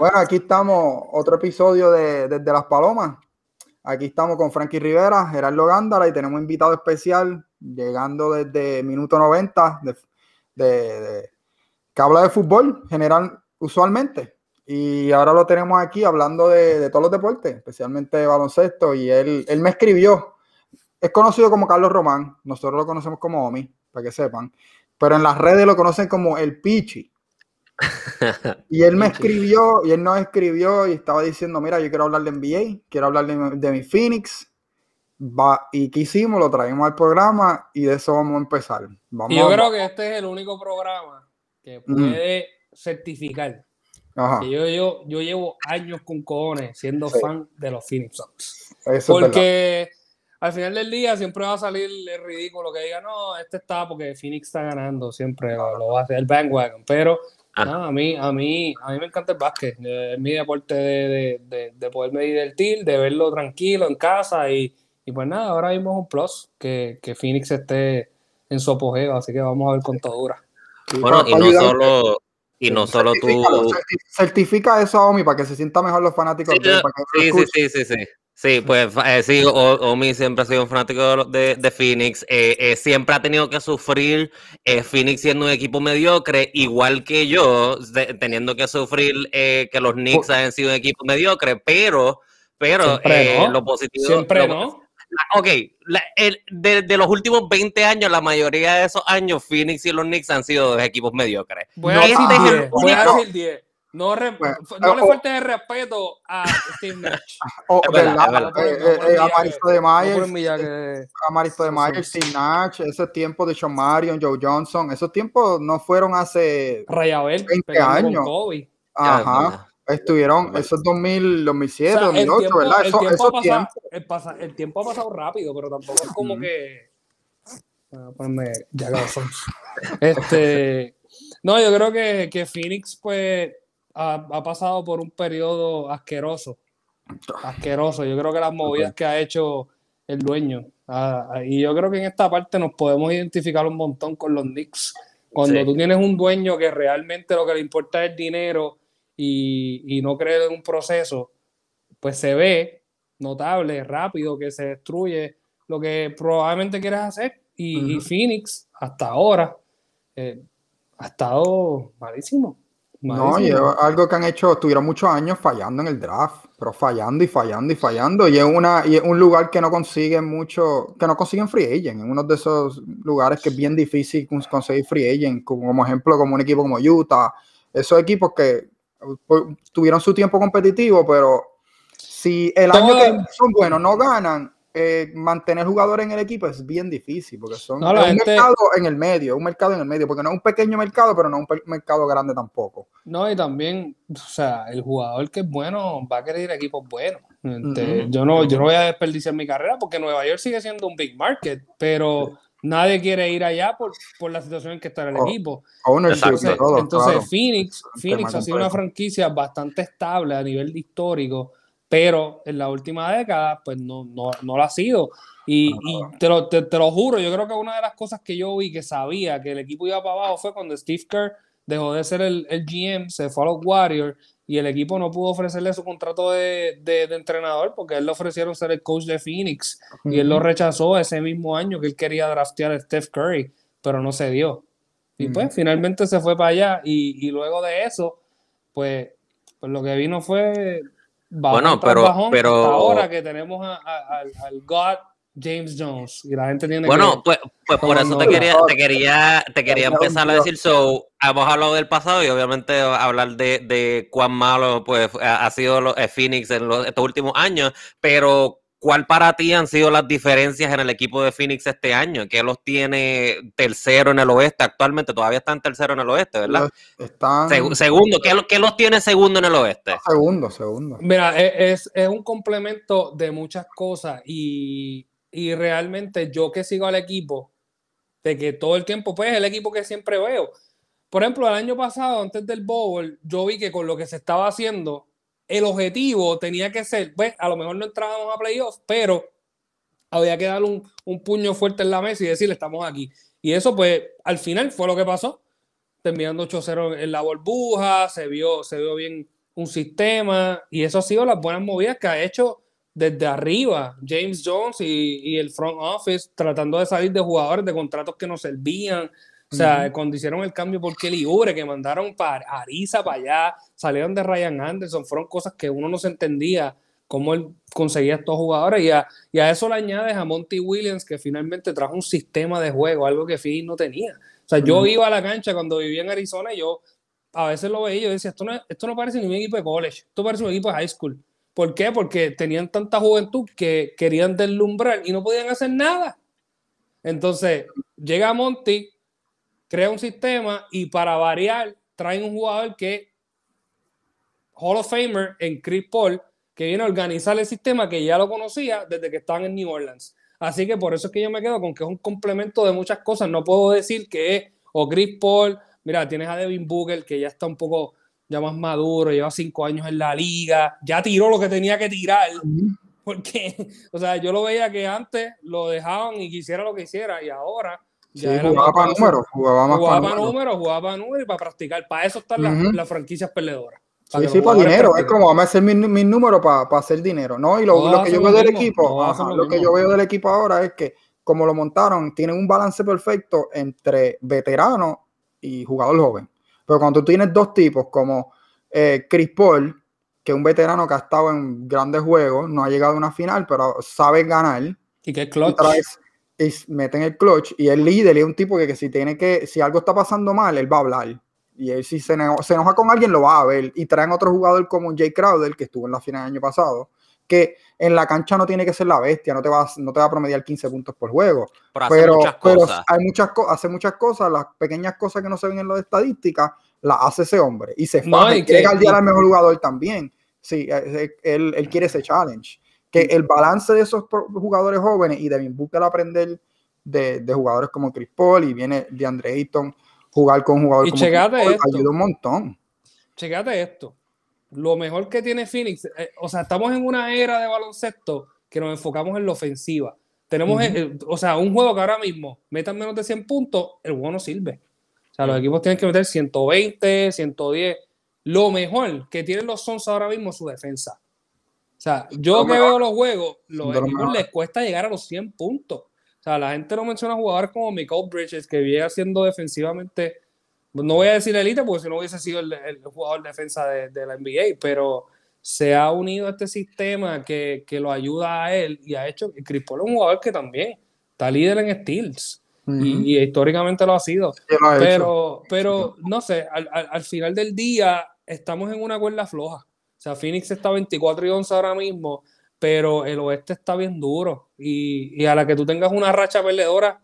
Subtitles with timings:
[0.00, 3.18] Bueno, aquí estamos, otro episodio de Desde las Palomas.
[3.84, 9.18] Aquí estamos con Frankie Rivera, Gerardo Gándara y tenemos un invitado especial llegando desde minuto
[9.18, 9.82] 90
[10.54, 11.30] de,
[11.92, 14.38] que habla de fútbol general usualmente.
[14.64, 18.94] Y ahora lo tenemos aquí hablando de, todos los deportes, especialmente de baloncesto.
[18.94, 20.36] Y él, él me escribió,
[20.98, 24.50] es conocido como Carlos Román, nosotros lo conocemos como Omi, para que sepan,
[24.96, 27.12] pero en las redes lo conocen como el Pichi.
[28.68, 32.22] Y él me escribió, y él nos escribió y estaba diciendo, mira, yo quiero hablar
[32.22, 34.46] de NBA, quiero hablar de, mi Phoenix.
[35.20, 36.40] Va, y ¿qué hicimos?
[36.40, 38.88] Lo traemos al programa y de eso vamos a empezar.
[39.10, 41.28] Vamos yo creo que este es el único programa
[41.62, 43.66] que puede certificar
[44.40, 49.06] que yo, yo, yo, llevo años con cojones siendo fan de los Phoenix Suns.
[49.06, 49.88] Porque
[50.40, 53.86] al final del día siempre va a salir el ridículo que diga, no, este está
[53.88, 56.84] porque Phoenix está ganando, siempre lo, va a hacer el bandwagon.
[56.86, 57.20] Pero
[57.68, 57.86] Ah.
[57.86, 59.76] a, mí, a, mí, a mí me encanta el básquet.
[59.80, 64.50] Es mi deporte de, de, de, poder medir el til, de verlo tranquilo en casa.
[64.50, 68.10] Y, y pues nada, ahora mismo es un plus que, que, Phoenix esté
[68.48, 69.16] en su apogeo.
[69.16, 70.42] Así que vamos a ver con dura.
[70.98, 72.18] Bueno, y no solo,
[72.58, 73.28] y no solo tú.
[74.08, 76.54] Certifica eso a Omi para que se sientan mejor los fanáticos.
[76.54, 78.06] Sí, sí, sí, sí, sí, Sí,
[78.66, 82.24] pues eh, sí, Omi siempre ha sido un fanático de, de Phoenix.
[82.28, 84.30] Eh, eh, siempre ha tenido que sufrir
[84.64, 87.78] Phoenix siendo un equipo mediocre, igual que yo,
[88.18, 92.20] teniendo que sufrir que los Knicks hayan sido un equipo mediocre, pero,
[92.56, 93.00] pero
[93.50, 94.06] lo positivo.
[94.06, 94.84] Siempre no.
[95.34, 95.48] ok,
[96.50, 100.44] de, los últimos 20 años, la mayoría de esos años, Phoenix y los Knicks han
[100.44, 101.66] sido dos equipos mediocres.
[101.76, 103.69] Voy a, decir, voy a decir 10.
[103.92, 106.44] No, no le falte de respeto a
[106.76, 107.38] Steve Nash.
[107.68, 108.52] Oh, verdad,
[109.18, 114.92] Amaristo de Myers, Amaristo de Myers, Steve Nash, esos tiempos de Sean Marion, Joe Johnson,
[114.92, 118.26] esos tiempos no fueron hace Rayabel, 20 años.
[118.94, 119.66] Ajá.
[119.86, 122.76] Estuvieron esos 2000, 2007, 2008, ¿verdad?
[122.84, 123.40] El tiempo,
[123.90, 126.90] el, pasa, el, tiempo ha pasado rápido, pero tampoco es como que.
[128.16, 128.88] Ponerme ya
[130.00, 130.96] Este.
[131.42, 133.52] No, yo creo que, que Phoenix, pues,
[133.94, 136.58] ha, pasado por un periodo asqueroso.
[137.42, 138.04] Asqueroso.
[138.04, 139.68] Yo creo que las movidas que ha hecho
[140.06, 140.66] el dueño.
[140.86, 144.34] Ah, ah, y yo creo que en esta parte nos podemos identificar un montón con
[144.34, 144.94] los Knicks.
[145.32, 148.78] Cuando tú tienes un dueño que realmente lo que le importa es dinero
[149.16, 151.30] y, no cree en un proceso,
[152.00, 152.82] pues se ve
[153.20, 155.36] notable, rápido, que se destruye
[155.68, 157.40] lo que probablemente quieres hacer.
[157.54, 159.56] Y, Phoenix, hasta ahora,
[160.16, 160.42] eh,
[160.98, 162.58] ha estado malísimo.
[163.02, 167.24] No, y algo que han hecho, tuvieron muchos años fallando en el draft, pero fallando
[167.24, 168.28] y fallando y fallando.
[168.28, 171.64] Y es, una, y es un lugar que no consiguen mucho, que no consiguen free
[171.64, 176.18] agent, en uno de esos lugares que es bien difícil conseguir free agent, como, ejemplo,
[176.18, 177.32] como un equipo como Utah,
[177.72, 178.68] esos equipos que
[179.72, 181.42] tuvieron su tiempo competitivo, pero
[181.96, 186.64] si el año que son buenos no ganan, eh, mantener jugadores en el equipo es
[186.64, 190.22] bien difícil porque son un mercado en el medio, un mercado en el medio, porque
[190.22, 192.86] no es un pequeño mercado, pero no es un mercado grande tampoco.
[193.04, 197.20] No, y también, o sea, el jugador que es bueno va a querer equipos buenos.
[197.42, 200.86] Este, yo, no, yo no voy a desperdiciar mi carrera porque Nueva York sigue siendo
[200.86, 205.08] un big market, pero nadie quiere ir allá por, por, la situación en que está
[205.08, 205.64] el equipo.
[206.78, 211.54] Entonces, Phoenix, Phoenix ha sido una franquicia bastante estable a nivel histórico
[211.90, 215.10] pero en la última década, pues no, no, no lo ha sido.
[215.44, 218.36] Y, y te, lo, te, lo, juro, yo creo que una de las cosas que
[218.36, 221.32] yo vi que sabía que el equipo iba para abajo fue cuando Steve Kerr
[221.66, 225.10] dejó de ser el, el GM, se fue a los Warriors y el equipo no
[225.10, 229.18] pudo ofrecerle su contrato de, de, entrenador porque él le ofrecieron ser el coach de
[229.18, 233.52] Phoenix y él lo rechazó ese mismo año que él quería draftear a Steph Curry,
[233.82, 234.62] pero no se dio.
[235.18, 238.20] Y pues finalmente se fue para allá y, y luego de eso,
[238.72, 239.08] pues,
[239.58, 240.82] pues lo que vino fue
[241.30, 244.98] bueno, pero, pero ahora que tenemos al God
[245.38, 249.44] James Jones y la gente tiene bueno, pues, pues por eso te quería, te quería,
[249.54, 254.08] te quería empezar a decir, so, hemos hablado del pasado y obviamente hablar de, de
[254.10, 259.06] cuán malo pues ha sido los, eh, Phoenix en los, estos últimos años, pero ¿Cuál
[259.06, 262.26] para ti han sido las diferencias en el equipo de Phoenix este año?
[262.30, 265.12] ¿Qué los tiene tercero en el oeste actualmente?
[265.12, 266.70] Todavía están tercero en el oeste, ¿verdad?
[266.96, 267.50] Están...
[267.74, 268.18] segundo,
[268.48, 269.96] ¿qué, los tiene segundo en el oeste?
[270.08, 270.96] Segundo, segundo.
[271.02, 277.52] Mira, e, es, un complemento de muchas cosas y, realmente yo que sigo al equipo,
[278.24, 280.52] de que todo el tiempo, pues es el equipo que siempre veo.
[281.10, 284.16] Por ejemplo, el año pasado, antes del Bowl, yo vi que con lo que se
[284.16, 285.09] estaba haciendo,
[285.50, 289.28] el objetivo tenía que ser, pues a lo mejor no entrábamos a playoffs, pero
[290.10, 290.90] había que dar un,
[291.24, 293.10] puño fuerte en la mesa y decirle, estamos aquí.
[293.42, 295.42] Y eso, pues, al final fue lo que pasó.
[296.02, 301.02] Terminando 8-0 en la burbuja, se vio, se vio bien un sistema y eso ha
[301.02, 302.62] sido las buenas movidas que ha hecho
[302.94, 308.16] desde arriba James Jones y, el front office tratando de salir de jugadores de contratos
[308.16, 309.10] que no servían.
[309.52, 313.56] O sea, cuando hicieron el cambio por Kelly Ubre, que mandaron para Arisa para allá,
[313.74, 316.76] salieron de Ryan Anderson, fueron cosas que uno no se entendía
[317.08, 318.84] cómo él conseguía estos jugadores.
[318.84, 322.60] Y a, y a eso le añades a Monty Williams, que finalmente trajo un sistema
[322.60, 324.12] de juego, algo que Philly no tenía.
[324.14, 326.80] O sea, yo iba a la cancha cuando vivía en Arizona y yo
[327.32, 329.56] a veces lo veía y yo decía, esto no, esto no parece ni un equipo
[329.56, 331.18] de college, esto parece un equipo de high school.
[331.54, 331.90] ¿Por qué?
[331.90, 336.16] Porque tenían tanta juventud que querían deslumbrar y no podían hacer nada.
[337.02, 338.88] Entonces, llega Monty,
[339.70, 343.12] crea un sistema y para variar, traen un jugador que
[344.54, 346.20] Hall of Famer en Chris Paul,
[346.54, 349.70] que viene a organizar el sistema que ya lo conocía desde que estaban en New
[349.70, 350.16] Orleans.
[350.40, 352.72] Así que por eso es que yo me quedo con que es un complemento de
[352.72, 353.28] muchas cosas.
[353.28, 357.28] No puedo decir que es o Chris Paul, mira, tienes a Devin Booker, que ya
[357.28, 357.94] está un poco
[358.28, 361.88] ya más maduro, lleva cinco años en la liga, ya tiró lo que tenía que
[361.88, 362.30] tirar.
[363.04, 363.54] Porque,
[363.92, 367.28] o sea, yo lo veía que antes lo dejaban y quisiera lo que hiciera, y
[367.28, 367.80] ahora.
[368.12, 371.86] Jugaba para números, jugaba más jugaba para números, jugaba para números y para practicar.
[371.88, 373.80] Para eso están las, franquicias perdedoras.
[374.04, 374.96] Sí, sí, para dinero.
[374.96, 377.60] Es como vamos a hacer mis mi números para, hacer dinero, ¿no?
[377.60, 380.72] Y lo, que yo veo del equipo, lo, que yo veo del equipo ahora es
[380.72, 385.06] que, como lo montaron, tienen un balance perfecto entre veterano
[385.40, 386.28] y jugador joven.
[386.66, 388.32] Pero cuando tú tienes dos tipos como
[388.70, 389.80] eh, Chris Paul,
[390.22, 393.12] que es un veterano que ha estado en grandes juegos, no ha llegado a una
[393.12, 394.76] final, pero sabe ganar.
[395.04, 395.56] Y que es clutch.
[395.58, 395.80] Y
[396.68, 399.80] meten el clutch y el líder es un tipo que, si tiene que, si algo
[399.80, 401.22] está pasando mal, él va a hablar.
[401.56, 403.72] Y él si se, se enoja con alguien, lo va a ver.
[403.74, 406.88] Y traen otro jugador como Jay Crowder, que estuvo en la final el año pasado,
[407.26, 410.00] que en la cancha no tiene que ser la bestia, no te va, no te
[410.00, 411.46] va a promediar 15 puntos por juego.
[411.88, 415.68] Pero, pero, hay muchas hace muchas cosas, las pequeñas cosas que no se ven en
[415.68, 416.50] las estadísticas,
[416.80, 417.74] las hace ese hombre.
[417.76, 420.12] Y se no, y quiere al al mejor jugador también.
[420.40, 422.58] Sí, eh, eh, él, él, quiere ese challenge.
[422.90, 426.40] Que el balance de esos jugadores jóvenes y Devin Booker aprender
[426.82, 429.74] de, de, jugadores como Chris Paul y viene de Andre Ayton,
[430.10, 432.58] jugar con jugadores como Chris Paul, ayuda un montón.
[433.14, 433.94] Checate esto
[434.50, 438.60] lo mejor que tiene Phoenix, eh, o sea, estamos en una era de baloncesto que
[438.60, 439.96] nos enfocamos en la ofensiva.
[440.28, 440.62] Tenemos,
[441.06, 444.20] o sea, un juego que ahora mismo metan menos de 100 puntos, el juego no
[444.20, 444.60] sirve.
[445.10, 447.76] O sea, los equipos tienen que meter 120, 110.
[448.24, 451.00] Lo mejor que tienen los Sons ahora mismo es su defensa.
[451.80, 455.32] O sea, yo que veo los juegos, los equipos les cuesta llegar a los 100
[455.32, 455.78] puntos.
[455.80, 460.20] O sea, la gente no menciona jugadores como Michael Bridges, que viene haciendo defensivamente
[460.72, 464.06] no voy a decir elite porque si no hubiese sido el, jugador de defensa de,
[464.06, 465.06] la NBA, pero
[465.40, 469.32] se ha unido a este sistema que, lo ayuda a él y ha hecho.
[469.44, 470.78] Chris Paul es un jugador que también
[471.12, 474.32] está líder en steals y, históricamente lo ha sido.
[474.78, 479.66] pero, pero no sé, al, final del día estamos en una cuerda floja.
[480.00, 482.24] O sea, Phoenix está 24 y 11 ahora mismo,
[482.58, 487.02] pero el oeste está bien duro y, a la que tú tengas una racha perdedora,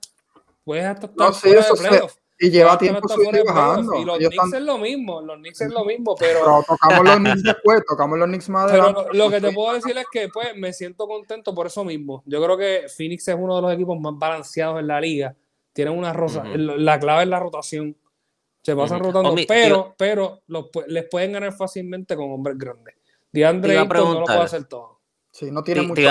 [0.64, 2.14] puedes hasta estar fuera de playoff.
[2.38, 4.00] Y lleva tiempo subiendo y bajando.
[4.00, 6.64] Y los Knicks es lo mismo, los Knicks es lo mismo, pero...
[6.66, 9.02] tocamos los Knicks después, tocamos los Knicks más adelante.
[9.02, 12.22] Pero lo, que te puedo decir es que pues me siento contento por eso mismo.
[12.24, 15.36] Yo creo que Phoenix es uno de los equipos más balanceados en la liga.
[15.74, 17.94] Tienen una rosa, la clave es la rotación.
[18.66, 20.42] Se pasan rotando, pero, pero
[20.88, 22.95] les pueden ganar fácilmente con hombres grandes.
[23.36, 25.02] DeAndre Ayton no lo puede hacer todo.
[25.30, 26.02] Sí, no tiene mucho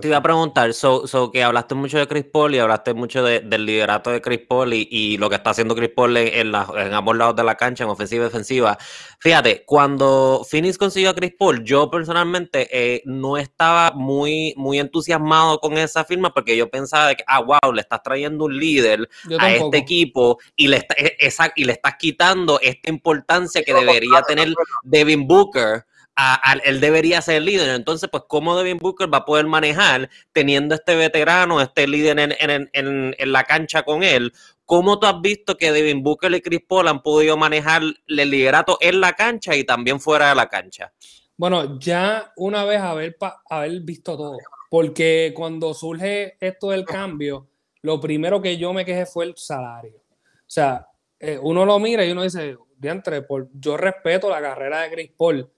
[0.00, 3.66] Te iba a preguntar, so, que hablaste mucho de Chris Paul y hablaste mucho del
[3.66, 7.44] liderato de Chris Paul y, lo que está haciendo Chris Paul en, ambos lados de
[7.44, 8.76] la cancha, en ofensiva y defensiva.
[9.20, 15.60] Fíjate, cuando Phoenix consiguió a Chris Paul, yo personalmente eh, no estaba muy, muy entusiasmado
[15.60, 19.08] con esa firma porque yo pensaba que, ah, wow, le estás trayendo un líder
[19.38, 24.22] a este equipo y le, e, esa, y le estás quitando esta importancia que debería
[24.22, 25.84] tener Devin Booker
[26.64, 27.70] él debería ser líder.
[27.70, 33.32] Entonces, pues, ¿cómo Devin Booker va a poder manejar teniendo este veterano, este líder en,
[33.32, 34.32] la cancha con él?
[34.64, 38.78] ¿Cómo tú has visto que Devin Booker y Chris Paul han podido manejar el liderato
[38.80, 40.92] en la cancha y también fuera de la cancha?
[41.36, 43.16] Bueno, ya una vez haber,
[43.50, 44.38] haber visto todo,
[44.70, 47.48] porque cuando surge esto del cambio,
[47.82, 49.96] lo primero que yo me quejé fue el salario.
[49.96, 50.86] O sea,
[51.18, 55.50] eh, uno lo mira y uno dice, diantre, yo respeto la carrera de Chris Paul,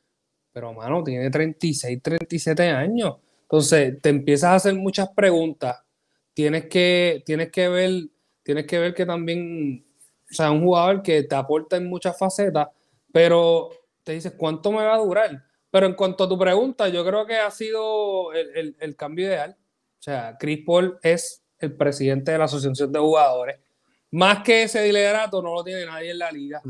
[0.57, 3.17] pero, mano, tiene 36, 37 años.
[3.43, 5.85] Entonces, te empiezas a hacer muchas preguntas.
[6.33, 7.93] Tienes que, tienes que ver,
[8.43, 9.85] tienes que ver que también,
[10.31, 12.69] o sea, un jugador que te aporta en muchas facetas,
[13.13, 13.69] pero
[14.03, 15.45] te dices, ¿cuánto me va a durar?
[15.71, 19.59] Pero en cuanto a tu pregunta, yo creo que ha sido el, cambio ideal.
[19.61, 23.59] O sea, Chris Paul es el presidente de la Asociación de Jugadores.
[24.13, 26.63] más que ese liderato no lo tiene nadie en la liga.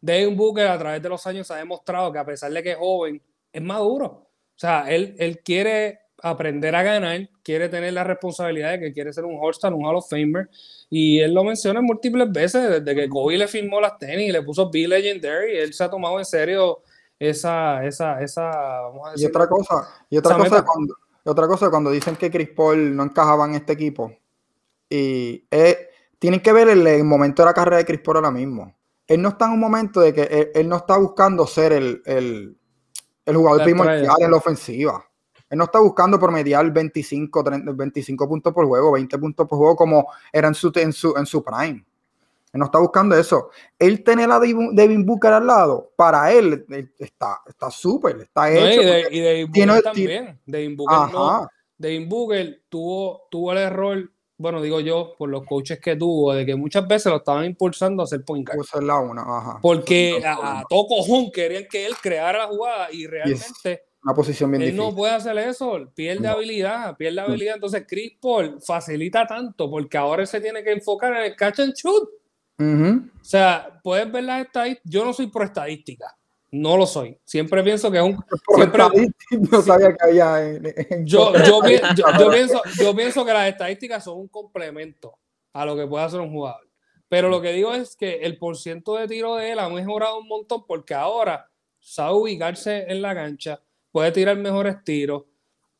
[0.00, 2.78] Devin Booker a través de los años ha demostrado que a pesar de que es
[2.78, 3.20] joven,
[3.54, 4.04] es maduro.
[4.06, 9.12] O sea, él, él quiere aprender a ganar, quiere tener la responsabilidad de que quiere
[9.12, 10.48] ser un All-Star, un Hall of Famer.
[10.88, 14.42] Y él lo menciona múltiples veces, desde que Kobe le firmó las tenis y le
[14.42, 16.80] puso Be Legendary, él se ha tomado en serio
[17.18, 20.94] esa, esa, esa, vamos a decir, Y otra cosa, y otra cosa, cuando,
[21.24, 24.12] otra cosa, cuando dicen que Chris Paul no encajaba en este equipo,
[24.88, 25.44] y
[26.18, 28.74] tienen que ver el, momento de la carrera de Chris Paul ahora mismo.
[29.06, 32.56] Él no está en un momento de que él, no está buscando ser el, el,
[33.26, 35.04] el jugador primordial en la ofensiva.
[35.50, 40.08] Él no está buscando promediar 25, 25 puntos por juego, 20 puntos por juego como
[40.32, 41.84] era en su, en su, en su prime.
[42.52, 43.50] Él no está buscando eso.
[43.78, 46.64] Él tener a Devin Booker al lado, para él
[46.98, 48.80] está súper, está, hecho.
[49.10, 50.40] y, Devin Booker también.
[50.46, 55.96] Devin Booker, Devin Booker tuvo, tuvo el error, bueno, digo yo, por los coaches que
[55.96, 58.58] tuvo, de que muchas veces lo estaban impulsando a hacer point guard.
[59.62, 64.50] Porque a, a todo cojón querían que él creara la jugada y realmente una posición
[64.50, 67.54] bien Él no puede hacer eso, pierde habilidad, pierde habilidad.
[67.54, 71.72] Entonces, Chris Paul facilita tanto porque ahora se tiene que enfocar en el catch and
[71.74, 72.08] shoot.
[72.58, 74.90] O sea, puedes ver las estadísticas.
[74.90, 76.14] Yo no soy pro estadística,
[76.54, 77.18] no lo soy.
[77.24, 78.16] Siempre pienso que es un.
[79.50, 80.60] no sabía que había.
[81.02, 81.60] yo, yo,
[82.30, 85.18] pienso, yo pienso que las estadísticas son un complemento
[85.52, 86.68] a lo que puede hacer un jugador.
[87.08, 90.28] Pero lo que digo es que el porciento de tiro de él ha mejorado un
[90.28, 95.24] montón porque ahora sabe ubicarse en la cancha, puede tirar mejores tiros,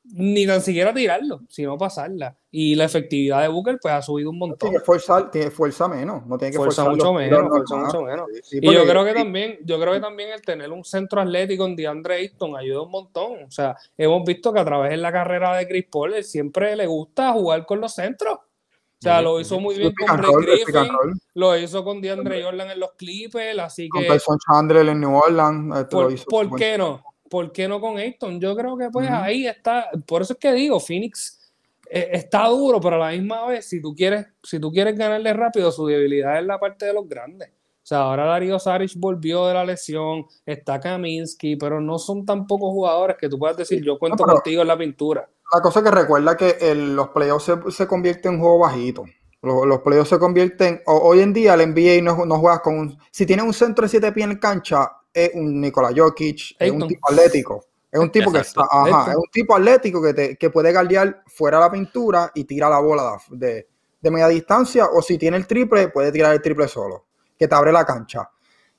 [0.04, 2.36] ni tan siquiera tirarlo, sino pasarla.
[2.50, 4.70] Y la efectividad de Booker pues ha subido un montón.
[4.70, 8.28] Tiene fuerza, tiene fuerza menos, no tiene que fuerza mucho menos, fuerza mucho menos.
[8.52, 11.74] y yo creo que también, yo creo que también el tener un centro atlético en
[11.74, 13.44] DeAndre Ayton ayuda un montón.
[13.44, 16.86] O sea, hemos visto que a través de la carrera de Chris Paul siempre le
[16.86, 18.34] gusta jugar con los centros.
[18.36, 20.92] O sea, lo hizo muy bien con Blake Griffin,
[21.34, 24.06] lo hizo con DeAndre Jordan en los Clippers, así que...
[24.06, 25.76] Con Tyson Chandler en New Orleans.
[25.76, 27.02] Este por, ¿por qué no?
[27.34, 28.38] ¿Por qué no con Ayton?
[28.38, 31.52] Yo creo que pues ahí está, por eso es que digo, Phoenix
[31.90, 35.32] eh, está duro, pero a la misma vez, si tú quieres, si tú quieres ganarle
[35.32, 37.48] rápido, su debilidad es la parte de los grandes.
[37.48, 42.46] O sea, ahora Darío Saric volvió de la lesión, está Kaminsky, pero no son tan
[42.46, 45.28] pocos jugadores que tú puedas decir, yo cuento contigo en la pintura.
[45.52, 49.04] La cosa que recuerda que los playoffs se, se convierten en un juego bajito.
[49.42, 53.26] Los, playoffs se convierten, hoy en día el NBA no, no juegas con un, si
[53.26, 57.10] tienes un centro de siete pies en cancha, es un Nikola Jokic, es un tipo
[57.10, 57.64] atlético.
[57.90, 61.22] Es un tipo que está, ajá, es un tipo atlético que, te, que puede guardiar
[61.28, 63.68] fuera de la pintura y tira la bola de,
[64.00, 67.04] de, media distancia, o si tiene el triple, puede tirar el triple solo,
[67.38, 68.28] que te abre la cancha.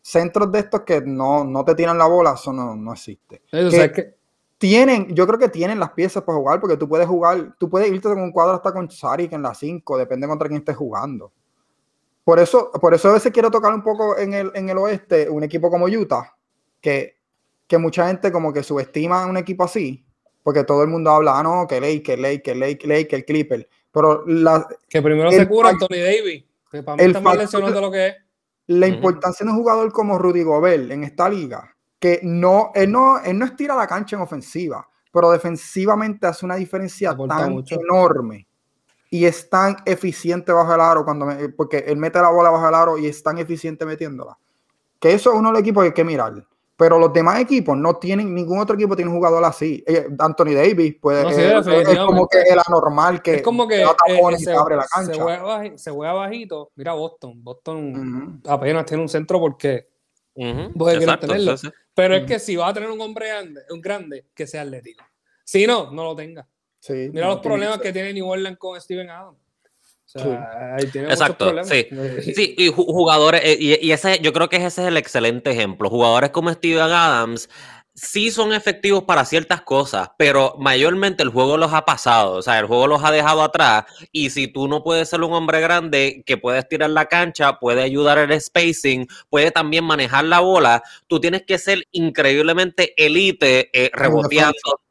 [0.01, 3.43] Centros de estos que no, no te tiran la bola, eso no, no existe.
[4.57, 7.89] Tienen, yo creo que tienen las piezas para jugar, porque tú puedes jugar, tú puedes
[7.89, 11.31] irte con un cuadro hasta con Saric en la 5, depende contra quién estés jugando.
[12.25, 15.29] Por eso, por eso a veces quiero tocar un poco en el, en el oeste
[15.29, 16.35] un equipo como Utah,
[16.81, 17.19] que,
[17.67, 20.03] que mucha gente como que subestima a un equipo así,
[20.41, 23.25] porque todo el mundo habla, ah, no, que Lake, que Lake, que Lake, que el
[23.25, 23.69] Clipper.
[23.91, 27.81] Pero la, que primero se cura Anthony Davis, que para mí está más lesionado de
[27.81, 28.15] lo que es.
[28.67, 33.19] La importancia de un jugador como Rudy Gobert en esta liga, que no, él no,
[33.23, 38.47] él no estira la cancha en ofensiva, pero defensivamente hace una diferencia tan enorme
[39.09, 42.75] y es tan eficiente bajo el aro cuando porque él mete la bola bajo el
[42.75, 44.37] aro y es tan eficiente metiéndola.
[44.99, 46.33] Que eso es uno de los equipos que hay que mirar.
[46.77, 49.81] Pero los demás equipos no tienen, ningún otro equipo tiene un jugador así.
[49.87, 53.77] Eh, Anthony Davis, pues, es, como que el anormal que, es como que,
[54.37, 55.13] se, abre la cancha.
[55.77, 56.71] Se juega, bajito.
[56.75, 57.41] Mira Boston.
[57.41, 59.87] Boston apenas tiene un centro porque
[60.75, 61.55] puede tenerlo.
[61.93, 65.05] Pero es que si va a tener un hombre grande, un grande, que sea atlético.
[65.45, 66.45] Si no, no lo tenga.
[66.89, 69.37] Mira los problemas que tiene New Orleans con Steven Adams.
[70.07, 71.87] O sea, ahí tiene Exacto, sí.
[72.33, 75.89] sí, y jugadores, eh, y, y, ese, yo creo que ese es el excelente ejemplo.
[75.89, 77.49] Jugadores como Steven Adams
[77.95, 82.59] sí son efectivos para ciertas cosas, pero mayormente el juego los ha pasado, o sea,
[82.59, 86.21] el juego los ha dejado atrás y si tú no puedes ser un hombre grande
[86.25, 91.21] que puedes tirar la cancha, puede ayudar el spacing, puede también manejar la bola, tú
[91.21, 94.81] tienes que ser increíblemente elite eh, reboteando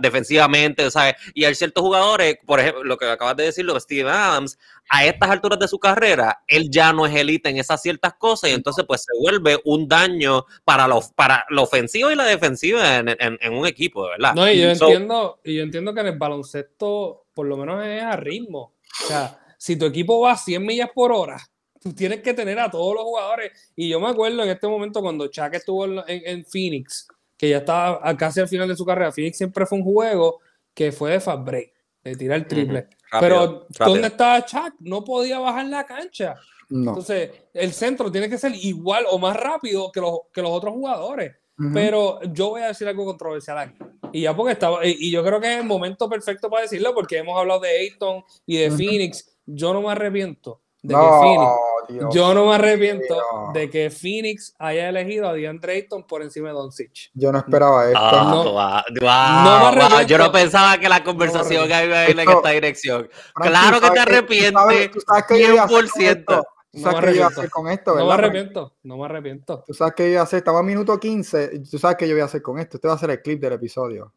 [0.00, 1.14] defensivamente, ¿sabes?
[1.34, 4.58] Y hay ciertos jugadores, por ejemplo, lo que acabas de decir, lo de Steve Adams,
[4.88, 8.50] a estas alturas de su carrera, él ya no es elite en esas ciertas cosas
[8.50, 12.98] y entonces pues se vuelve un daño para lo, para lo ofensivo y la defensiva
[12.98, 14.34] en, un equipo, ¿verdad?
[14.34, 18.02] No, y yo, entiendo, y yo entiendo que en el baloncesto por lo menos es
[18.02, 18.74] a ritmo.
[19.04, 21.38] O sea, si tu equipo va a 100 millas por hora,
[21.80, 23.72] tú tienes que tener a todos los jugadores.
[23.74, 27.08] Y yo me acuerdo en este momento cuando Chuck estuvo en Phoenix,
[27.42, 29.10] que ya estaba casi al final de su carrera.
[29.10, 30.38] Phoenix siempre fue un juego
[30.72, 31.72] que fue de fast break.
[32.04, 32.86] de tirar el triple.
[33.18, 34.74] Pero, ¿dónde estaba Chuck?
[34.78, 36.36] No podía bajar la cancha.
[36.70, 40.72] Entonces, el centro tiene que ser igual o más rápido que los, que los otros
[40.72, 41.34] jugadores.
[41.74, 43.76] Pero yo voy a decir algo controversial aquí.
[44.12, 47.18] Y ya porque estaba, y, yo creo que es el momento perfecto para decirlo, porque
[47.18, 49.36] hemos hablado de Ayton y de Phoenix.
[49.46, 52.14] Yo no me arrepiento de que Phoenix.
[52.14, 53.16] yo no me arrepiento
[53.54, 57.10] de que Phoenix haya elegido a DeAndre Ayton por encima de Doncic.
[57.14, 58.00] Yo no esperaba esto.
[58.00, 63.08] Ah, no, yo no pensaba que la conversación iba a ir en esta dirección.
[63.34, 64.62] claro que te arrepientes.
[64.62, 64.90] 100%.
[64.92, 68.04] ¿Tú sabes qué iba a hacer con esto, ¿verdad?
[68.04, 69.62] No me arrepiento, no me arrepiento.
[69.66, 72.22] Tú sabes qué iba a hacer, estaba en minuto 15, tú sabes qué yo voy
[72.22, 72.78] a hacer con esto.
[72.78, 74.12] Este va a ser el clip del episodio.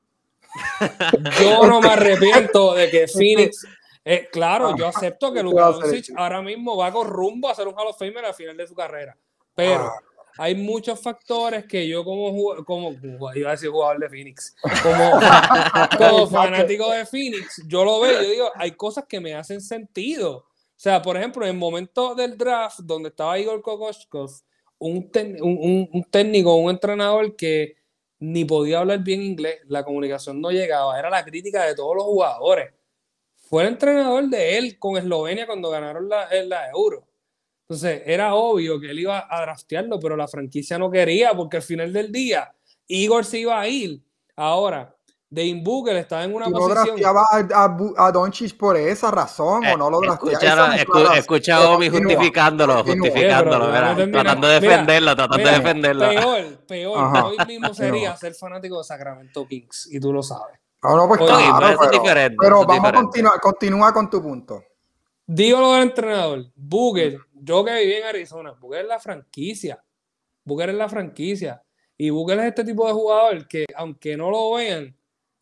[1.41, 3.67] Yo no me arrepiento de que Phoenix.
[4.07, 7.67] Eh, claro, yo ah, acepto que Luka Doncic ahora mismo va con rumbo a ser
[7.67, 9.17] un Hall of Famer al final de su carrera.
[9.55, 9.99] Pero ah.
[10.37, 12.93] hay muchos factores que yo como, como
[13.33, 15.19] iba a decir jugador de Phoenix, como,
[15.97, 20.37] como fanático de Phoenix, yo lo veo, yo digo, hay cosas que me hacen sentido.
[20.37, 24.29] O sea, por ejemplo, en el momento del draft donde estaba Igor Kokoshkov,
[24.77, 25.09] un,
[25.41, 27.77] un, un, técnico, un entrenador que
[28.19, 32.03] ni podía hablar bien inglés, la comunicación no llegaba, era la crítica de todos los
[32.03, 32.74] jugadores.
[33.55, 37.07] Fue el entrenador de él con Eslovenia cuando ganaron la, la Euro.
[37.61, 41.63] Entonces, era obvio que él iba a draftearlo, pero la franquicia no quería porque al
[41.63, 42.53] final del día
[42.85, 44.03] Igor se iba a ir.
[44.35, 44.93] Ahora,
[45.29, 46.99] Dane Booker estaba en una posición.
[46.99, 50.75] No a, a, a Doncic por esa razón, o no lo drafteaba.
[51.15, 53.71] Escucha, a Omi justificándolo, justificándolo,
[54.11, 56.09] tratando de defenderlo, tratando de defenderlo.
[56.09, 60.59] Peor, peor, hoy mismo sería ser fanático de Sacramento Kings, y tú lo sabes.
[60.87, 64.63] No, no, pues claro, pero, es diferente, pero vamos a continuar, continúa con tu punto.
[65.27, 69.83] Digo lo del entrenador, Booker, yo que viví en Arizona, Booker es la franquicia,
[70.43, 71.63] Booker es la franquicia,
[71.97, 74.95] y Booker es este tipo de jugador que, aunque no lo vean,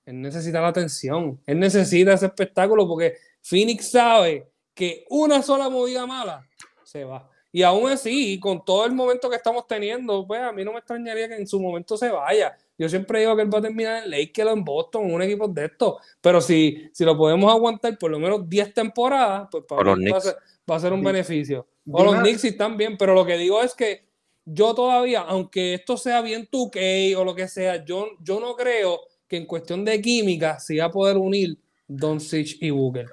[0.06, 1.42] él necesita la atención.
[1.46, 6.46] Él necesita ese espectáculo porque Phoenix sabe que una sola movida mala
[6.84, 7.30] se va.
[7.52, 10.80] Y aún así, con todo el momento que estamos teniendo, pues a mí no me
[10.80, 12.58] extrañaría que en su momento se vaya.
[12.78, 15.22] Yo siempre digo que él va a terminar en Lakers o en Boston, en un
[15.22, 15.96] equipo de estos.
[16.20, 20.18] Pero si, si lo podemos aguantar por lo menos 10 temporadas, pues para mí va
[20.18, 20.36] a, ser,
[20.70, 21.68] va a, ser, un beneficio.
[21.92, 24.06] O los Knicks están bien, pero lo que digo es que
[24.46, 29.02] yo todavía, aunque esto sea bien 2K o lo que sea, yo, yo no creo
[29.28, 31.58] que en cuestión de química se iba a poder unir
[31.88, 33.08] Doncic y Booker.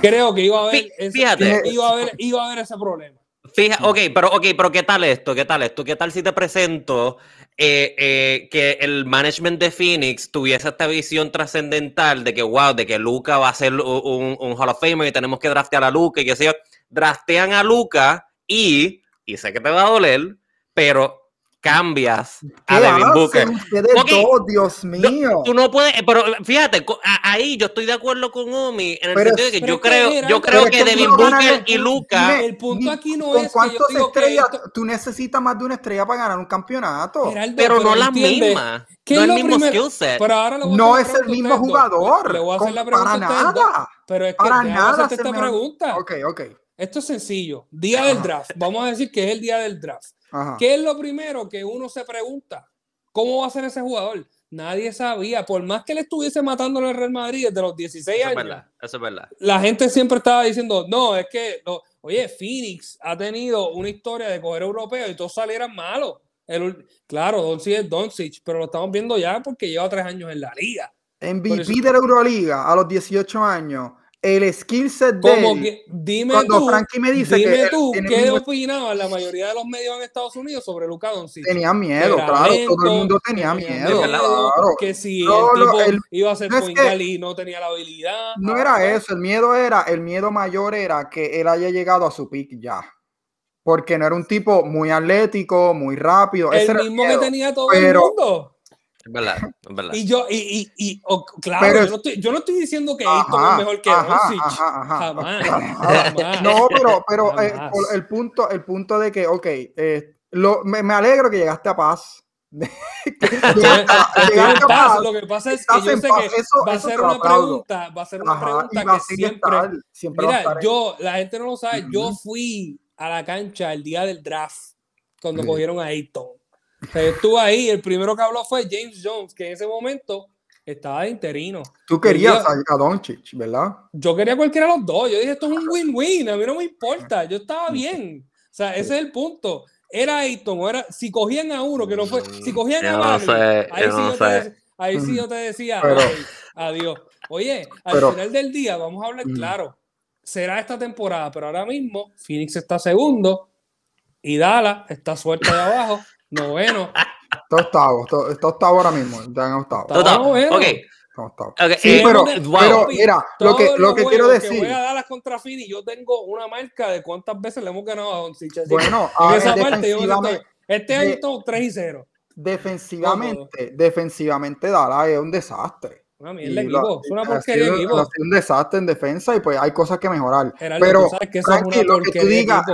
[0.00, 3.18] Creo que iba a haber, ese, iba a haber, iba a haber ese problema.
[3.54, 5.34] Fíjate, ok, pero, ok, pero ¿qué tal esto?
[5.34, 5.84] ¿Qué tal esto?
[5.84, 7.18] ¿Qué tal si te presento
[7.56, 12.84] eh, eh, que el management de Phoenix tuviese esta visión trascendental de que, wow, de
[12.84, 15.90] que Luca va a ser un, un, Hall of Famer y tenemos que draftear a
[15.90, 16.52] Luca y que se
[16.88, 20.36] draftean a Luca y, y sé que te va a doler,
[20.72, 21.23] pero
[21.64, 23.48] cambias a Devin Booker.
[24.46, 25.40] Dios mío.
[25.46, 26.84] Tú no puedes, pero fíjate,
[27.22, 30.42] ahí yo estoy de acuerdo con Omi en el sentido de que yo creo, yo
[30.42, 32.42] creo que Devin Booker y Luca.
[32.42, 36.38] El punto aquí no es cuántas estrellas tú necesitas más de una estrella para ganar
[36.38, 37.32] un campeonato.
[37.56, 38.86] pero, no la misma.
[39.08, 40.20] No es el mismo skill set.
[40.68, 42.30] no es el mismo jugador.
[42.30, 43.88] Le voy a hacer la pregunta para nada.
[44.06, 45.96] Pero es que para nada esta pregunta.
[45.96, 46.40] Ok, ok.
[46.76, 47.66] Esto es sencillo.
[47.70, 48.50] Día del draft.
[48.56, 50.10] Vamos a decir que es el día del draft.
[50.58, 52.68] ¿Qué es lo primero que uno se pregunta?
[53.12, 54.26] ¿Cómo va a ser ese jugador?
[54.50, 58.24] Nadie sabía, por más que le estuviese matando en el Real Madrid desde los 16
[58.24, 58.64] años.
[58.80, 59.28] eso es verdad.
[59.40, 61.62] La gente siempre estaba diciendo, no, es que,
[62.00, 66.18] oye, Phoenix ha tenido una historia de coger europeo y todos salieran malos.
[66.46, 70.40] El, claro, Doncic es Doncic, pero lo estamos viendo ya porque lleva tres años en
[70.40, 70.92] la liga.
[71.20, 73.92] MVP de la Euroliga a los 18 años
[74.24, 77.92] el skill set de Como que, dime cuando tú, Frankie me dice dime que tú,
[78.08, 81.44] ¿qué opinaba la mayoría de los medios en Estados Unidos sobre Luka Doncic?
[81.44, 84.50] Tenía miedo, claro, todo el mundo tenía, miedo, claro.
[84.78, 86.58] Que si el tipo iba a ser no
[86.98, 88.32] y no tenía la habilidad.
[88.38, 92.10] No era eso, el miedo era, el miedo mayor era que él haya llegado a
[92.10, 92.82] su pick ya.
[93.62, 96.52] Porque no era un tipo muy atlético, muy rápido.
[96.52, 98.53] El mismo que tenía todo el mundo.
[99.06, 99.94] Es verdad, es verdad.
[99.94, 103.04] Y yo, y, y, y oh, claro, yo, no estoy, yo, no estoy, diciendo que
[103.04, 104.40] esto es mejor que Doncic.
[104.88, 107.52] Jamás, No, pero, pero eh,
[107.92, 111.76] el, punto, el punto de que, ok, eh, lo, me, me, alegro que llegaste a
[111.76, 112.24] paz.
[115.02, 118.02] Lo que pasa es que yo sé que eso, va a ser una pregunta, va
[118.02, 119.50] a ser una pregunta que siempre,
[119.90, 124.02] siempre mira, yo, la gente no lo sabe, yo fui a la cancha el día
[124.02, 124.76] del draft
[125.20, 126.28] cuando cogieron a Ayton
[126.92, 130.28] estuvo ahí, el primero que habló fue James Jones, que en ese momento
[130.64, 131.62] estaba de interino.
[131.86, 133.76] Tú querías a, Doncic, ¿verdad?
[133.92, 135.10] Yo quería cualquiera de los dos.
[135.10, 138.26] Yo dije, esto es un win-win, a mí no me importa, yo estaba bien.
[138.26, 139.64] O sea, ese es el punto.
[139.90, 143.66] Era Ayton, o era, si cogían a uno que no fue, si cogían a Bagley,
[143.70, 145.82] ahí, sí yo te, ahí sí yo te decía,
[146.54, 146.98] adiós.
[147.28, 149.78] Oye, al final del día, vamos a hablar claro,
[150.22, 153.50] será esta temporada, pero ahora mismo Phoenix está segundo
[154.20, 156.00] y Dallas está suelta de abajo,
[156.34, 156.90] noveno.
[156.94, 159.86] Está octavo, está octavo ahora mismo, está en octavo.
[160.56, 160.82] Okay.
[161.78, 164.50] Sí, pero, pero, mira, lo que, lo que quiero decir.
[164.50, 168.12] Que voy a Dallas contra yo tengo una marca de cuántas veces le hemos ganado
[168.12, 168.66] a Doncic.
[168.68, 169.98] Bueno, en esa parte yo
[170.66, 172.06] este año estamos 3 y 0.
[172.34, 176.04] Defensivamente, defensivamente Dallas es un desastre.
[176.18, 178.08] Una mierda equipo, es una porquería de equipo.
[178.18, 180.52] un desastre en defensa y pues hay cosas que mejorar.
[180.80, 182.64] pero que Frankie, lo que tú digas,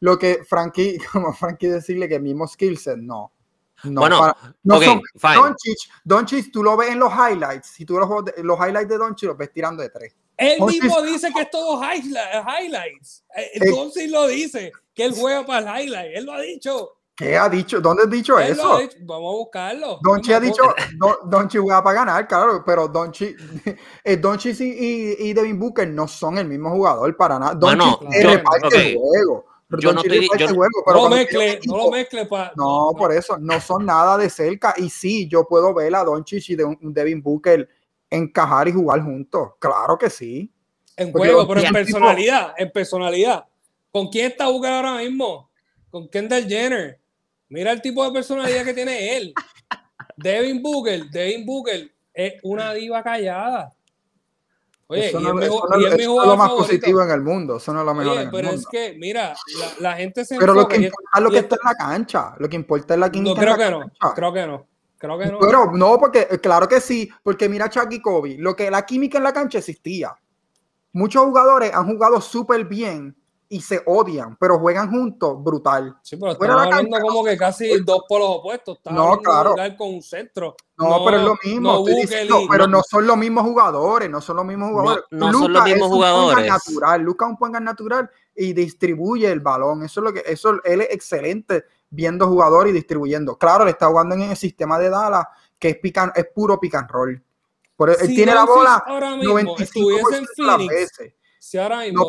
[0.00, 3.32] lo, que Frankie, como Frankie decirle que mismo skill set, no.
[3.84, 8.08] No, bueno, no son, Doncic, Doncic, tú lo ves en los highlights, si tú los,
[8.36, 10.14] los highlights de Doncic los ves tirando de tres.
[10.36, 13.24] Él mismo dice que es todo highlights.
[13.34, 16.16] Eh, eh, Doncic lo dice, que él juega para el highlight.
[16.16, 17.00] Él lo ha dicho.
[17.20, 17.82] ¿Qué ha dicho?
[17.82, 18.80] ¿Dónde ha dicho eso?
[19.02, 19.98] Vamos a buscarlo.
[20.02, 20.62] Donchi ha dicho,
[21.26, 23.36] Donchi juega para ganar, claro, pero Donchi,
[24.04, 27.54] eh, Donchi y, y, Devin Booker no son el mismo jugador para nada.
[27.54, 29.49] Donchi bueno, reparte el juego.
[29.78, 33.12] Yo no, estoy, yo, juego, pero no, lo mezcle, no lo mezcle, pa, no, por
[33.12, 34.74] eso, no son nada de cerca.
[34.76, 37.68] Y sí, yo puedo ver a Donchi y Devin Booker
[38.10, 39.52] encajar y jugar juntos.
[39.60, 40.52] Claro que sí.
[40.96, 43.44] En juego, pero en personalidad, en personalidad.
[43.92, 45.50] ¿Con quién está jugando ahora mismo?
[45.90, 47.00] Con Kendall Jenner.
[47.48, 49.34] Mira el tipo de personalidad que tiene él.
[50.16, 53.72] Devin Booker, Devin Booker es una diva callada.
[54.90, 57.58] Oye, eso no, es, lo más positivo en el mundo.
[57.58, 59.36] Eso no es lo mejor Oye, pero es que, mira,
[59.78, 60.36] la, gente se.
[60.36, 62.34] Pero lo que importa es lo que está en la cancha.
[62.38, 63.30] Lo que importa es la quinta.
[63.30, 63.92] No, creo que no.
[64.16, 64.66] Creo que no.
[64.98, 65.38] Creo que no.
[65.38, 67.08] Pero no, porque claro que sí.
[67.22, 68.36] Porque mira, Chucky y Kobe.
[68.36, 70.12] Lo que la química en la cancha existía.
[70.92, 73.14] Muchos jugadores han jugado súper bien
[73.52, 75.98] y se odian, pero juegan juntos, brutal.
[76.02, 78.78] Sí, pero estamos hablando como que casi dos polos opuestos.
[78.92, 79.56] no, claro.
[79.76, 80.54] Con un centro.
[80.78, 81.84] No, pero es lo mismo.
[82.48, 85.04] pero no, son los mismos jugadores, no son los mismos jugadores.
[85.10, 86.46] No, son los mismos jugadores.
[86.46, 87.02] natural.
[87.02, 89.82] Lucas es un point natural y distribuye el balón.
[89.82, 93.36] Eso es lo que, eso, él es excelente viendo jugadores y distribuyendo.
[93.36, 95.26] Claro, le está jugando en el sistema de Dallas,
[95.58, 97.20] que es, pican, es puro pick and roll.
[97.74, 101.14] Por, él tiene la bola 95% de las veces
[101.92, 102.04] no,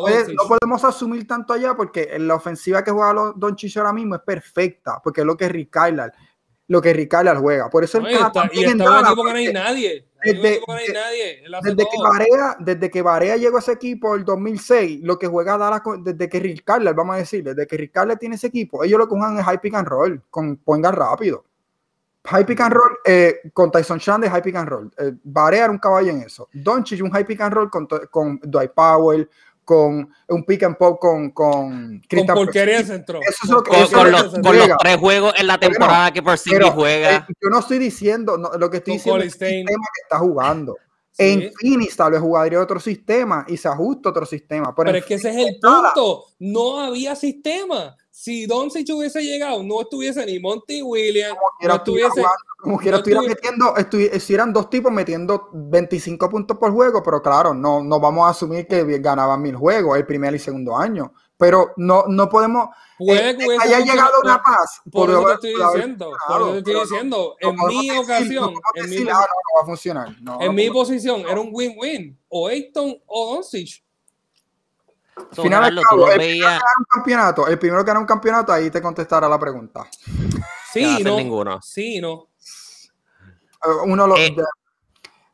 [0.46, 5.00] podemos asumir tanto allá porque la ofensiva que juega Don Chicho ahora mismo es perfecta,
[5.02, 5.74] porque es lo que Rick
[6.68, 7.68] lo que Rick juega.
[7.68, 10.06] Por eso no, está, y está no hay nadie.
[10.24, 10.60] Desde,
[11.62, 15.58] desde, que Barea, desde que Barea llegó a ese equipo el 2006, lo que juega
[15.58, 16.64] Dallas desde que Rick
[16.94, 19.60] vamos a decir, desde que Rick tiene ese equipo, ellos lo que juegan es high
[19.60, 21.44] pick and roll, con ponga rápido.
[22.24, 24.90] High pick and roll eh, con Tyson Chan de high pick and roll.
[24.96, 25.12] Eh,
[25.68, 26.48] un caballo en eso.
[26.52, 29.28] Doncic un high pick and roll con, con Dwight Powell,
[29.64, 33.20] con un pick and pop con con Con porquería centro.
[33.22, 36.22] Eso es lo que, con, con, los, con los, tres juegos en la temporada que
[36.22, 37.16] por sí juega.
[37.16, 40.18] Eh, yo no estoy diciendo, no, lo que estoy diciendo es el sistema que está
[40.18, 40.76] jugando.
[41.10, 41.24] Sí.
[41.24, 44.74] En Phoenix tal vez jugaría otro sistema y se ajusta otro sistema.
[44.74, 46.24] Pero, pero es que ese es el punto.
[46.38, 52.22] No había sistema si Doncic hubiese llegado, no estuviese ni Monty Williams, no estuviese.
[52.58, 53.74] como quiera estuviera metiendo,
[54.20, 58.30] si eran dos tipos metiendo 25 puntos por juego, pero claro, no, no vamos a
[58.30, 61.14] asumir que ganaban mil juegos el primer y segundo año.
[61.38, 62.68] Pero no, no podemos.
[62.98, 64.82] Puede eh, que haya llegado una paz.
[64.92, 66.12] Por, eso te estoy diciendo.
[66.28, 67.36] por eso te estoy diciendo.
[67.40, 68.54] en mi ocasión.
[69.94, 72.16] no, no, en mi posición era un win-win.
[72.28, 73.82] O Ayton o Doncic
[75.32, 78.80] final, el primero que gana un campeonato, el primero que gana un campeonato, ahí te
[78.80, 79.86] contestará la pregunta.
[80.72, 81.16] Sí, no.
[81.16, 81.60] Ninguno.
[81.62, 82.28] Sí, no.
[83.84, 84.16] Uno lo.
[84.16, 84.34] Eh,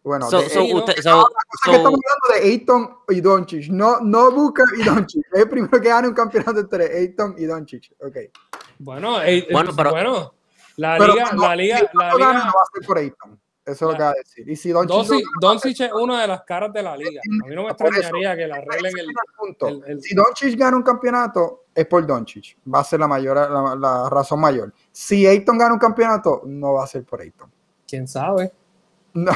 [0.02, 1.28] bueno, so, de, so, usted, so,
[1.64, 5.26] que estamos hablando de Ayton y Doncic, no, no Booker y Doncic.
[5.32, 7.92] Es el primero que gana un campeonato entre Ayton y Doncic.
[8.00, 8.30] Okay.
[8.78, 10.34] Bueno, eh, bueno, pero, bueno,
[10.76, 13.40] la liga, la liga, la liga, no va a ser por Ayton.
[13.68, 14.48] Eso es lo que va a decir.
[14.48, 17.20] Y si Doncic, es una de las caras de la liga.
[17.44, 19.06] A mí no me extrañaría que la arreglen el,
[19.68, 22.56] el, el, Si Doncic gana un campeonato, es por Doncic.
[22.72, 23.36] Va a ser la mayor,
[23.78, 24.72] la, razón mayor.
[24.90, 27.50] Si Ayton gana un campeonato, no va a ser por Ayton.
[27.86, 28.52] ¿Quién sabe?
[29.14, 29.32] No,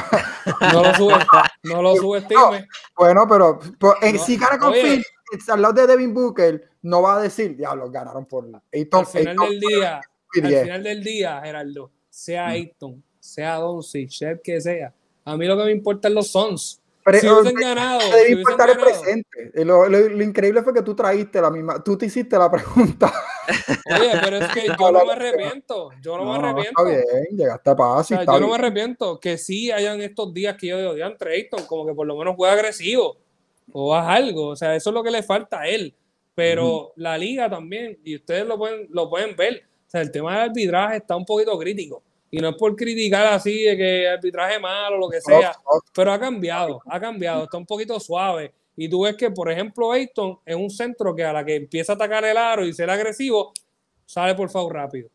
[0.81, 1.15] lo, sube,
[1.63, 2.67] no lo subestime.
[2.95, 3.59] bueno, pero
[4.01, 5.03] eh, si gana con Phil,
[5.49, 8.99] al lado de Devin Booker, no va a decir, diablo, ganaron por Ayton.
[9.01, 12.51] Al final del día, al final del día, Gerardo, sea mm.
[12.51, 14.93] Ayton sea Doncic, sea que sea.
[15.23, 16.81] A mí lo que me importa es los Sons.
[17.05, 17.99] Pero, si hubiesen ganado.
[17.99, 19.51] Debe si importar el presente.
[19.65, 21.83] Lo, lo, increíble fue que tú traíste la misma.
[21.83, 23.11] Tú te hiciste la pregunta.
[23.97, 25.89] Oye, pero es que yo no me arrepiento.
[26.01, 26.85] Yo no, me arrepiento.
[26.85, 27.99] Está bien, llegaste a paz.
[27.99, 29.19] O sea, yo no me arrepiento.
[29.19, 32.53] Que sí hayan estos días que yo odian Trayton, como que por lo menos juega
[32.53, 33.17] agresivo
[33.71, 34.49] o haz algo.
[34.49, 35.95] O sea, eso es lo que le falta a él.
[36.35, 39.63] Pero la liga también, y ustedes lo pueden, lo pueden ver.
[39.87, 42.01] O sea, el tema del arbitraje está un poquito crítico
[42.33, 45.55] Y no es por criticar así de que arbitraje malo o lo que sea,
[45.93, 48.51] pero ha cambiado, ha cambiado, está un poquito suave.
[48.75, 51.91] Y tú ves que, por ejemplo, Ayton es un centro que a la que empieza
[51.91, 53.53] a atacar el aro y ser agresivo,
[54.07, 55.09] sale por favor rápido.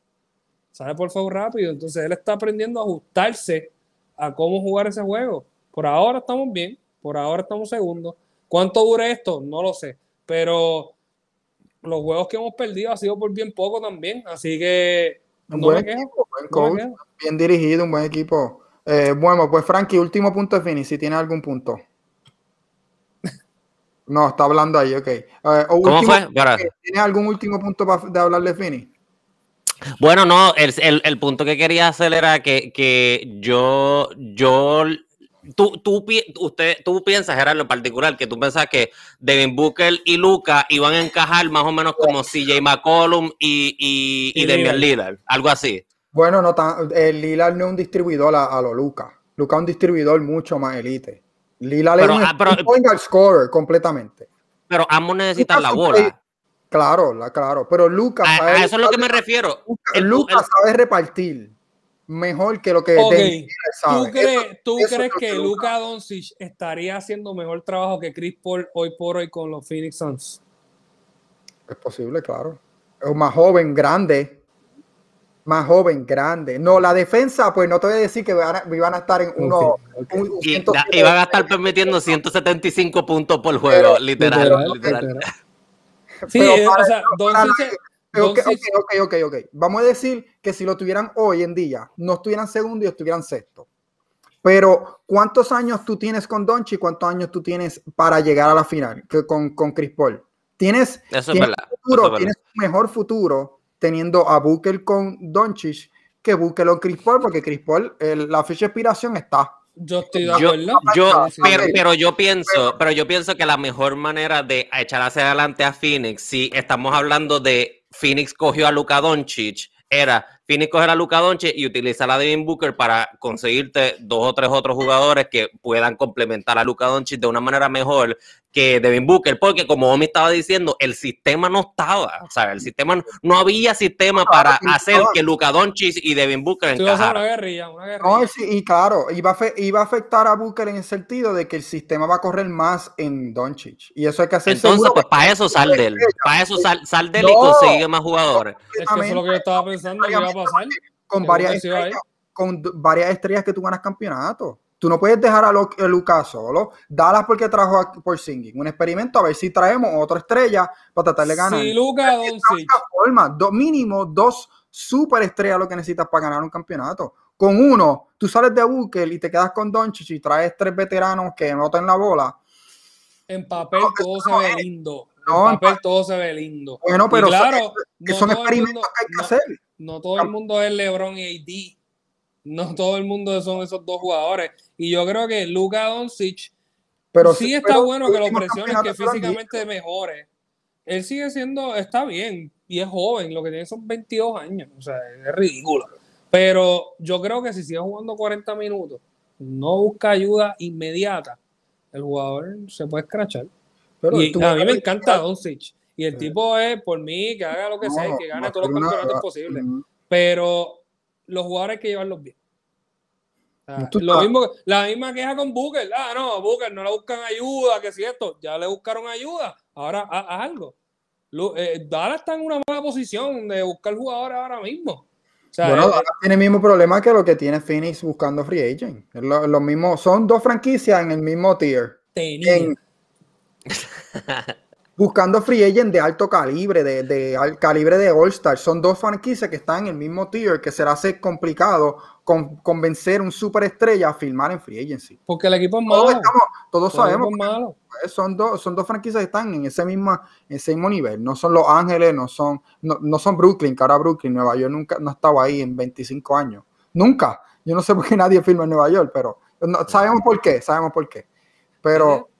[0.70, 1.72] Sale por favor rápido.
[1.72, 3.72] Entonces él está aprendiendo a ajustarse
[4.16, 5.44] a cómo jugar ese juego.
[5.72, 8.14] Por ahora estamos bien, por ahora estamos segundos.
[8.46, 9.40] ¿Cuánto dure esto?
[9.40, 9.98] No lo sé.
[10.24, 10.92] Pero
[11.82, 14.22] los juegos que hemos perdido ha sido por bien poco también.
[14.24, 16.82] Así que un buen equipo, buen coach,
[17.20, 18.62] bien dirigido, un buen equipo.
[18.84, 21.78] Eh, bueno, pues Frankie, último punto de Fini, si tiene algún punto.
[24.06, 25.06] No, está hablando ahí, ok.
[25.06, 25.26] Eh,
[25.68, 26.28] ¿Cómo fue?
[26.80, 28.92] ¿Tienes algún último punto para de hablar de Fini?
[30.00, 34.84] Bueno, no, el, punto que quería hacer era que, que yo, yo
[35.58, 36.06] tú, tú,
[36.38, 40.94] usted, tú piensas, Gerardo, en particular, que tú pensas que Devin Booker y Luca iban
[40.94, 45.84] a encajar más o menos como CJ McCollum y, y, y Damian Lillard, algo así.
[46.12, 49.12] Bueno, no tan, el Lillard no es un distribuidor a, a lo Luca.
[49.34, 51.24] Luca es un distribuidor mucho más elite.
[51.58, 54.28] Lillard es un, ah, point scorer completamente.
[54.68, 56.22] Pero ambos necesitan la bola.
[56.68, 57.66] Claro, la, claro.
[57.68, 58.22] Pero Luca.
[58.24, 59.64] A, eso es lo que me refiero.
[59.96, 61.57] Luca, sabe repartir
[62.08, 63.46] mejor que lo que okay.
[63.82, 68.94] ¿Tú, crees, ¿tú crees que, Luca Doncic estaría haciendo mejor trabajo que Chris Paul hoy
[68.98, 70.42] por hoy con los Phoenix Suns?
[71.68, 72.58] Es posible, claro.
[73.00, 74.42] Es más joven, grande.
[75.44, 76.58] Más joven, grande.
[76.58, 79.76] No, la defensa, pues no te voy a decir que iban a, estar en uno.
[80.92, 84.72] iban a estar permitiendo 175 puntos por juego, literal.
[84.72, 85.20] literal.
[86.26, 87.78] Sí, o sea, Doncic
[88.16, 88.38] Ok,
[88.74, 89.34] ok, ok, ok.
[89.52, 93.22] Vamos a decir que si lo tuvieran hoy en día, no estuvieran segundo y estuvieran
[93.22, 93.68] sexto.
[94.40, 96.76] Pero, ¿cuántos años tú tienes con Donchi?
[96.76, 100.22] ¿Cuántos años tú tienes para llegar a la final con, con Chris Paul?
[100.56, 101.02] Tienes,
[101.82, 105.90] futuro, tienes un mejor futuro teniendo a Booker con Doncic
[106.22, 109.54] que Booker con Chris Paul, porque Chris Paul, la fecha de expiración está.
[109.74, 110.80] Yo estoy de acuerdo.
[110.94, 115.26] Yo, pero, pero, yo pienso, pero yo pienso que la mejor manera de echar hacia
[115.26, 120.88] adelante a Phoenix, si estamos hablando de Phoenix cogió a Luka Doncic era Phoenix coger
[120.88, 125.28] a Luka Doncic y utilizar a Devin Booker para conseguirte dos o tres otros jugadores
[125.30, 128.16] que puedan complementar a Luka Doncic de una manera mejor
[128.50, 132.62] que Devin Booker, porque como Omi estaba diciendo, el sistema no estaba, o sea, el
[132.62, 137.22] sistema no había sistema para hacer que Luka Doncic y Devin Booker encajaran.
[137.22, 138.18] Una guerrilla, una guerrilla.
[138.20, 141.46] No, sí, y claro, iba a, iba a afectar a Booker en el sentido de
[141.46, 144.54] que el sistema va a correr más en Doncic, y eso hay que hacer.
[144.54, 147.86] Entonces, pues para eso sal de él, para eso sal, sal de él y consigue
[147.86, 148.56] más jugadores.
[148.72, 150.66] Es que eso es lo que yo estaba pensando que iba a pasar.
[151.06, 152.00] Con varias, estrellas,
[152.32, 154.60] con varias estrellas que tú ganas campeonato.
[154.78, 156.70] Tú no puedes dejar a, Lucas solo.
[156.88, 158.60] Dalas porque trajo a, por Singing.
[158.60, 161.60] Un experimento a ver si traemos otra estrella para tratar de ganar.
[161.60, 162.16] Sí, Lucas
[162.90, 167.14] forma, do, mínimo dos super estrellas lo que necesitas para ganar un campeonato.
[167.36, 171.32] Con uno, tú sales de Booker y te quedas con Doncic y traes tres veteranos
[171.36, 172.36] que noten la bola.
[173.26, 175.08] En papel todo se ve lindo.
[175.26, 176.78] en papel todo se ve lindo.
[176.86, 177.72] Bueno, pero claro,
[178.04, 179.60] que son experimentos que hay que hacer.
[179.78, 181.78] No todo el mundo es LeBron y AD
[182.48, 184.50] no todo el mundo son esos dos jugadores.
[184.76, 186.52] Y yo creo que Luka Doncic
[187.12, 190.28] pero, sí está bueno que lo presionen, que físicamente mejore.
[190.84, 194.82] Él sigue siendo, está bien y es joven, lo que tiene son 22 años, o
[194.82, 195.86] sea, es ridículo.
[196.30, 199.00] Pero yo creo que si sigue jugando 40 minutos,
[199.38, 201.38] no busca ayuda inmediata,
[201.92, 203.46] el jugador se puede escrachar.
[204.00, 205.74] Pero y a mí me encanta Doncic.
[205.98, 208.80] Y el tipo es, por mí, que haga lo que sea que gane todos los
[208.80, 209.64] campeonatos posibles.
[210.06, 210.84] Pero
[211.26, 212.36] los jugadores hay que llevarlos bien.
[213.94, 215.90] lo mismo, la misma queja con Booker.
[215.92, 219.56] Ah, no, Booker no le buscan ayuda, que si esto, ya le buscaron ayuda.
[219.74, 220.76] Ahora haz algo.
[221.56, 225.08] Eh, Dallas está en una mala posición de buscar jugadores ahora mismo.
[225.56, 229.04] bueno, eh, Dallas tiene el mismo problema que lo que tiene Phoenix buscando free agent.
[229.14, 231.98] Lo, mismo, son dos franquicias en el mismo tier.
[234.98, 238.58] buscando free agent de alto calibre, de, de, calibre de All-Star.
[238.58, 243.22] Son dos franquicias que están en el mismo tier, que será ser complicado con, convencer
[243.22, 245.16] un superestrella a firmar en free agency.
[245.24, 246.20] Porque el equipo es malo.
[246.72, 247.28] Todos, sabemos.
[248.02, 251.22] Que son, dos, son dos franquicias que están en ese, mismo, ese mismo nivel.
[251.22, 254.96] No son Los Ángeles, no son, no, son Brooklyn, que ahora Brooklyn, Nueva York nunca
[254.98, 256.64] no estaba ahí en 25 años.
[256.92, 257.40] Nunca.
[257.64, 259.38] Yo no sé por qué nadie firma en Nueva York, pero
[259.86, 261.28] sabemos por qué, sabemos por qué.
[261.80, 262.30] Pero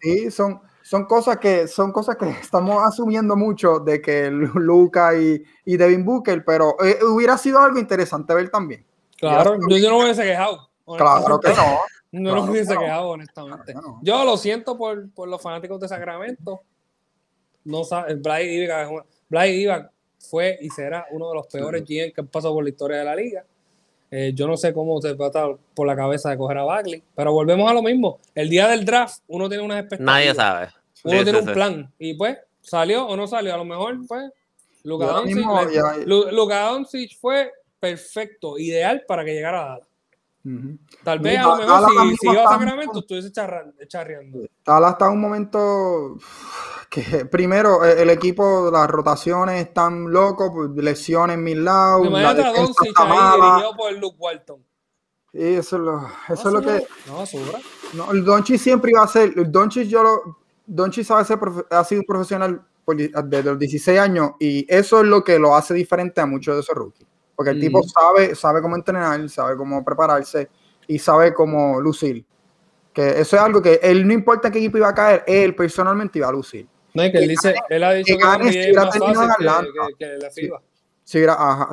[0.00, 5.42] sí, son, son cosas que son cosas que estamos asumiendo mucho de que Luca y,
[5.66, 8.86] y Devin Booker, pero eh, hubiera sido algo interesante ver también.
[9.18, 10.70] Claro, yo, no me hubiese quejado.
[10.96, 11.78] Claro que no.
[12.10, 13.74] No claro me hubiese quejado, honestamente.
[14.00, 16.62] Yo lo siento por, por, los fanáticos de Sacramento.
[17.64, 22.54] No sabe, Bryce Diva, fue y será uno de los peores GM que han pasado
[22.54, 23.44] por la historia de la liga.
[24.10, 27.30] Eh, yo no sé cómo se estar por la cabeza de coger a Bagley, pero
[27.30, 28.20] volvemos a lo mismo.
[28.34, 30.14] El día del draft, uno tiene unas expectativas.
[30.14, 30.77] Nadie sabe.
[31.04, 31.94] Uno tiene un plan.
[31.98, 33.54] Y pues, salió o no salió.
[33.54, 34.30] A lo mejor, pues,
[34.84, 39.88] Luka Doncic, fue perfecto, ideal para que llegara a Dallas.
[41.04, 43.30] Tal vez a lo mejor si, si iba a Sacramento estuviese
[43.86, 44.40] charreando.
[44.64, 46.16] Dallas está en un momento
[46.88, 52.06] que primero eh, el equipo, las rotaciones están locos, pues, lesiones en mil lados.
[52.06, 54.64] Imagínate a Doncic ahí dirigido por Luke Walton.
[55.34, 56.86] Y eso es lo, eso es lo que.
[57.06, 57.58] No, sobra.
[57.92, 59.34] No, el Doncic siempre iba a ser.
[59.36, 60.38] El Doncic, yo lo.
[60.68, 61.38] Doncic sabe ser,
[61.70, 65.74] ha sido un profesional desde los 16 años y eso es lo que lo hace
[65.74, 67.06] diferente a muchos de esos rookies.
[67.34, 70.48] Porque el tipo sabe, sabe cómo entrenar, sabe cómo prepararse
[70.86, 72.24] y sabe cómo lucir.
[72.92, 76.18] Que eso es algo que él no importa qué equipo iba a caer, él personalmente
[76.18, 76.66] iba a lucir.
[76.94, 79.70] No, que él, dice, él ha dicho que, que, si hubiera terminado en Atlanta.
[81.04, 81.68] Si, hubiera,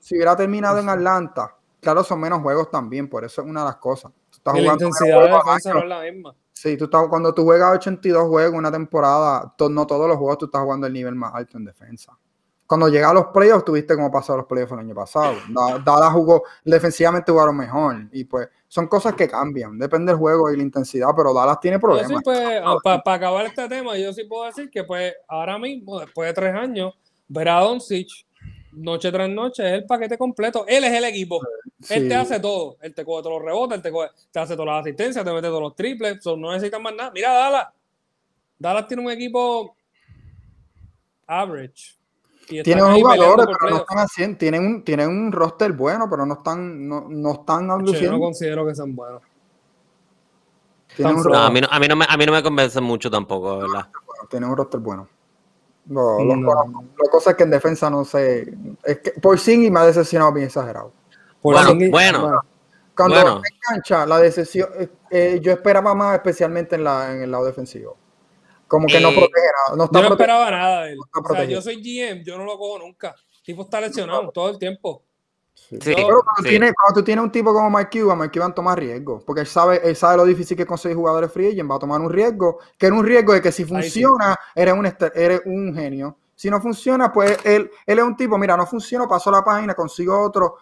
[0.00, 3.66] si hubiera terminado en Atlanta, claro, son menos juegos también, por eso es una de
[3.66, 4.12] las cosas.
[4.44, 6.34] la intensidad de defensa no es la misma.
[6.52, 10.38] Sí, tú estás, cuando tú juegas 82 juegos en una temporada, no todos los juegos
[10.38, 12.12] tú estás jugando el nivel más alto en defensa.
[12.66, 15.34] Cuando llega a los playoffs, tuviste cómo pasó los playoffs el año pasado.
[15.84, 18.08] Dada jugó, defensivamente jugaron mejor.
[18.12, 19.76] Y pues son cosas que cambian.
[19.76, 22.10] Depende del juego y la intensidad, pero Dallas tiene problemas.
[22.10, 26.28] Sí, pues, para acabar este tema, yo sí puedo decir que pues ahora mismo, después
[26.28, 26.94] de tres años,
[27.26, 28.08] ver a Doncic
[28.72, 30.64] noche tras noche, es el paquete completo.
[30.66, 31.40] Él es el equipo.
[31.88, 32.76] Él te hace todo.
[32.80, 33.92] Él te coge todos los rebotes, él te,
[34.30, 36.24] te hace todas las asistencias, te mete todos los triples.
[36.24, 37.10] no necesitas más nada.
[37.12, 37.68] Mira, Dallas.
[38.58, 39.74] Dallas tiene un equipo
[41.26, 41.98] average.
[42.46, 44.38] Tienen jugadores, pero no están haciendo.
[44.38, 48.66] Tienen un, tienen un roster bueno, pero no están, no, no están Yo no considero
[48.66, 49.22] que sean buenos.
[50.98, 53.58] No, a, mí no, a, mí no me, a mí no me convence mucho tampoco,
[53.58, 53.88] ¿verdad?
[54.28, 55.08] Tienen un roster bueno.
[55.90, 58.54] No, La cosa es que en defensa no sé.
[58.84, 60.92] Es que por y me ha decepcionado bien exagerado.
[61.42, 62.40] bueno, bueno,
[62.96, 67.30] Cuando me engancha, la decepción, eh, eh, yo esperaba más, especialmente en, la, en el
[67.32, 67.96] lado defensivo.
[68.68, 69.76] Como que no eh, protege nada.
[69.76, 70.98] No yo no esperaba nada de él.
[71.12, 73.16] o sea, yo soy GM, yo no lo cojo nunca.
[73.38, 75.02] El tipo está lesionado todo el tiempo.
[75.54, 75.78] Sí.
[75.84, 79.22] Pero cuando, Tienes, cuando, tú tienes un tipo como Mike Cuban, Mike Cuban toma riesgo,
[79.24, 81.78] porque él sabe, él sabe lo difícil que es conseguir jugadores free agent, va a
[81.78, 85.72] tomar un riesgo, que es un riesgo de que si funciona, eres, un, eres un
[85.74, 86.16] genio.
[86.34, 89.74] Si no funciona, pues él, él es un tipo, mira, no funciona, paso la página,
[89.74, 90.56] consigo otro,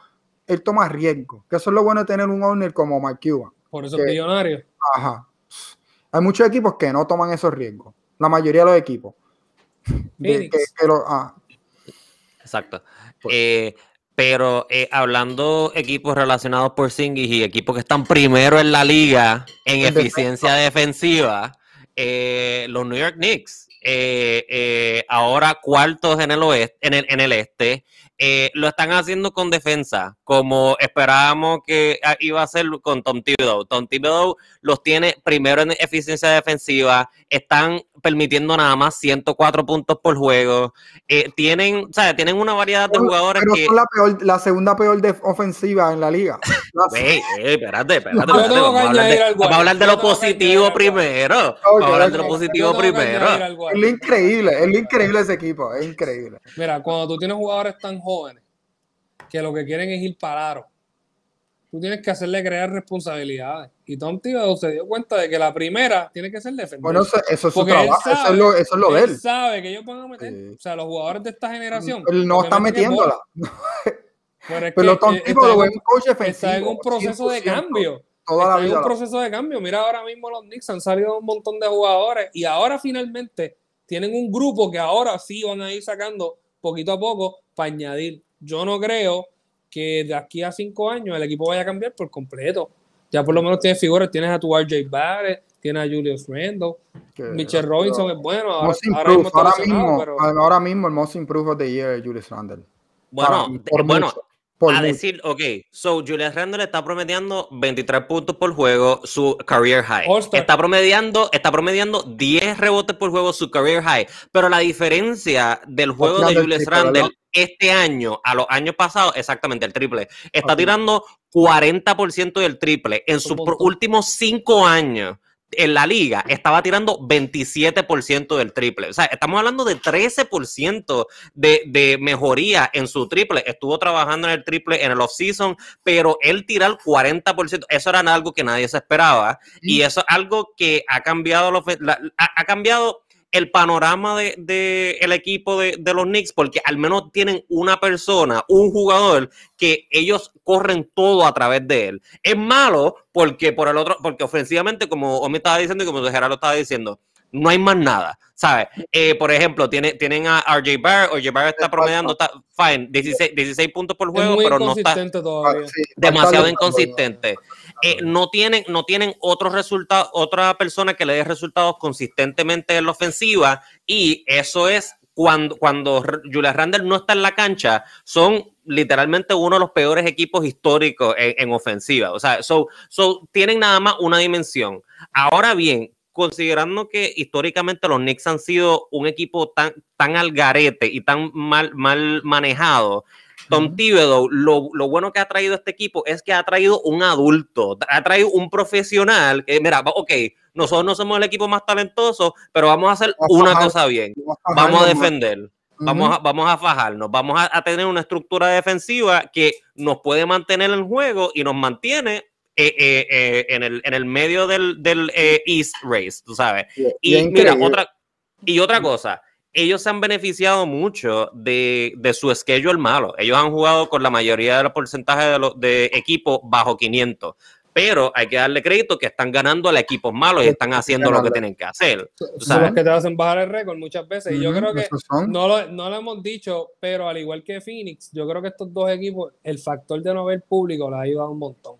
[0.47, 3.53] él toma riesgo, que eso es lo bueno de tener un owner como Mike Cuban.
[3.71, 4.63] Por eso es millonario.
[4.95, 5.27] Ajá.
[6.13, 9.15] Hay muchos equipos que no toman esos riesgos, la mayoría de los equipos.
[11.07, 11.35] Ah.
[12.41, 12.83] Exacto.
[13.21, 13.35] Pues.
[13.37, 13.75] Eh,
[14.19, 19.47] pero eh, hablando equipos relacionados por Singis y equipos que están primero en la liga
[19.65, 21.57] en eficiencia defensiva,
[21.95, 27.31] eh, los New York Knicks, eh, ahora cuartos en el oeste, en el, en el
[27.31, 27.85] este,
[28.55, 33.65] lo están haciendo con defensa, como esperábamos que ah, iba a ser con Tom Thibodeau.
[33.65, 40.17] Tom Thibodeau los tiene primero en eficiencia defensiva, están permitiendo nada más 104 puntos por
[40.17, 40.73] juego.
[41.07, 42.17] Eh, tienen, ¿sabes?
[42.17, 46.01] Tienen una variedad de jugadores pero Son la, peor, la segunda peor de ofensiva en
[46.01, 46.39] la liga.
[46.95, 48.25] Hey, espérate, espérate.
[48.27, 48.51] vamos,
[49.51, 51.57] a hablar de, lo positivo primero.
[51.65, 53.27] vamos a hablar de lo positivo primero.
[53.73, 56.39] Es lo increíble, es lo increíble ese equipo, es increíble.
[56.57, 58.08] Mira, cuando tú tienes jugadores tan jóvenes
[59.31, 60.67] que lo que quieren es ir parado
[61.71, 63.71] tú tienes que hacerle crear responsabilidades.
[63.85, 66.81] Y Tom Thibodeau se dio cuenta de que la primera tiene que ser defender.
[66.81, 69.11] Bueno, eso, es su trabajo, eso, es lo, eso es lo de él.
[69.11, 72.05] Él sabe que ellos van a meter, o sea, los jugadores de esta generación.
[72.09, 73.19] Él no está metiéndola.
[74.49, 76.53] Pero, es Pero Tom Thibodeau es un coach defensivo.
[76.53, 78.03] Está en un proceso de cambio.
[78.27, 79.61] Toda está en un proceso de cambio.
[79.61, 84.15] Mira, ahora mismo los Knicks han salido un montón de jugadores y ahora finalmente tienen
[84.15, 88.23] un grupo que ahora sí van a ir sacando poquito a poco para añadir.
[88.41, 89.27] Yo no creo
[89.71, 92.71] que de aquí a cinco años el equipo vaya a cambiar por completo.
[93.11, 96.75] Ya por lo menos tienes figuras, tienes a tu RJ Barrett, tienes a Julius Randle,
[97.33, 98.53] Mitchell Robinson es bueno.
[98.53, 100.05] Ahora, mismo,
[100.39, 102.65] ahora, mismo, el most improved of the year es Julius Randle.
[103.11, 104.13] Bueno, bueno
[104.61, 105.41] a decir, ok,
[105.71, 110.07] so Julius Randle está promediando 23 puntos por juego, su career high.
[110.33, 114.09] Está promediando, está promediando 10 rebotes por juego, su career high.
[114.33, 119.65] Pero la diferencia del juego de Julius Randle este año a los años pasados, exactamente
[119.65, 120.09] el triple.
[120.33, 123.05] Está tirando 40% del triple.
[123.07, 125.19] En sus últimos 5 años
[125.53, 128.89] en la liga estaba tirando 27% del triple.
[128.89, 133.43] O sea, estamos hablando de 13% de, de mejoría en su triple.
[133.47, 138.33] Estuvo trabajando en el triple en el off-season, pero él tirar 40%, eso era algo
[138.33, 139.39] que nadie se esperaba.
[139.61, 141.65] Y eso es algo que ha cambiado,
[142.17, 147.13] ha cambiado el panorama del de, el equipo de, de, los Knicks, porque al menos
[147.13, 152.03] tienen una persona, un jugador que ellos corren todo a través de él.
[152.23, 156.35] Es malo porque por el otro, porque ofensivamente, como Omi estaba diciendo y como Gerardo
[156.35, 157.01] estaba diciendo,
[157.31, 158.69] no hay más nada, ¿sabes?
[158.93, 163.35] Eh, por ejemplo, tiene, tienen a RJ Barrett, RJ Barrett está promediando, está, fine, 16,
[163.35, 165.67] 16 puntos por juego, pero no está todavía.
[165.97, 167.37] demasiado inconsistente.
[167.83, 172.85] Eh, no, tienen, no tienen otro resultado, otra persona que le dé resultados consistentemente en
[172.87, 178.53] la ofensiva y eso es cuando, cuando Julius Randle no está en la cancha, son
[178.65, 182.13] literalmente uno de los peores equipos históricos en, en ofensiva.
[182.13, 184.81] O sea, so, so, tienen nada más una dimensión.
[185.13, 190.87] Ahora bien, considerando que históricamente los Knicks han sido un equipo tan, tan al garete
[190.87, 193.05] y tan mal, mal manejado,
[193.49, 197.03] Tom Thibodeau, lo, lo, bueno que ha traído este equipo es que ha traído un
[197.03, 200.13] adulto, ha traído un profesional que, mira, ok,
[200.55, 204.15] nosotros no somos el equipo más talentoso, pero vamos a hacer una cosa bien,
[204.55, 205.51] vamos a defender.
[205.81, 210.27] Vamos, a, vamos a fajarnos, vamos a, a, tener una estructura defensiva que nos puede
[210.27, 212.25] mantener en juego y nos mantiene
[212.61, 216.67] eh, eh, eh, en, el, en el medio del, del East Race, tú sabes.
[217.01, 217.89] Y, mira, otra,
[218.45, 219.23] y otra cosa,
[219.53, 223.15] ellos se han beneficiado mucho de, de su schedule malo.
[223.19, 227.35] Ellos han jugado con la mayoría de los porcentajes de, los, de equipos bajo 500
[227.79, 231.23] pero hay que darle crédito que están ganando a equipos malos y están haciendo lo
[231.23, 232.11] que tienen que hacer.
[232.39, 234.35] Son los que te hacen bajar el récord muchas veces.
[234.35, 234.89] Y yo creo que
[235.29, 238.75] no lo, no lo hemos dicho, pero al igual que Phoenix, yo creo que estos
[238.75, 241.77] dos equipos, el factor de no ver público les ha ayudado un montón.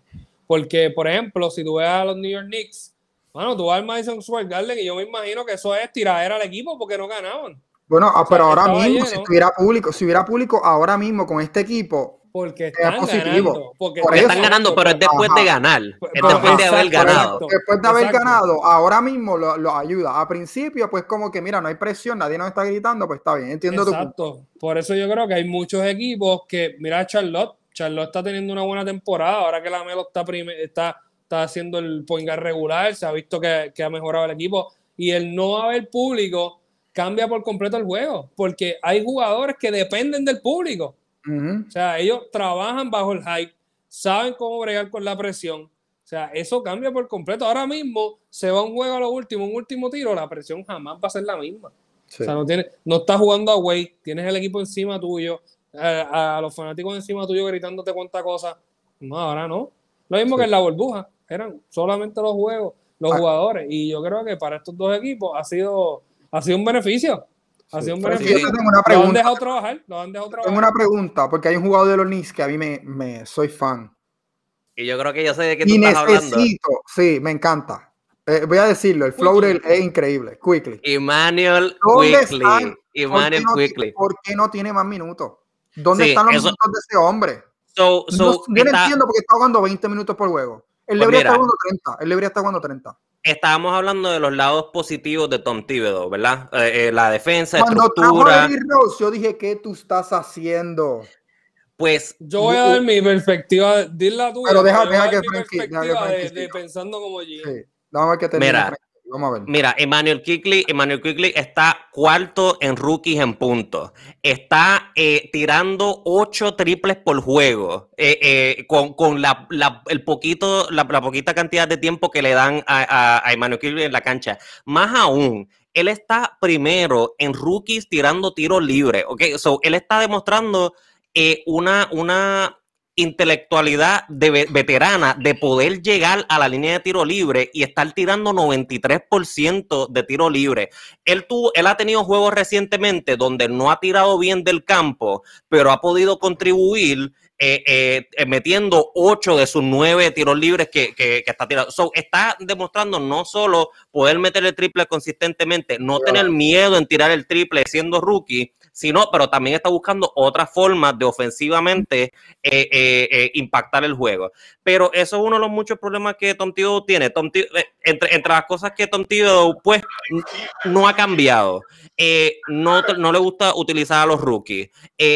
[0.47, 2.95] Porque, por ejemplo, si tú ves a los New York Knicks,
[3.33, 6.35] bueno, tú vas al Madison Square Garden y yo me imagino que eso es tiradera
[6.35, 7.61] al equipo porque no ganaban.
[7.87, 11.61] Bueno, ah, pero ahora mismo, si tuviera público, si hubiera público ahora mismo con este
[11.61, 13.73] equipo, porque están ganando.
[13.77, 15.81] Porque, están ganando, pero es después de ganar.
[15.81, 17.39] Es después de haber ganado.
[17.49, 20.21] Después de haber ganado, ahora mismo lo, ayuda.
[20.21, 23.35] A principio, pues como que mira, no hay presión, nadie nos está gritando, pues está
[23.35, 24.45] bien, entiendo Exacto.
[24.59, 28.63] Por eso yo creo que hay muchos equipos que, mira Charlotte, Charlotte está teniendo una
[28.63, 29.39] buena temporada.
[29.39, 30.25] Ahora que la Melo está,
[30.61, 34.73] está, está haciendo el point regular, se ha visto que, que, ha mejorado el equipo.
[34.97, 36.59] Y el no haber público
[36.91, 40.95] cambia por completo el juego, porque hay jugadores que dependen del público.
[41.27, 43.53] O sea, ellos trabajan bajo el hype,
[43.87, 45.61] saben cómo bregar con la presión.
[45.63, 47.45] O sea, eso cambia por completo.
[47.45, 50.97] Ahora mismo se va un juego a lo último, un último tiro, la presión jamás
[50.97, 51.69] va a ser la misma.
[51.69, 51.71] O
[52.07, 55.39] sea, no, tiene, no estás jugando a away, tienes el equipo encima tuyo,
[55.77, 58.57] a, los fanáticos encima tuyo gritándote cuánta cosa.
[58.99, 59.69] No, ahora no.
[60.07, 61.07] Lo mismo que en la burbuja.
[61.29, 63.17] Eran solamente los juegos, los ah.
[63.17, 63.67] jugadores.
[63.69, 67.25] Y yo creo que para estos dos equipos ha sido, ha sido un beneficio.
[67.71, 68.35] Ha sido un beneficio.
[68.51, 68.93] tengo una pregunta.
[68.93, 69.83] Lo han dejado trabajar.
[69.87, 70.49] Lo han dejado trabajar.
[70.49, 73.25] Tengo una pregunta, porque hay un jugador de los Knicks que a mí me, me
[73.25, 73.95] soy fan.
[74.75, 76.37] Y yo creo que yo sé de qué tú estás hablando.
[76.87, 77.93] Sí, me encanta.
[78.25, 80.39] Eh, voy a decirlo, el flow es increíble.
[80.41, 80.79] Quickly.
[80.83, 82.45] Emmanuel Quickly.
[82.93, 83.91] Emmanuel Quickly.
[83.91, 85.33] ¿Por qué no tiene más minutos?
[85.75, 87.43] ¿Dónde están los minutos de ese hombre?
[87.75, 90.63] yo no entiendo porque está jugando 20 minutos por juego.
[90.89, 91.97] Él pues debería estar jugando 30.
[92.01, 92.97] Él debería estar jugando 30.
[93.21, 96.49] Estábamos hablando de los lados positivos de Tom Thibodeau, ¿verdad?
[96.51, 98.47] Eh, eh, la defensa, Cuando estructura.
[98.67, 101.03] Rose, yo dije, ¿qué tú estás haciendo?
[101.77, 104.43] Pues yo voy a dar mi perspectiva, dile tú.
[104.47, 107.41] Pero deja, deja que Frankie, de, de, pensando como G.
[107.43, 108.75] Sí, vamos a ver qué te Mira,
[109.11, 109.43] Vamos a ver.
[109.47, 111.01] Mira, Emmanuel Quickly, Emmanuel
[111.35, 113.91] está cuarto en rookies en puntos.
[114.21, 117.89] Está eh, tirando ocho triples por juego.
[117.97, 119.47] Eh, eh, con, la,
[119.87, 124.01] el poquito, la, poquita cantidad de tiempo que le dan a, Emmanuel Quickly en la
[124.01, 124.37] cancha.
[124.65, 129.05] Más aún, él está primero en rookies tirando tiros libres.
[129.63, 130.73] Él está demostrando
[131.47, 132.58] una, una
[133.01, 138.33] intelectualidad de veterana de poder llegar a la línea de tiro libre y estar tirando
[138.33, 140.69] 93% de tiro libre.
[141.05, 145.71] Él, tuvo, él ha tenido juegos recientemente donde no ha tirado bien del campo, pero
[145.71, 151.47] ha podido contribuir eh, eh, metiendo 8 de sus 9 tiros libres que, que, está
[151.47, 151.71] tirando.
[151.93, 157.25] está demostrando no solo poder meter el triple consistentemente, no tener miedo en tirar el
[157.27, 163.31] triple siendo rookie, sino, pero también está buscando otras formas de ofensivamente eh, eh, eh,
[163.33, 164.31] impactar el juego.
[164.63, 166.53] Pero eso es uno de los muchos problemas que Tom
[166.87, 167.11] tiene.
[167.13, 167.49] Entre,
[167.83, 169.05] entre las cosas que Tom
[169.61, 169.81] pues,
[170.63, 171.61] no ha cambiado.
[172.47, 174.69] no, no le gusta utilizar a los rookies.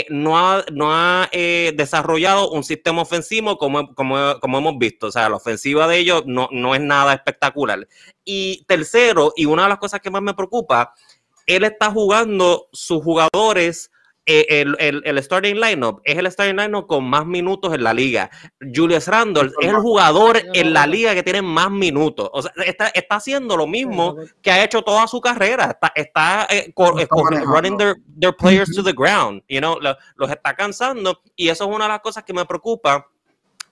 [0.09, 5.07] no ha, no ha desarrollado un sistema ofensivo como, como, como, hemos visto.
[5.07, 7.87] O sea, la ofensiva de ellos no, no es nada espectacular.
[8.25, 10.93] Y tercero, y una de las cosas que más me preocupa,
[11.47, 13.91] él está jugando sus jugadores
[14.25, 17.93] eh, el, el, el, starting lineup es el starting lineup con más minutos en la
[17.93, 18.29] liga.
[18.73, 22.29] Julius Randle es el jugador en la liga que tiene más minutos.
[22.31, 25.71] O sea, está, está haciendo lo mismo que ha hecho toda su carrera.
[25.71, 26.71] Está, está, eh,
[27.45, 29.43] running their, their, players to the ground.
[29.49, 29.77] You know,
[30.15, 33.05] los está cansando y eso es una de las cosas que me preocupa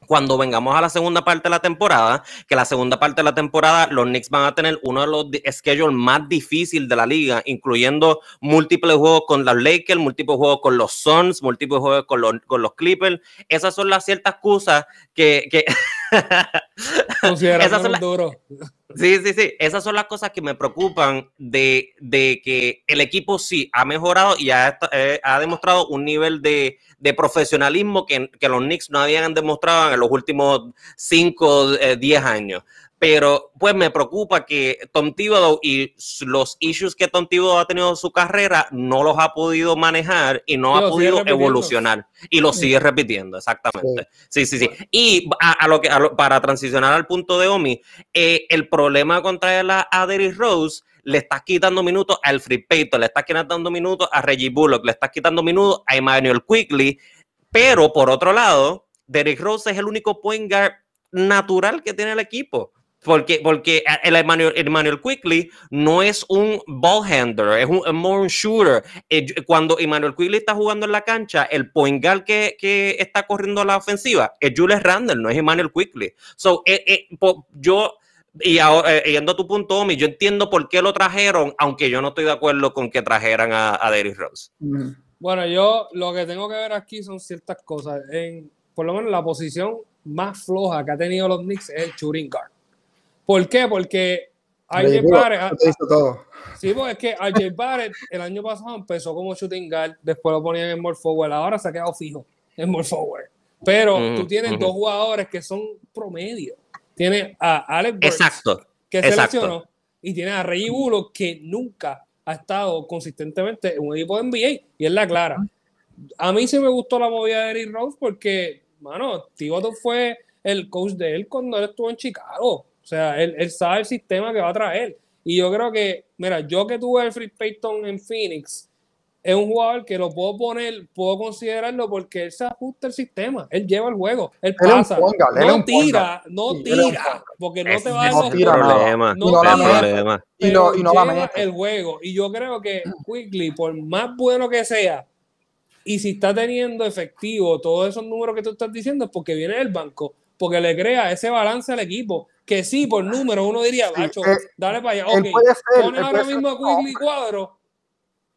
[0.05, 3.35] cuando vengamos a la segunda parte de la temporada, que la segunda parte de la
[3.35, 5.25] temporada los Knicks van a tener uno de los
[5.55, 10.77] schedules más difíciles de la liga, incluyendo múltiples juegos con los Lakers, múltiples juegos con
[10.77, 13.21] los Suns, múltiples juegos con los, con los Clippers.
[13.47, 15.47] Esas son las ciertas cosas que...
[15.51, 15.65] que
[17.23, 18.01] Esas son las...
[18.95, 19.53] Sí, sí, sí.
[19.59, 21.93] Esas son las cosas que me preocupan de,
[22.43, 26.77] que el equipo sí ha mejorado y ha, eh, ha demostrado un nivel de,
[27.15, 32.63] profesionalismo que, los Knicks no habían demostrado en los últimos 5, 10 eh, años
[33.01, 37.89] pero pues me preocupa que Tom Thibodeau y los issues que Tom Thibodeau ha tenido
[37.89, 42.53] en su carrera no los ha podido manejar y no ha podido evolucionar y lo
[42.53, 44.07] sigue repitiendo, exactamente.
[44.29, 44.69] Sí, sí, sí.
[44.91, 47.81] Y a, lo que para transicionar al punto de Omi,
[48.13, 52.99] eh, el problema contra a, a Derrick Rose le estás quitando minutos a Alfred Payton,
[52.99, 56.99] le estás quitando minutos a Reggie Bullock, le estás quitando minutos a Emmanuel Quickly,
[57.49, 60.73] pero por otro lado, Derrick Rose es el único point guard
[61.11, 62.73] natural que tiene el equipo.
[63.03, 68.83] Porque, porque el Emmanuel, Quickly no es un ball handler, es un, more shooter.
[69.09, 73.23] Eh, cuando Emmanuel Quickly está jugando en la cancha, el point guard que, que está
[73.25, 76.13] corriendo la ofensiva es Julius Randle, no es Emmanuel Quickly.
[76.35, 77.07] So, eh, eh,
[77.53, 77.95] yo,
[78.39, 82.01] y ahora, yendo a tu punto, Omi, yo entiendo por qué lo trajeron, aunque yo
[82.01, 84.51] no estoy de acuerdo con que trajeran a, a Derrick Rose.
[85.19, 88.01] Bueno, yo lo que tengo que ver aquí son ciertas cosas.
[88.11, 91.91] En, por lo menos la posición más floja que ha tenido los Knicks es el
[91.93, 92.51] shooting guard.
[93.26, 93.67] ¿Por qué?
[93.67, 94.32] Porque
[94.67, 95.41] AJ Barrett.
[95.41, 95.51] Ah,
[96.57, 100.41] sí, porque es que AJ Barrett el año pasado empezó como shooting guard, después lo
[100.41, 103.26] ponían en more forward, ahora se ha quedado fijo en more forward.
[103.63, 105.61] Pero tú tienes dos jugadores que son
[105.93, 106.55] promedio.
[106.95, 108.67] Tienes a Alex Burks, Exacto.
[108.89, 109.63] que seleccionó,
[110.01, 114.61] y tienes a Reggie Bullock, que nunca ha estado consistentemente en un equipo de NBA,
[114.78, 115.38] y es la clara.
[116.17, 120.69] A mí sí me gustó la movida de Eric Rose porque, mano, Thibodeau fue el
[120.69, 122.65] coach de él cuando él estuvo en Chicago.
[122.84, 124.97] O sea, él, sabe el sistema que va a traer.
[125.23, 128.69] Y yo creo que, mira, yo que tuve el Free Payton en Phoenix,
[129.23, 133.47] es un jugador que lo puedo poner, puedo considerarlo porque él se ajusta el sistema,
[133.51, 138.11] él lleva el juego, él pasa, no tira, no tira, porque no te va a
[138.11, 140.23] dar no problema, no, no problema.
[140.39, 141.99] Y, no, y no lleva el juego.
[142.01, 145.05] Y yo creo que Quickly, por más bueno que sea,
[145.84, 149.55] y si está teniendo efectivo todos esos números que tú estás diciendo, es porque viene
[149.55, 153.91] del banco, porque le crea ese balance al equipo que sí, por número, uno diría,
[153.95, 155.07] macho, eh, dale para allá.
[155.07, 155.25] Ok,
[155.81, 157.57] pones ahora mismo a Quigley Cuadro.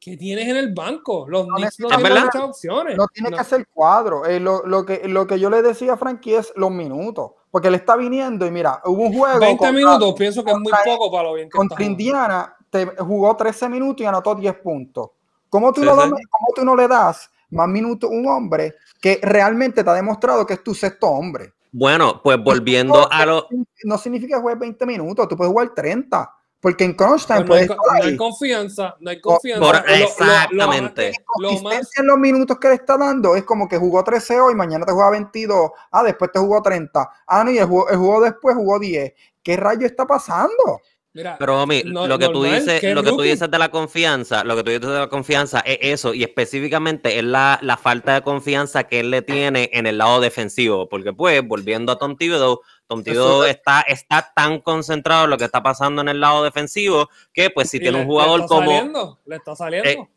[0.05, 1.25] ¿Qué tienes en el banco?
[1.27, 2.95] Los no, Knicks no tienen muchas opciones.
[2.95, 4.27] No tiene que hacer cuadro.
[4.27, 7.31] Eh, lo, lo, que, lo que yo le decía a Frankie es los minutos.
[7.51, 9.39] Porque él está viniendo y mira, hubo un juego.
[9.39, 13.35] 20 minutos, pienso que es muy poco para lo bien que Contra Indiana te jugó
[13.35, 15.11] 13 minutos y anotó 10 puntos.
[15.49, 19.83] ¿Cómo tú, no, ¿cómo tú no le das más minutos a un hombre que realmente
[19.83, 21.55] te ha demostrado que es tu sexto hombre?
[21.77, 23.49] Bueno, pues volviendo a lo.
[23.83, 26.33] No significa jugar 20 minutos, tú puedes jugar 30.
[26.61, 29.85] Porque en crunch time pues no, hay, no hay confianza, no hay confianza.
[29.89, 31.13] exactamente.
[31.41, 31.91] Lo, lo, más...
[31.99, 34.93] en los minutos que le está dando es como que jugó 13 hoy, mañana te
[34.93, 35.73] juega 22.
[35.91, 37.11] Ah, después te jugó 30.
[37.27, 39.13] Ah, no, y el juego, el juego después jugó 10.
[39.43, 40.81] ¿Qué rayo está pasando?
[41.39, 44.65] Pero Omi, lo que tú dices, lo que tú dices de la confianza, lo que
[44.65, 48.85] tú dices de la confianza es eso, y específicamente es la, la, falta de confianza
[48.85, 53.05] que él le tiene en el lado defensivo, porque pues, volviendo a Tom Thibodeau, Tom
[53.05, 57.51] Thibodeau está, está tan concentrado en lo que está pasando en el lado defensivo, que
[57.51, 58.73] pues si tiene un jugador como...
[58.73, 59.89] Saliendo, le está saliendo.
[59.89, 60.09] Eh,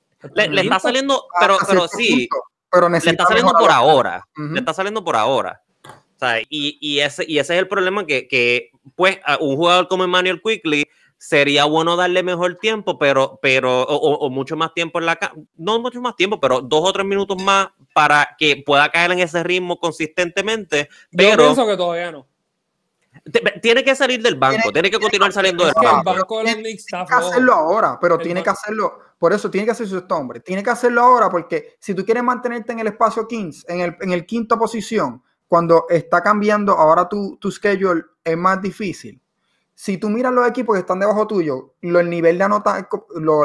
[0.50, 2.28] le, está saliendo, pero, pero sí,
[2.72, 5.62] pero le está saliendo por ahora, le está saliendo por ahora.
[6.18, 9.56] O sea, y, y, ese, y ese es el problema que, que pues, a un
[9.56, 10.84] jugador como Emmanuel Quickly
[11.20, 15.20] sería bueno darle mejor tiempo, pero, pero, o, mucho más tiempo en la
[15.56, 19.20] no mucho más tiempo, pero dos o tres minutos más para que pueda caer en
[19.20, 20.90] ese ritmo consistentemente.
[21.12, 22.28] Pero, Yo pienso que todavía no.
[23.62, 26.44] Tiene que salir del banco, tiene, que continuar saliendo del banco.
[26.44, 30.40] tiene que hacerlo ahora, pero tiene que hacerlo, por eso tiene que hacer su hombre,
[30.40, 33.98] tiene que hacerlo ahora porque si tú quieres mantenerte en el espacio 15, en el,
[34.02, 39.22] en el quinto posición, cuando está cambiando ahora tu, tu schedule es más difícil.
[39.74, 42.90] Si tú miras los equipos que están debajo tuyo, lo, el nivel de anota,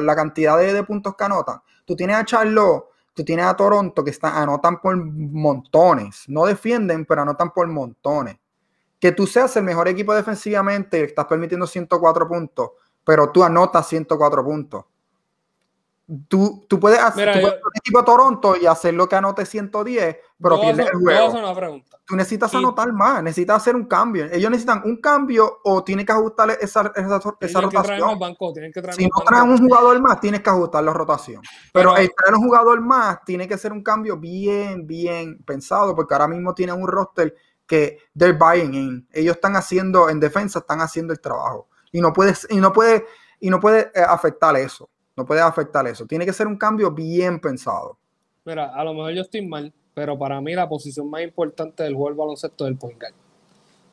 [0.00, 4.10] la cantidad de, puntos que anotan, tú tienes a Charlotte, tú tienes a Toronto que
[4.10, 8.38] están, anotan por montones, no defienden, pero anotan por montones.
[8.98, 12.70] Que tú seas el mejor equipo defensivamente, estás permitiendo 104 puntos,
[13.04, 14.84] pero tú anotas 104 puntos.
[16.28, 20.60] Tú, tú puedes hacer un equipo de Toronto y hacer lo que anote 110, pero
[20.60, 21.54] pierde el juego.
[22.04, 24.26] Tú necesitas anotar más, necesitas hacer un cambio.
[24.30, 28.18] Ellos necesitan un cambio o tienen que ajustar esa, esa, esa rotación.
[28.90, 31.40] si no traen un jugador más, tienes que ajustar la rotación.
[31.72, 36.14] Pero, el traer un jugador más tiene que ser un cambio bien, bien pensado, porque
[36.14, 37.34] ahora mismo tienen un roster
[37.66, 39.08] que they're buying in.
[39.12, 41.68] Ellos están haciendo, en defensa, están haciendo el trabajo.
[41.92, 43.06] Y no puedes, y no puede,
[43.40, 44.90] y no puede eh, afectar eso.
[45.16, 46.06] No puede afectar eso.
[46.06, 47.98] Tiene que ser un cambio bien pensado.
[48.44, 51.94] Mira, a lo mejor yo estoy mal, pero para mí la posición más importante del
[51.94, 53.14] juego del baloncesto es el point guard.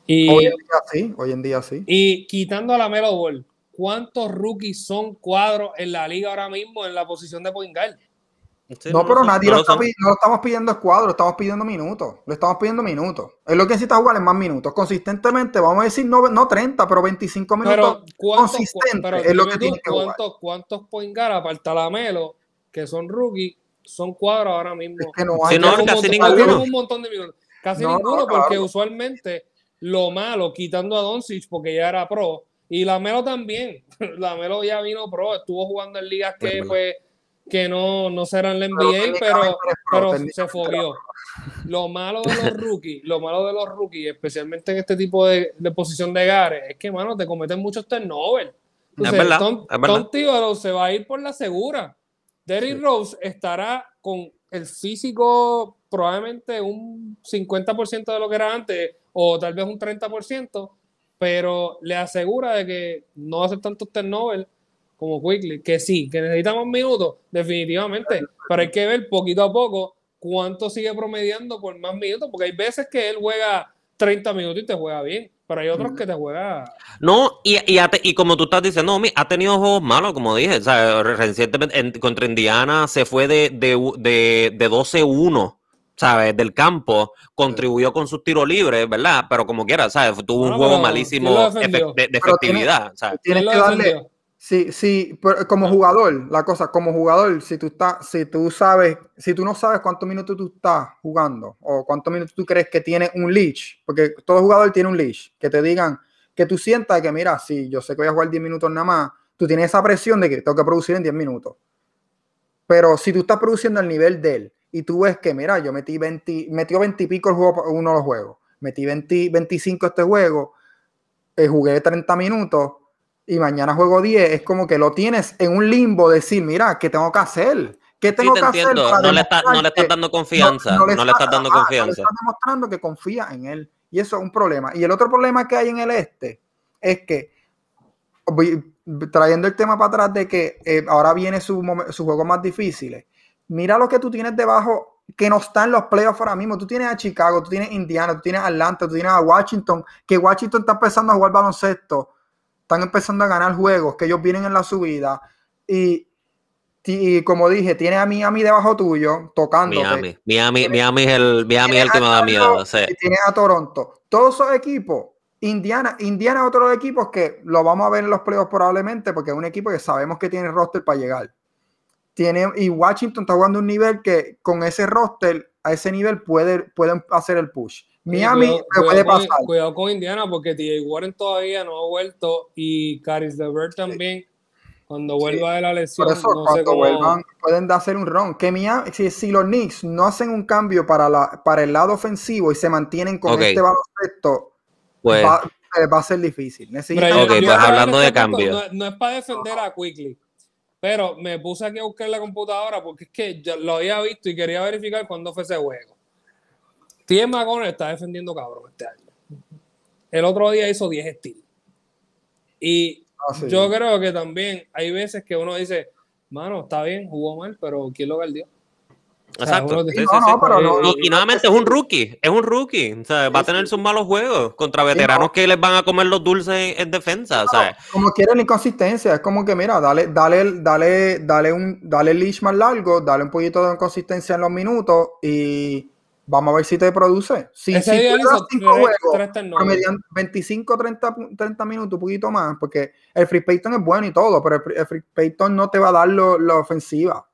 [0.06, 1.84] Y, hoy en día sí, hoy en día sí.
[1.86, 6.84] Y quitando a la Melo Ball, ¿cuántos rookies son cuadros en la liga ahora mismo
[6.84, 7.96] en la posición de point guard?
[8.92, 12.16] No, pero nadie lo, está pidiendo, no lo estamos pidiendo escuadro, estamos pidiendo minutos.
[12.26, 13.32] Le estamos pidiendo minutos.
[13.44, 14.72] Es lo que necesita jugar en más minutos.
[14.72, 19.80] Consistentemente, vamos a decir no, no 30, pero 25 minutos consistentes es lo que tiene
[19.82, 20.14] que jugar.
[20.40, 22.36] ¿Cuántos point guard, aparte la Melo,
[22.70, 24.96] que son rookies, son cuadros ahora mismo.
[25.26, 26.62] no hay casi ninguno.
[26.62, 27.34] un montón de minutos.
[27.62, 29.46] Casi ninguno, porque usualmente
[29.80, 33.84] lo malo, quitando a Doncic, porque ya era pro, y la Melo también.
[34.18, 36.94] La Melo ya vino pro, estuvo jugando en ligas que pues
[37.50, 39.58] que no, no serán la NBA, pero,
[39.90, 40.94] pero, se fogueó.
[41.66, 45.52] Lo malo de los rookies, lo malo de los rookies, especialmente en este tipo de,
[45.58, 48.52] de posición de Gares, es que, mano, te cometen muchos turnovers.
[48.90, 49.66] Entonces, es verdad, Tom,
[50.10, 51.96] Tom se va a ir por la segura.
[52.44, 59.38] Derrick Rose estará con el físico probablemente un 50% de lo que era antes o
[59.38, 60.70] tal vez un 30%,
[61.18, 64.46] pero le asegura de que no va a hacer tantos turnovers
[65.00, 69.96] como Quickly, que sí, que necesitamos minutos, definitivamente, pero hay que ver poquito a poco
[70.18, 74.66] cuánto sigue promediando por más minutos, porque hay veces que él juega 30 minutos y
[74.66, 76.64] te juega bien pero hay otros que te juegan.
[77.00, 80.58] No, y, y, y, como tú estás diciendo, ha tenido juegos malos, como dije.
[80.58, 85.56] O sea, recientemente contra Indiana se fue de, de, de, de 12-1.
[85.96, 86.36] ¿sabes?
[86.36, 89.24] Del campo, contribuyó con sus tiros libres, ¿verdad?
[89.28, 90.24] Pero como quiera, ¿sabes?
[90.24, 92.94] Tuvo un juego malísimo de, de, efectividad.
[93.22, 94.06] Tienes, que darle,
[94.42, 98.96] Sí, sí, pero como jugador, la cosa, como jugador, si tú estás, si tú sabes,
[99.18, 102.80] si tú no sabes cuántos minutos tú estás jugando o cuántos minutos tú crees que
[102.80, 105.98] tiene un leash, porque todo jugador tiene un leash, que te digan,
[106.34, 108.84] que tú sientas que, mira, si yo sé que voy a jugar 10 minutos nada
[108.84, 111.56] más, tú tienes esa presión de que tengo que producir en 10 minutos.
[112.66, 115.72] Pero si tú estás produciendo al nivel de él y tú ves que, mira, yo
[115.72, 119.86] metí 20, metió 20 y pico el juego, uno de los juegos, metí 20, 25
[119.86, 120.54] este juego,
[121.36, 122.72] eh, jugué 30 minutos
[123.30, 126.90] y mañana juego 10, es como que lo tienes en un limbo, decir, mira, ¿qué
[126.90, 127.78] tengo que hacer?
[128.00, 128.74] ¿Qué tengo que hacer?
[128.74, 130.76] no, le está, no le estás dando confianza.
[130.76, 131.84] No, le, estás dando confianza.
[131.84, 133.70] Le estás demostrando que confía en él.
[133.88, 134.72] Y eso es un problema.
[134.74, 136.40] Y el otro problema que hay en el este
[136.80, 137.32] es que,
[139.12, 143.06] trayendo el tema para atrás de que eh, ahora viene su, su juego más difícil,
[143.46, 146.58] mira lo que tú tienes debajo que no está en los playoffs ahora mismo.
[146.58, 149.20] Tú tienes a Chicago, tú tienes a Indiana, tú tienes a Atlanta, tú tienes a
[149.20, 152.14] Washington, que Washington está empezando a jugar baloncesto
[152.70, 155.20] están empezando a ganar juegos, que ellos vienen en la subida
[155.66, 156.06] y,
[156.84, 159.80] y como dije, tiene a Miami debajo tuyo tocando.
[159.80, 162.64] Miami, Miami, Miami es el, Miami el que me da miedo.
[163.00, 164.02] Tiene a Toronto.
[164.08, 165.06] Todos esos equipos,
[165.40, 168.50] Indiana, Indiana es otro de los equipos que lo vamos a ver en los playoffs
[168.50, 171.34] probablemente, porque es un equipo que sabemos que tiene roster para llegar.
[172.14, 176.60] Tiene, y Washington está jugando un nivel que con ese roster, a ese nivel puede,
[176.60, 177.82] pueden hacer el push.
[178.10, 179.28] Miami puede pasar.
[179.44, 184.24] cuidado con Indiana porque TJ Warren todavía no ha vuelto y Caris LeVert también.
[184.86, 188.34] Cuando vuelva de la lesión, Por eso, cuando vuelvan, pueden hacer un ron.
[188.34, 192.50] Que Miami, si, los Knicks no hacen un cambio para, la, para el lado ofensivo
[192.50, 194.56] y se mantienen con este baloncesto,
[195.00, 196.76] pues, va, eh, va, a ser difícil.
[196.76, 198.50] ok, pues hablando de cambio.
[198.50, 200.18] No, no, es para defender a Quickly,
[200.80, 204.28] pero me puse aquí a buscar la computadora porque es que yo lo había visto
[204.28, 205.99] y quería verificar cuándo fue ese juego.
[207.10, 209.42] Steve McConnell está defendiendo cabrón este año.
[210.12, 211.42] El otro día hizo 10 steals.
[212.60, 215.90] Y ah, yo creo que también hay veces que uno dice,
[216.30, 218.46] mano, está bien, jugó mal, pero ¿quién lo perdió?
[219.40, 219.84] Exacto.
[221.02, 222.92] y, nuevamente es un rookie, es un rookie.
[222.92, 226.06] O sea, va a tener sus malos juegos contra veteranos que les van a comer
[226.06, 227.44] los dulces en, defensa.
[227.90, 232.40] Como quieren inconsistencia, es como que mira, dale, dale, dale, dale un, dale el leash
[232.42, 235.90] más largo, dale un poquito de inconsistencia en los minutos y
[236.30, 237.50] Vamos a ver si te produce.
[237.52, 238.46] Si, Ese si juegos,
[240.14, 244.40] 25, 30, 30 minutos, un poquito más, porque el Free Payton es bueno y todo,
[244.40, 247.28] pero el, Free Payton no te va a dar la ofensiva.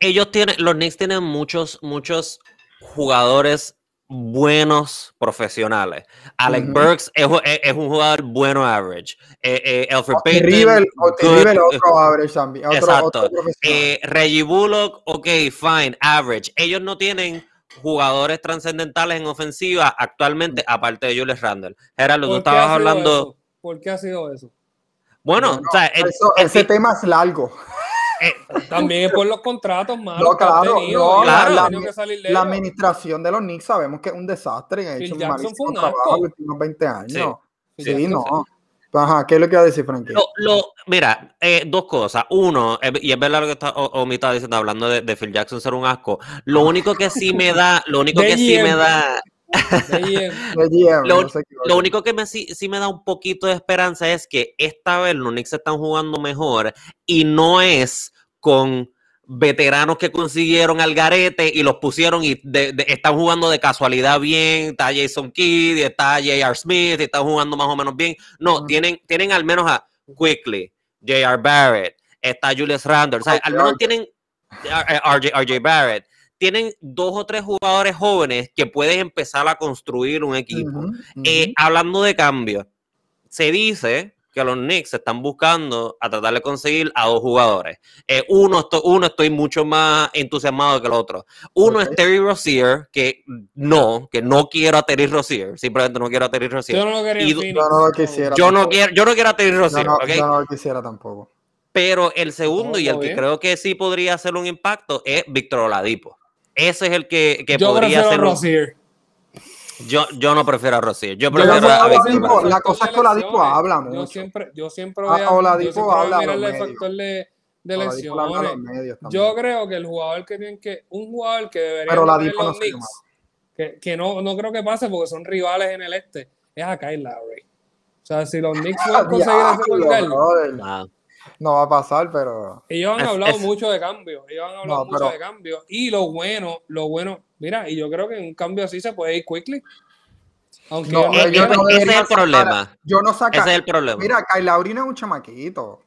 [0.00, 2.40] Ellos tienen, los Knicks tienen muchos, muchos
[2.80, 3.76] jugadores
[4.08, 6.04] buenos profesionales.
[6.36, 7.28] Alec Burks es,
[7.62, 9.16] es, un jugador bueno average.
[9.42, 10.46] Eh, eh, Alfred Payton.
[10.48, 10.86] Rivel,
[11.20, 12.66] Rivel otro average también.
[12.66, 13.20] Otro, exacto.
[13.20, 16.52] Otro eh, Reggie Bullock, ok, fine, average.
[16.56, 17.48] Ellos no tienen
[17.82, 21.76] jugadores trascendentales en ofensiva actualmente, aparte de Julius Randle.
[21.96, 23.36] Gerardo, tú estabas hablando.
[23.60, 24.50] ¿Por qué ha sido eso?
[25.22, 25.86] Bueno, o sea,
[26.36, 27.52] ese tema es largo.
[28.22, 28.34] Eh,
[28.68, 33.64] también es por los contratos malos no, claro, no, la, la, administración de los Knicks
[33.64, 34.86] sabemos que es un desastre.
[34.86, 37.36] Ha hecho un malísimo trabajo los últimos 20 años.
[37.78, 38.44] Sí, no.
[38.92, 40.14] Ajá, ¿qué es lo que va a decir, Frankie?
[40.36, 42.24] Lo, mira, eh, dos cosas.
[42.30, 45.32] Uno, eh, y es verdad lo que está Omi está diciendo, hablando de, de, Phil
[45.32, 46.18] Jackson ser un asco.
[46.44, 49.20] Lo único que sí me da, lo único que sí me da.
[51.64, 55.00] lo, único que me, sí, sí, me da un poquito de esperanza es que esta
[55.00, 56.72] vez los Knicks están jugando mejor
[57.04, 58.90] y no es con
[59.32, 62.42] veteranos que consiguieron al garete y los pusieron y
[62.88, 66.54] están jugando de casualidad bien, está Jason Kidd, está J.R.
[66.56, 68.16] Smith, y están jugando más o menos bien.
[68.40, 69.86] No, tienen, tienen al menos a
[70.18, 71.36] Quickly, J.R.
[71.36, 74.04] Barrett, está Julius Randle, o sea, al menos tienen
[74.64, 76.06] RJ, RJ Barrett,
[76.36, 80.86] tienen dos o tres jugadores jóvenes que pueden empezar a construir un equipo.
[81.22, 82.66] Eh, hablando de cambio,
[83.28, 87.78] se dice que los Knicks están buscando a tratar de conseguir a dos jugadores.
[88.06, 91.26] Eh, uno, estoy, uno estoy mucho más entusiasmado que el otro.
[91.54, 93.24] Uno es Terry Rozier, que
[93.54, 96.78] no, que no quiero a Terry Rozier, simplemente no quiero a Terry Rozier.
[96.78, 98.34] Yo no, lo quisiera.
[98.36, 99.86] Yo no, quiero, yo no quiero a Terry Rozier.
[99.86, 101.30] Yo no, lo quisiera tampoco.
[101.72, 105.60] Pero el segundo y el que creo que sí podría hacer un impacto es Víctor
[105.60, 106.18] Oladipo.
[106.54, 108.16] Ese es el que, que podría.
[108.16, 108.79] Rozier.
[109.86, 111.14] Yo, yo no prefiero a Rocío.
[111.14, 114.00] Yo prefiero a, a La cosa es que Oladipo habla mucho.
[114.00, 117.28] Yo siempre, yo siempre voy a, Oladipo habla el factor de,
[117.62, 118.98] de lesiones.
[119.10, 122.58] Yo creo que el jugador que tiene que, un jugador que debería Pero Oladipo los
[122.58, 123.02] Knicks,
[123.54, 126.78] que, que no, no creo que pase porque son rivales en el este, es a
[126.78, 127.42] Kyle Lowry.
[127.42, 130.90] O sea, si los Knicks pueden conseguir ese con
[131.40, 132.62] no va a pasar, pero.
[132.68, 134.24] Ellos han hablado mucho de cambio.
[134.28, 135.64] Ellos han hablado mucho de cambio.
[135.68, 138.92] Y lo bueno, lo bueno, Mira, y yo creo que en un cambio así se
[138.92, 139.62] puede ir quickly.
[140.68, 142.76] Aunque no, ese es el problema.
[142.84, 143.98] Yo no saca, ese es el problema.
[143.98, 145.80] Mira, no es un chamaquito.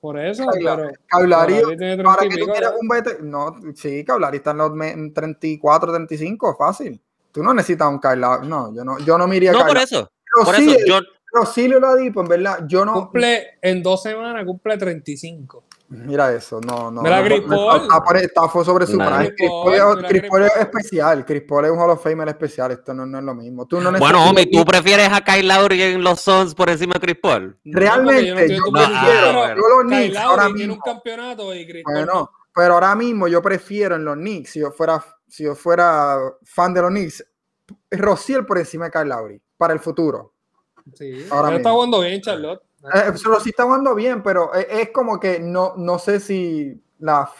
[0.00, 0.90] Por eso, pero.
[1.08, 1.62] Kailari,
[2.02, 3.18] para que tú quieras un vete.
[3.20, 4.72] No, sí, Kailari está en los
[5.12, 7.00] 34, 35, fácil.
[7.32, 10.10] Tú no necesitas un Kyle No, yo no, yo no me iría No, por eso.
[10.32, 11.00] Pero por sí, eso, yo.
[11.32, 12.64] Pero sí lo dicho, en verdad.
[12.66, 12.94] Yo no.
[12.94, 15.64] Cumple en dos semanas, cumple 35.
[15.92, 17.02] Mira eso, no, no.
[17.02, 18.16] Mira, Chris Paul.
[18.16, 19.34] Está, fue sobre su prime.
[19.34, 21.24] Chris Paul es especial.
[21.24, 22.70] Chris Paul es un Hall of Famer especial.
[22.70, 23.66] Esto no, no es lo mismo.
[23.66, 27.00] Tú no bueno, hombre, ¿tú prefieres a Kyle Lowry en los Suns por encima de
[27.00, 27.58] Chris Paul?
[27.64, 29.48] Realmente, yo, prefiero.
[29.48, 30.56] yo los Knicks ahora mismo.
[30.58, 34.60] Tiene un campeonato y Chris bueno, pero ahora mismo yo prefiero en los Knicks, si
[34.60, 37.24] yo fuera, si yo fuera fan de los Knicks,
[37.90, 40.34] Rociel por encima de Kyle Lowry para el futuro.
[40.94, 42.62] Sí, ahora está jugando bien, Charlotte.
[42.94, 47.30] Eh, solo sí está jugando bien, pero es, como que no, no sé si la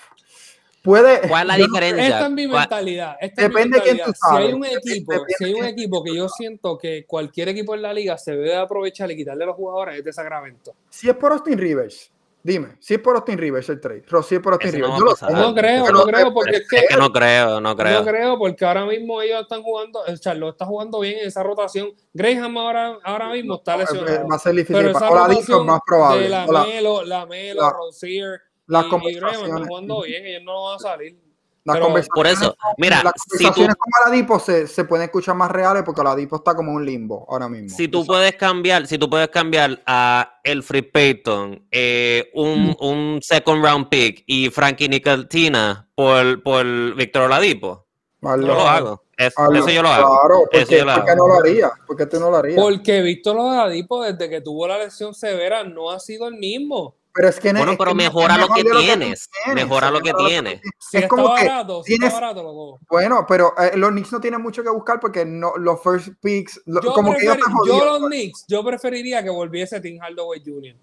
[0.83, 1.27] puede.
[1.29, 2.07] ¿Cuál es la diferencia?
[2.07, 3.17] esta es mi mentalidad.
[3.37, 4.47] Depende de quién tú sabes.
[4.47, 7.83] Si hay un equipo, si hay un equipo que yo siento que cualquier equipo en
[7.83, 10.75] la liga se debe aprovechar y quitarle a los jugadores es de Sacramento.
[10.91, 12.11] Si es por Austin Rivers.
[12.43, 14.05] Dime, si es por Austin Rivers el trade.
[14.09, 14.91] Rossi es por Austin Rivers.
[14.91, 18.01] No, no, creo, no creo, porque es que, no creo, no creo.
[18.01, 21.43] No creo, porque ahora mismo ellos están jugando, el Charlotte está jugando bien en esa
[21.43, 21.93] rotación.
[22.15, 24.27] Graham ahora, ahora mismo está lesionado.
[24.27, 24.77] Va a ser difícil.
[24.77, 26.23] Pero esa rotación más probable.
[26.23, 30.79] De la Melo, la Melo, Rosier y, Graham están jugando bien, ellos no van a
[30.79, 31.30] salir.
[31.75, 35.35] Las conversaciones, por eso, mira, las conversaciones si como la Dipo se, se, pueden escuchar
[35.35, 37.77] más reales porque la Dipo está como un limbo ahora mismo.
[37.77, 42.77] Si tú puedes cambiar, si tú puedes cambiar a el Free Payton, eh, un, mm.
[42.81, 47.87] un, second round pick y Frankie Nicolatina por, por Víctor Oladipo,
[48.23, 49.03] yo lo hago.
[49.17, 50.19] eso yo lo hago.
[50.21, 51.71] Claro, porque, porque no lo haría.
[51.87, 52.61] porque tú no lo harías?
[52.61, 57.00] Porque Víctor Oladipo desde que tuvo la lesión severa no ha sido el mismo.
[57.13, 59.29] Pero es que bueno, pero mejora lo que, tienes.
[59.53, 60.61] Mejora lo que tienes.
[60.93, 61.51] es como que
[61.85, 65.83] tienes, barato, bueno, pero eh, los Knicks no tienen mucho que buscar porque no, los
[65.83, 68.07] first picks, yo como que yo los.
[68.07, 70.77] Knicks, yo preferiría que volviese Tim Hardaway Jr.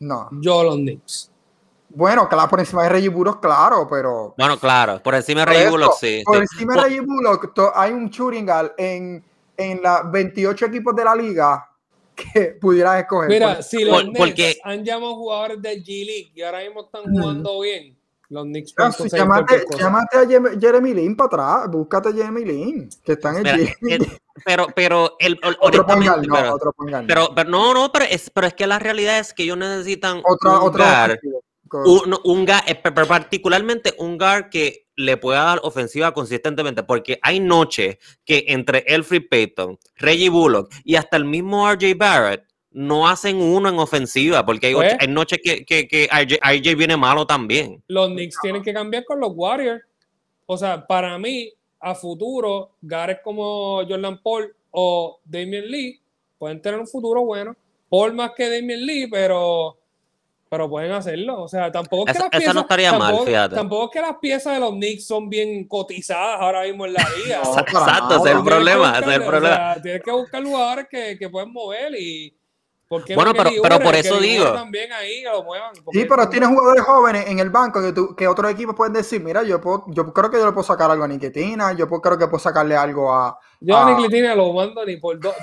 [0.00, 0.28] No.
[0.40, 1.30] Yo los Knicks.
[1.90, 4.34] Bueno, claro, por encima de Reggie Bullock, claro, pero.
[4.36, 6.22] Bueno, claro, por encima de Reggie Bullock, sí.
[6.24, 8.48] Por encima de Reggie Bullock, hay un shooting
[8.78, 9.24] en,
[9.56, 11.68] en los 28 equipos de la liga
[12.32, 13.28] que pudieras escoger.
[13.28, 17.96] Mira, si los Knicks han llamado jugadores del G-League y ahora mismo están jugando bien,
[18.28, 22.90] los Knicks no, si llámate, llámate, a Jeremy Lin para atrás, búscate a Jeremy Lin,
[23.04, 26.74] que está en el G Pero, pero, el, otro pongan, no, pero, otro
[27.06, 30.22] pero, pero, no, no, pero es, pero es que la realidad es que ellos necesitan
[30.24, 31.18] otra, un otra
[31.72, 37.40] un, un gar, eh, particularmente un guard que le pueda dar ofensiva consistentemente, porque hay
[37.40, 43.36] noches que entre Elfrid Payton, Reggie Bullock y hasta el mismo RJ Barrett no hacen
[43.36, 47.26] uno en ofensiva, porque hay, Pues- hay noches que, que, que RJ, RJ viene malo
[47.26, 47.82] también.
[47.88, 49.82] Los Knicks tienen que cambiar con los Warriors.
[50.46, 56.00] O sea, para mí, a futuro, Gareth como Jordan Paul o Damian Lee
[56.38, 57.54] pueden tener un futuro bueno.
[57.90, 59.76] Paul más que Damian Lee, pero,
[60.52, 61.42] pero pueden hacerlo.
[61.44, 63.54] O sea, tampoco es que Esa- las esa no piezas, estaría mal, tampoco, fíjate.
[63.54, 67.00] tampoco es que las piezas de los Knicks son bien cotizadas ahora mismo en la
[67.24, 67.38] liga.
[67.38, 68.22] Exacto, ese es el nada.
[68.22, 69.56] tienes que problema, ese es el buscarle, o problema.
[69.72, 72.41] sea, tienes que buscar lugares que, que pueden mover y ¿por qué no
[73.14, 74.52] Bueno, pero- pero por eso digo.
[74.52, 75.74] También ahí que lo muevan.
[75.92, 79.22] Sí, pero tienes jugadores jóvenes en el banco que, tú, que otros equipos pueden decir,
[79.22, 82.02] mira, yo, puedo- yo creo que yo le puedo sacar algo a Niquetina, yo puedo-
[82.02, 83.38] creo que puedo sacarle algo a...
[83.60, 83.90] Yo a.
[83.90, 85.34] Niclitina lo mando ni por dos.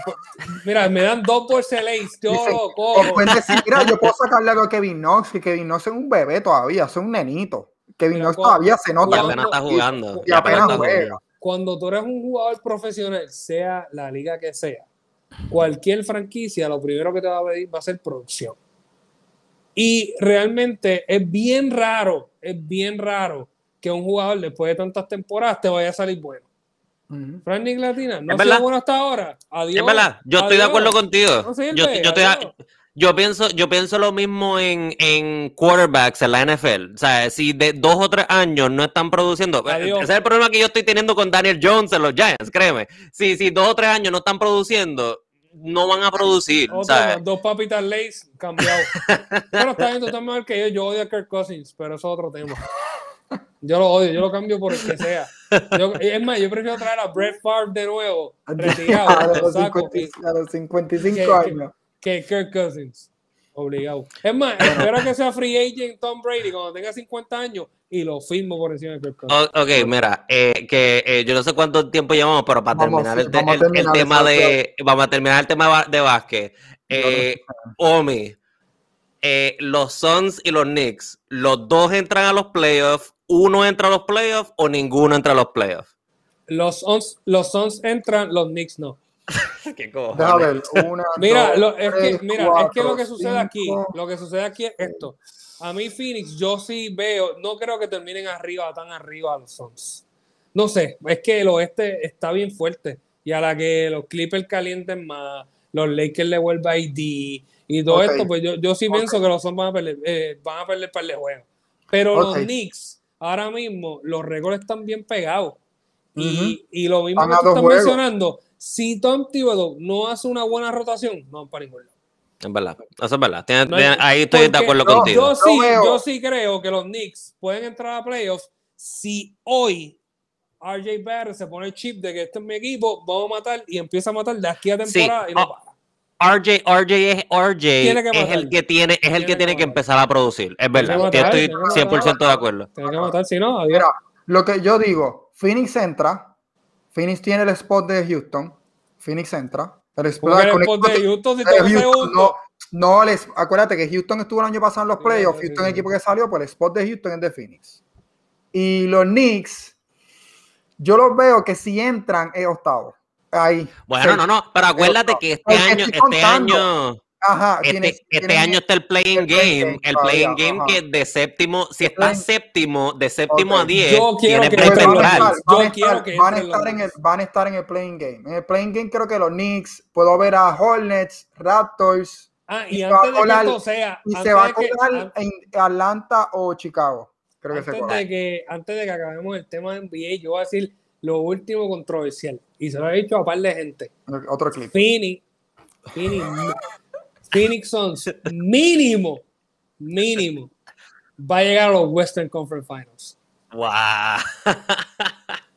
[0.66, 3.14] Mira, me dan dos por Celace, yo Dicen, lo cojo.
[3.14, 6.10] pueden decir, mira, yo puedo sacarle algo a Kevin Knox, que Kevin Knox es un
[6.10, 7.72] bebé todavía, es un nenito.
[7.98, 9.08] Kevin Mira, Knox cuando- todavía se Y nota.
[9.08, 10.22] cuando- apenas está jugando.
[10.26, 10.78] Y apenas juega.
[10.78, 11.22] jugando.
[11.40, 14.84] Cuando tú eres un jugador profesional, sea la liga que sea,
[15.50, 18.54] cualquier franquicia, lo primero que te va a pedir va a ser producción.
[19.76, 23.48] Y realmente es bien raro, es bien raro
[23.80, 26.46] que un jugador después de tantas temporadas te vaya a salir bueno.
[27.10, 27.42] Ujú.
[27.44, 29.38] Frank Latina no Es ha sido bueno hasta ahora.
[29.50, 29.80] Adiós.
[29.80, 31.42] Es verdad, yo estoy de acuerdo contigo.
[31.44, 32.54] No sirve, yo, yo estoy-.
[33.00, 36.94] Yo pienso, yo pienso lo mismo en, en quarterbacks en la NFL.
[36.96, 40.02] O sea, si de dos o tres años no están produciendo, eh, Adiós.
[40.04, 42.88] ese es el problema que yo estoy teniendo con Daniel Jones en los Giants, créeme.
[43.14, 45.22] Si, si dos o tres años no están produciendo,
[45.54, 46.70] no van a producir.
[46.72, 48.82] Más, dos papitas Lays cambiado.
[49.52, 50.68] pero está bien, tú estás mejor que yo.
[50.68, 52.56] Yo odio a Kirk Cousins, pero eso es otro tema.
[53.62, 55.28] Yo lo odio, yo lo cambio por el que sea.
[55.78, 59.90] Yo- es más, yo prefiero traer a Brett Favre de nuevo, a, los lo saco,
[59.92, 61.72] 50 a los 55 que- que- años.
[62.00, 63.12] Que Kirk Cousins.
[63.54, 64.06] Obligado.
[64.24, 68.22] Es más, espero que sea free agent Tom Brady cuando tenga 50 años y lo
[68.22, 69.50] firmo por encima de Kirk Cousins.
[69.54, 73.04] O- ok, mira, eh, que eh, yo no sé cuánto tiempo llevamos, pero para Vamos,
[73.04, 76.56] terminar, el, el- tema de, vamos a terminar el tema de básquet.
[76.88, 77.42] Eh,
[77.78, 78.34] Omi,
[79.22, 83.14] eh, los Suns y los Knicks, ¿los dos entran a los playoffs?
[83.28, 85.96] ¿Uno entra a los playoffs o ninguno entra a los playoffs?
[86.48, 88.98] Los Suns, los Suns entran, los Knicks no.
[89.76, 89.92] ¿Qué
[90.38, 93.38] ver, una, Mira, dos, lo, es que, tres, mira, es que lo cuatro, que sucede
[93.38, 93.88] aquí, cinco.
[93.94, 95.18] lo que sucede aquí es esto.
[95.62, 100.06] A mí Phoenix, yo sí veo, no creo que terminen arriba, tan arriba los Suns.
[100.54, 103.00] No sé, es que el oeste está bien fuerte.
[103.24, 107.98] Y a la que los Clippers calienten más, los Lakers le vuelva ID y todo
[107.98, 108.04] Ok.
[108.10, 108.96] esto, pues yo, yo sí Ok.
[108.96, 111.44] pienso que los Suns van a perder, eh, van a perder par de juegos.
[111.92, 112.24] Pero Ok.
[112.38, 115.54] los Knicks, ahora mismo, los récords están bien pegados.
[116.16, 116.68] y, Ujú.
[116.72, 117.84] y lo mismo Van que a tú estás juegos.
[117.86, 121.96] mencionando, si Tom Thibodeau no hace una buena rotación, no van para ningún lado.
[122.42, 123.46] Es verdad, eso es verdad.
[123.46, 125.22] Tienes- No hay- tienes- ahí estoy de acuerdo contigo.
[125.30, 129.98] Yo sí, yo sí creo que los Knicks pueden entrar a playoffs si hoy
[130.62, 133.64] RJ Barrett se pone el chip de que este es mi equipo, vamos a matar
[133.66, 135.70] y empieza a matar de aquí a temporada y no para.
[136.36, 139.64] RJ, RJ es RJ es el que tiene, es el Tiene que que tiene que
[139.64, 140.54] empezar a producir.
[140.60, 140.96] Es verdad.
[140.96, 141.74] que que matar, estoy tiene que matar.
[142.02, 142.68] 100% de acuerdo.
[142.76, 143.72] Tiene que matar, si no, adiós.
[143.74, 143.86] Mira,
[144.26, 146.29] lo que yo digo, Phoenix entra,
[146.92, 148.54] Phoenix tiene el spot de Houston,
[148.98, 149.76] Phoenix entra.
[149.96, 152.36] El spot, Porque el con spot de Houston si Houston, no,
[152.72, 155.66] no les, acuérdate que Houston estuvo el año pasado en los Sí, playoffs, sí, Houston
[155.66, 155.68] sí.
[155.70, 157.84] el equipo que salió, pues el spot de Houston es de Phoenix.
[158.52, 159.76] Y los Knicks,
[160.78, 162.96] yo los veo que si entran es octavo.
[163.32, 163.70] Ahí.
[163.88, 164.18] Bueno, Sí.
[164.18, 166.56] no, no, pero acuérdate que este año, este contando.
[166.56, 170.02] año, Ajá, este, tienes- este tienes- año está el playing game, game el todavía,
[170.34, 170.66] playing game ajá.
[170.68, 173.62] que de séptimo, si playing- séptimo, de séptimo Ok.
[173.62, 176.90] a 10, Yo quiero que van, estar, Yo quiero que van a estar en el,
[176.90, 177.02] Knicks.
[177.02, 178.22] van a estar en el playing game.
[178.26, 182.78] En el playing game creo que los Knicks, puedo ver a Hornets, Raptors, Ah, y
[182.78, 184.48] y se va a antes de que colar- esto sea, y antes se va a
[184.48, 187.14] de que- colar an- en Atlanta o Chicago.
[187.42, 190.32] Creo que se antes de que antes de que acabemos el tema de NBA, yo
[190.32, 193.92] voy a decir lo último controversial y se lo he dicho a par de gente.
[194.30, 194.72] Otro clip.
[194.72, 195.22] Phoenix,
[195.94, 196.26] Phoenix,
[197.32, 199.20] Phoenix Suns, mínimo,
[199.78, 200.50] mínimo,
[201.20, 203.18] va a llegar a los Western Conference Finals.
[203.52, 203.70] Wow.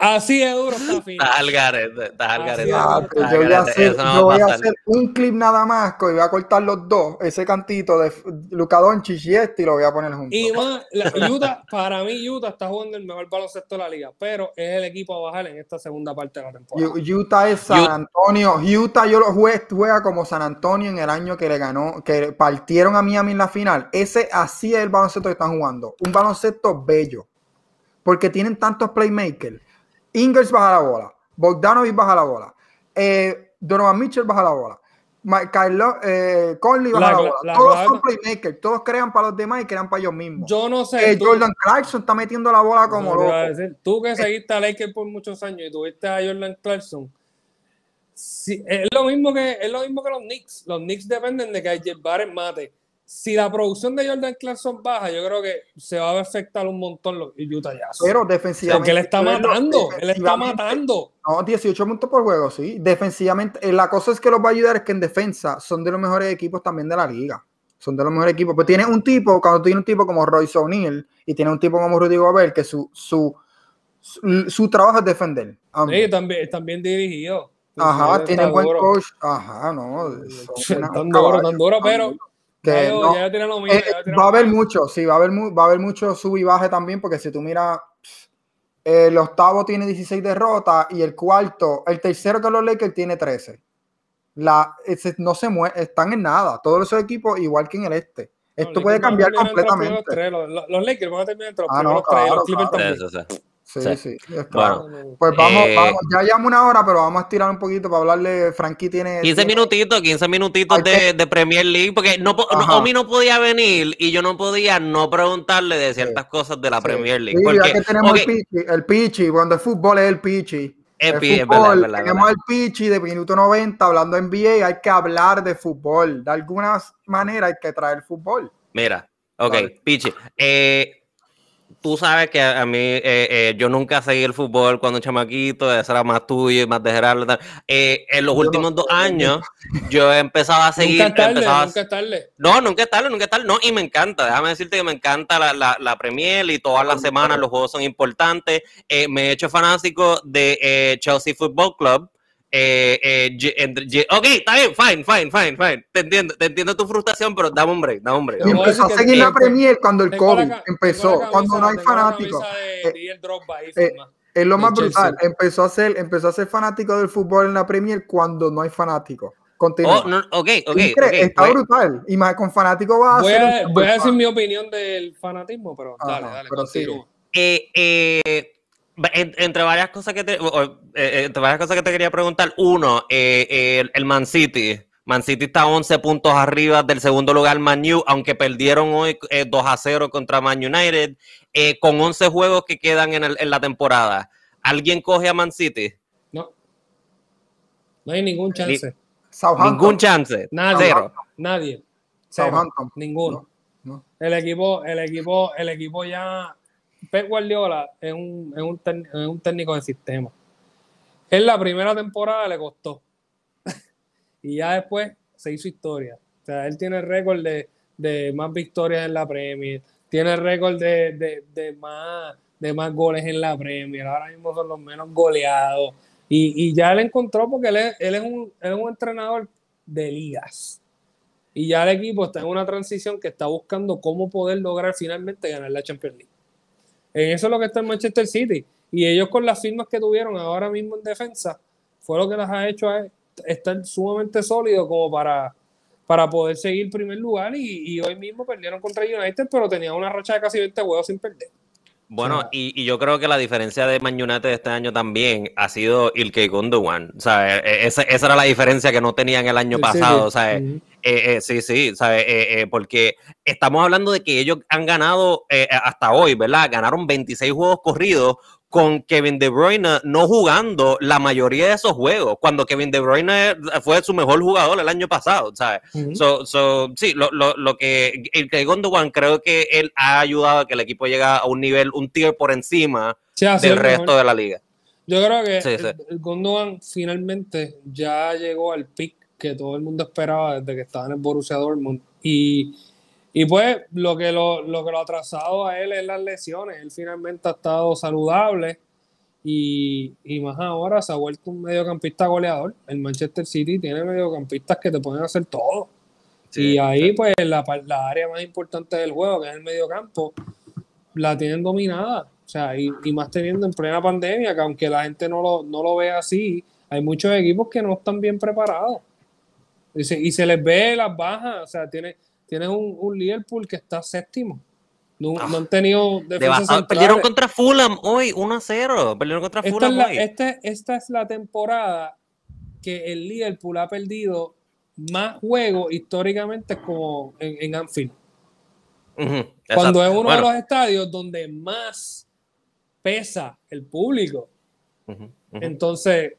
[0.02, 1.22] Así de duro está Phoenix.
[1.24, 2.68] Estás al garete, estás al garete.
[2.70, 2.74] es.
[2.76, 4.54] Ah, pues yo voy a hacer, eso no va yo voy a pasar.
[4.60, 8.12] hacer un clip nada más que voy a cortar los dos, ese cantito de
[8.50, 10.32] Luca Doncic y este y lo voy a poner juntos.
[10.32, 14.10] Y más, la- Utah, para mí Utah está jugando el mejor baloncesto de la liga,
[14.18, 16.92] pero es el equipo a bajar en esta segunda parte de la temporada.
[17.16, 18.56] Utah es San Antonio.
[18.56, 22.32] Utah yo lo jugué, juega como San Antonio en el año que le ganó, que
[22.32, 23.88] partieron a Miami en la final.
[23.92, 25.94] Ese así es el baloncesto que están jugando.
[26.00, 27.26] Un baloncesto bello.
[28.02, 29.60] Porque tienen tantos playmakers.
[30.12, 31.14] Ingles baja la bola.
[31.36, 32.54] Bogdanovich baja la bola.
[32.94, 34.78] eh, Donovan Mitchell baja la bola.
[35.52, 37.54] Carlos, eh, Conley baja la, bola.
[37.54, 40.50] todos son playmakers, todos crean para los demás y crean para ellos mismos.
[40.50, 41.12] Yo no sé.
[41.12, 43.30] Eh, Jordan Clarkson está metiendo la bola como loco.
[43.82, 47.08] tú que eh, seguiste a Lakers por muchos años y tuviste a Jordan Clarkson,
[48.14, 50.64] es, lo mismo que, es lo mismo que los Knicks.
[50.66, 52.72] Los Knicks dependen de que Jeff Barrett mate
[53.12, 56.80] si la producción de Jordan Clarkson baja, yo creo que se va a afectar un
[56.80, 57.98] montón los Utah Jazz.
[58.02, 58.78] Pero defensivamente.
[58.78, 61.12] Porque él está matando, él está matando.
[61.28, 62.78] No, 18 puntos por juego, sí.
[62.80, 65.84] Defensivamente, eh, la cosa es que los va a ayudar es que en defensa son
[65.84, 67.44] de los mejores equipos también de la liga.
[67.78, 68.54] Son de los mejores equipos.
[68.54, 71.78] Pues tiene un tipo, cuando tiene un tipo como Royce O'Neill y tiene un tipo
[71.78, 73.36] como Rudy Gobert, que su, su,
[74.00, 75.58] su, trabajo es defender.
[75.90, 77.52] Sí, también, también dirigido.
[77.76, 79.04] Ajá, tiene un buen coach.
[79.20, 80.12] Ajá, no.
[80.66, 82.16] Tan duro, tan duro, pero
[82.64, 82.92] eh,
[84.16, 86.68] va a haber mucho, sí, va a haber, va a haber mucho sub y baje
[86.68, 87.80] también, porque si tú miras,
[88.84, 93.60] el octavo tiene 16 derrotas y el cuarto, el tercero que los Lakers tiene 13.
[94.34, 94.76] La,
[95.18, 96.60] no se mueve, están en nada.
[96.62, 98.32] Todos esos equipos, igual que en el este.
[98.54, 100.30] Esto puede cambiar completamente.
[100.30, 102.44] Los, Lakers van a terminar entre los ah, no, claro,
[103.64, 104.16] Sí, sí.
[104.50, 107.88] Bueno, pues vamos, eh, vamos, ya llevamos una hora, pero vamos a estirar un poquito
[107.88, 108.52] para hablarle.
[108.52, 109.20] Frankie tiene.
[109.22, 113.94] 15 minutitos, 15 minutitos de, de, Premier League, porque no, no, Omi no podía venir
[113.98, 117.38] y yo no podía no preguntarle de ciertas cosas de la Premier League.
[117.38, 120.76] Sí, porque, ya que tenemos el Pichi, el Pichi, cuando el fútbol es el Pichi.
[120.98, 125.54] El, el fútbol, tenemos el Pichi de minuto 90 hablando NBA, hay que hablar de
[125.54, 126.22] fútbol.
[126.22, 128.52] De alguna manera hay que traer fútbol.
[128.74, 129.08] Mira,
[129.38, 130.12] ok, Pichi.
[130.36, 131.01] Eh,
[131.82, 135.92] tú sabes que a mí, eh, eh, yo nunca seguí el fútbol cuando chamaquito, eso
[135.92, 137.38] era más tuyo y más de Gerardo.
[137.66, 139.40] Eh, en los últimos dos años,
[139.90, 141.02] yo he empezado a seguir.
[141.02, 142.30] Nunca tarde, nunca tarde.
[142.38, 143.44] No, nunca es tarde, nunca es tarde.
[143.44, 146.86] No, y me encanta, déjame decirte que me encanta la, la, la Premier y todas
[146.86, 148.62] las semanas los juegos son importantes.
[149.08, 152.08] me he hecho fanático de Chelsea Football Club.
[152.54, 155.86] Eh, eh, ok, está bien, fine, fine, fine, fine.
[155.90, 158.46] Te entiendo, te entiendo tu frustración, pero dame un break, dame un break.
[158.46, 162.44] Y empezó a seguir la Premier cuando el COVID empezó, cuando no hay fanáticos.
[162.84, 163.18] Eh,
[163.76, 163.92] eh,
[164.34, 165.16] es lo más brutal.
[165.22, 168.70] Empezó a ser, empezó a ser fanático del fútbol en la Premier cuando no hay
[168.70, 169.32] fanáticos.
[169.56, 170.00] Continúa.
[170.00, 170.76] Oh, no, ok, ok.
[170.76, 172.02] Está brutal.
[172.06, 175.74] Y más con fanáticos va a voy a, voy a decir mi opinión del fanatismo,
[175.74, 176.64] pero dale, dale, pero
[177.32, 178.52] Eh, eh,
[178.96, 183.84] entre varias cosas que te, eh, entre varias cosas que te quería preguntar, uno, eh,
[183.92, 184.80] el, Man City.
[185.04, 189.30] Man City está 11 puntos arriba del segundo lugar Man U, aunque perdieron hoy 2
[189.30, 191.16] eh, a 0 contra Man United,
[191.80, 194.30] con 11 juegos que quedan en, el, en, la temporada.
[194.62, 195.92] ¿Alguien coge a Man City?
[196.30, 196.50] No.
[198.04, 198.94] No hay ningún chance.
[199.64, 200.48] ningún chance.
[200.50, 200.94] Nadie.
[201.36, 201.82] Nadie.
[202.94, 203.48] Ninguno.
[204.20, 206.54] El equipo, el equipo, el equipo ya
[207.10, 210.30] Pep Guardiola es un, es, un es un, técnico de sistema.
[211.30, 213.02] En la primera temporada le costó.
[214.42, 216.16] y ya después se hizo historia.
[216.42, 221.12] O sea, él tiene récord de, de más victorias en la Premier, tiene récord de,
[221.12, 224.06] de, de, más, de más goles en la Premier.
[224.06, 225.94] Ahora mismo son los menos goleados.
[226.28, 229.48] Y, y ya él encontró porque él es, él es, un, él es un entrenador
[229.86, 230.80] de ligas.
[231.54, 235.50] Y ya el equipo está en una transición que está buscando cómo poder lograr finalmente
[235.50, 236.31] ganar la Champions League.
[237.14, 238.64] En eso es lo que está en Manchester City.
[238.90, 241.58] Y ellos con las firmas que tuvieron ahora mismo en defensa,
[242.00, 242.88] fue lo que les ha hecho
[243.46, 245.54] estar sumamente sólido como para,
[246.06, 247.54] para poder seguir primer lugar.
[247.56, 251.18] Y, hoy mismo perdieron contra United, pero tenían una racha de casi 20 huevos sin
[251.18, 251.48] perder.
[252.14, 256.12] Bueno, y, yo creo que la diferencia de Man United este año también ha sido
[256.14, 257.10] el que Gundogan.
[257.16, 260.26] O sea, e, e, esa, esa, era la diferencia que no tenían el año pasado.
[260.26, 262.24] O sea, eh, eh, sí, sí, ¿sabes?
[262.28, 263.14] Eh, porque
[263.46, 266.68] estamos hablando de que ellos han ganado hasta hoy, ¿verdad?
[266.70, 268.36] Ganaron 26 juegos corridos
[268.72, 273.54] con Kevin De Bruyne no jugando la mayoría de esos juegos, cuando Kevin De Bruyne
[273.82, 275.82] fue su mejor jugador el año pasado, ¿sabes?
[276.14, 280.60] so, so, sí, lo, lo, lo, que el que Gondogan creo que él ha ayudado
[280.60, 284.24] a que el equipo llegue a un nivel, un tier por encima del resto de
[284.24, 284.62] la liga.
[285.06, 285.58] Yo creo que
[286.08, 291.06] el, Gondogan finalmente ya llegó al pick que todo el mundo esperaba desde que estaba
[291.06, 292.00] en el Borussia Dortmund.
[292.22, 292.74] Y,
[293.32, 296.78] y pues lo que lo, lo, que lo ha atrasado a él es las lesiones.
[296.82, 298.78] Él finalmente ha estado saludable
[299.42, 302.74] y, y, más ahora se ha vuelto un mediocampista goleador.
[302.86, 305.88] El Manchester City tiene mediocampistas que te pueden hacer todo.
[306.54, 310.34] y ahí pues la, la, área más importante del juego, que es el mediocampo,
[311.14, 312.22] la tienen dominada.
[312.22, 315.62] O sea, y, y, más teniendo en plena pandemia, que aunque la gente no lo,
[315.62, 318.98] no lo ve así, hay muchos equipos que no están bien preparados.
[319.94, 322.16] Y se, y se les ve las bajas, o sea, tiene,
[322.52, 324.60] tiene un, un Liverpool que está séptimo.
[325.18, 329.16] No, no han tenido defensa Perdieron contra Fulham hoy, 1 0.
[329.18, 332.18] Perdieron contra Fulham es, la, Este, esta es la temporada
[332.82, 334.54] que el Liverpool ha perdido
[335.10, 338.12] más juegos históricamente como en, Anfield.
[339.74, 342.28] Cuando es uno de los estadios donde más
[343.00, 344.50] pesa el público.
[345.52, 346.34] Entonces,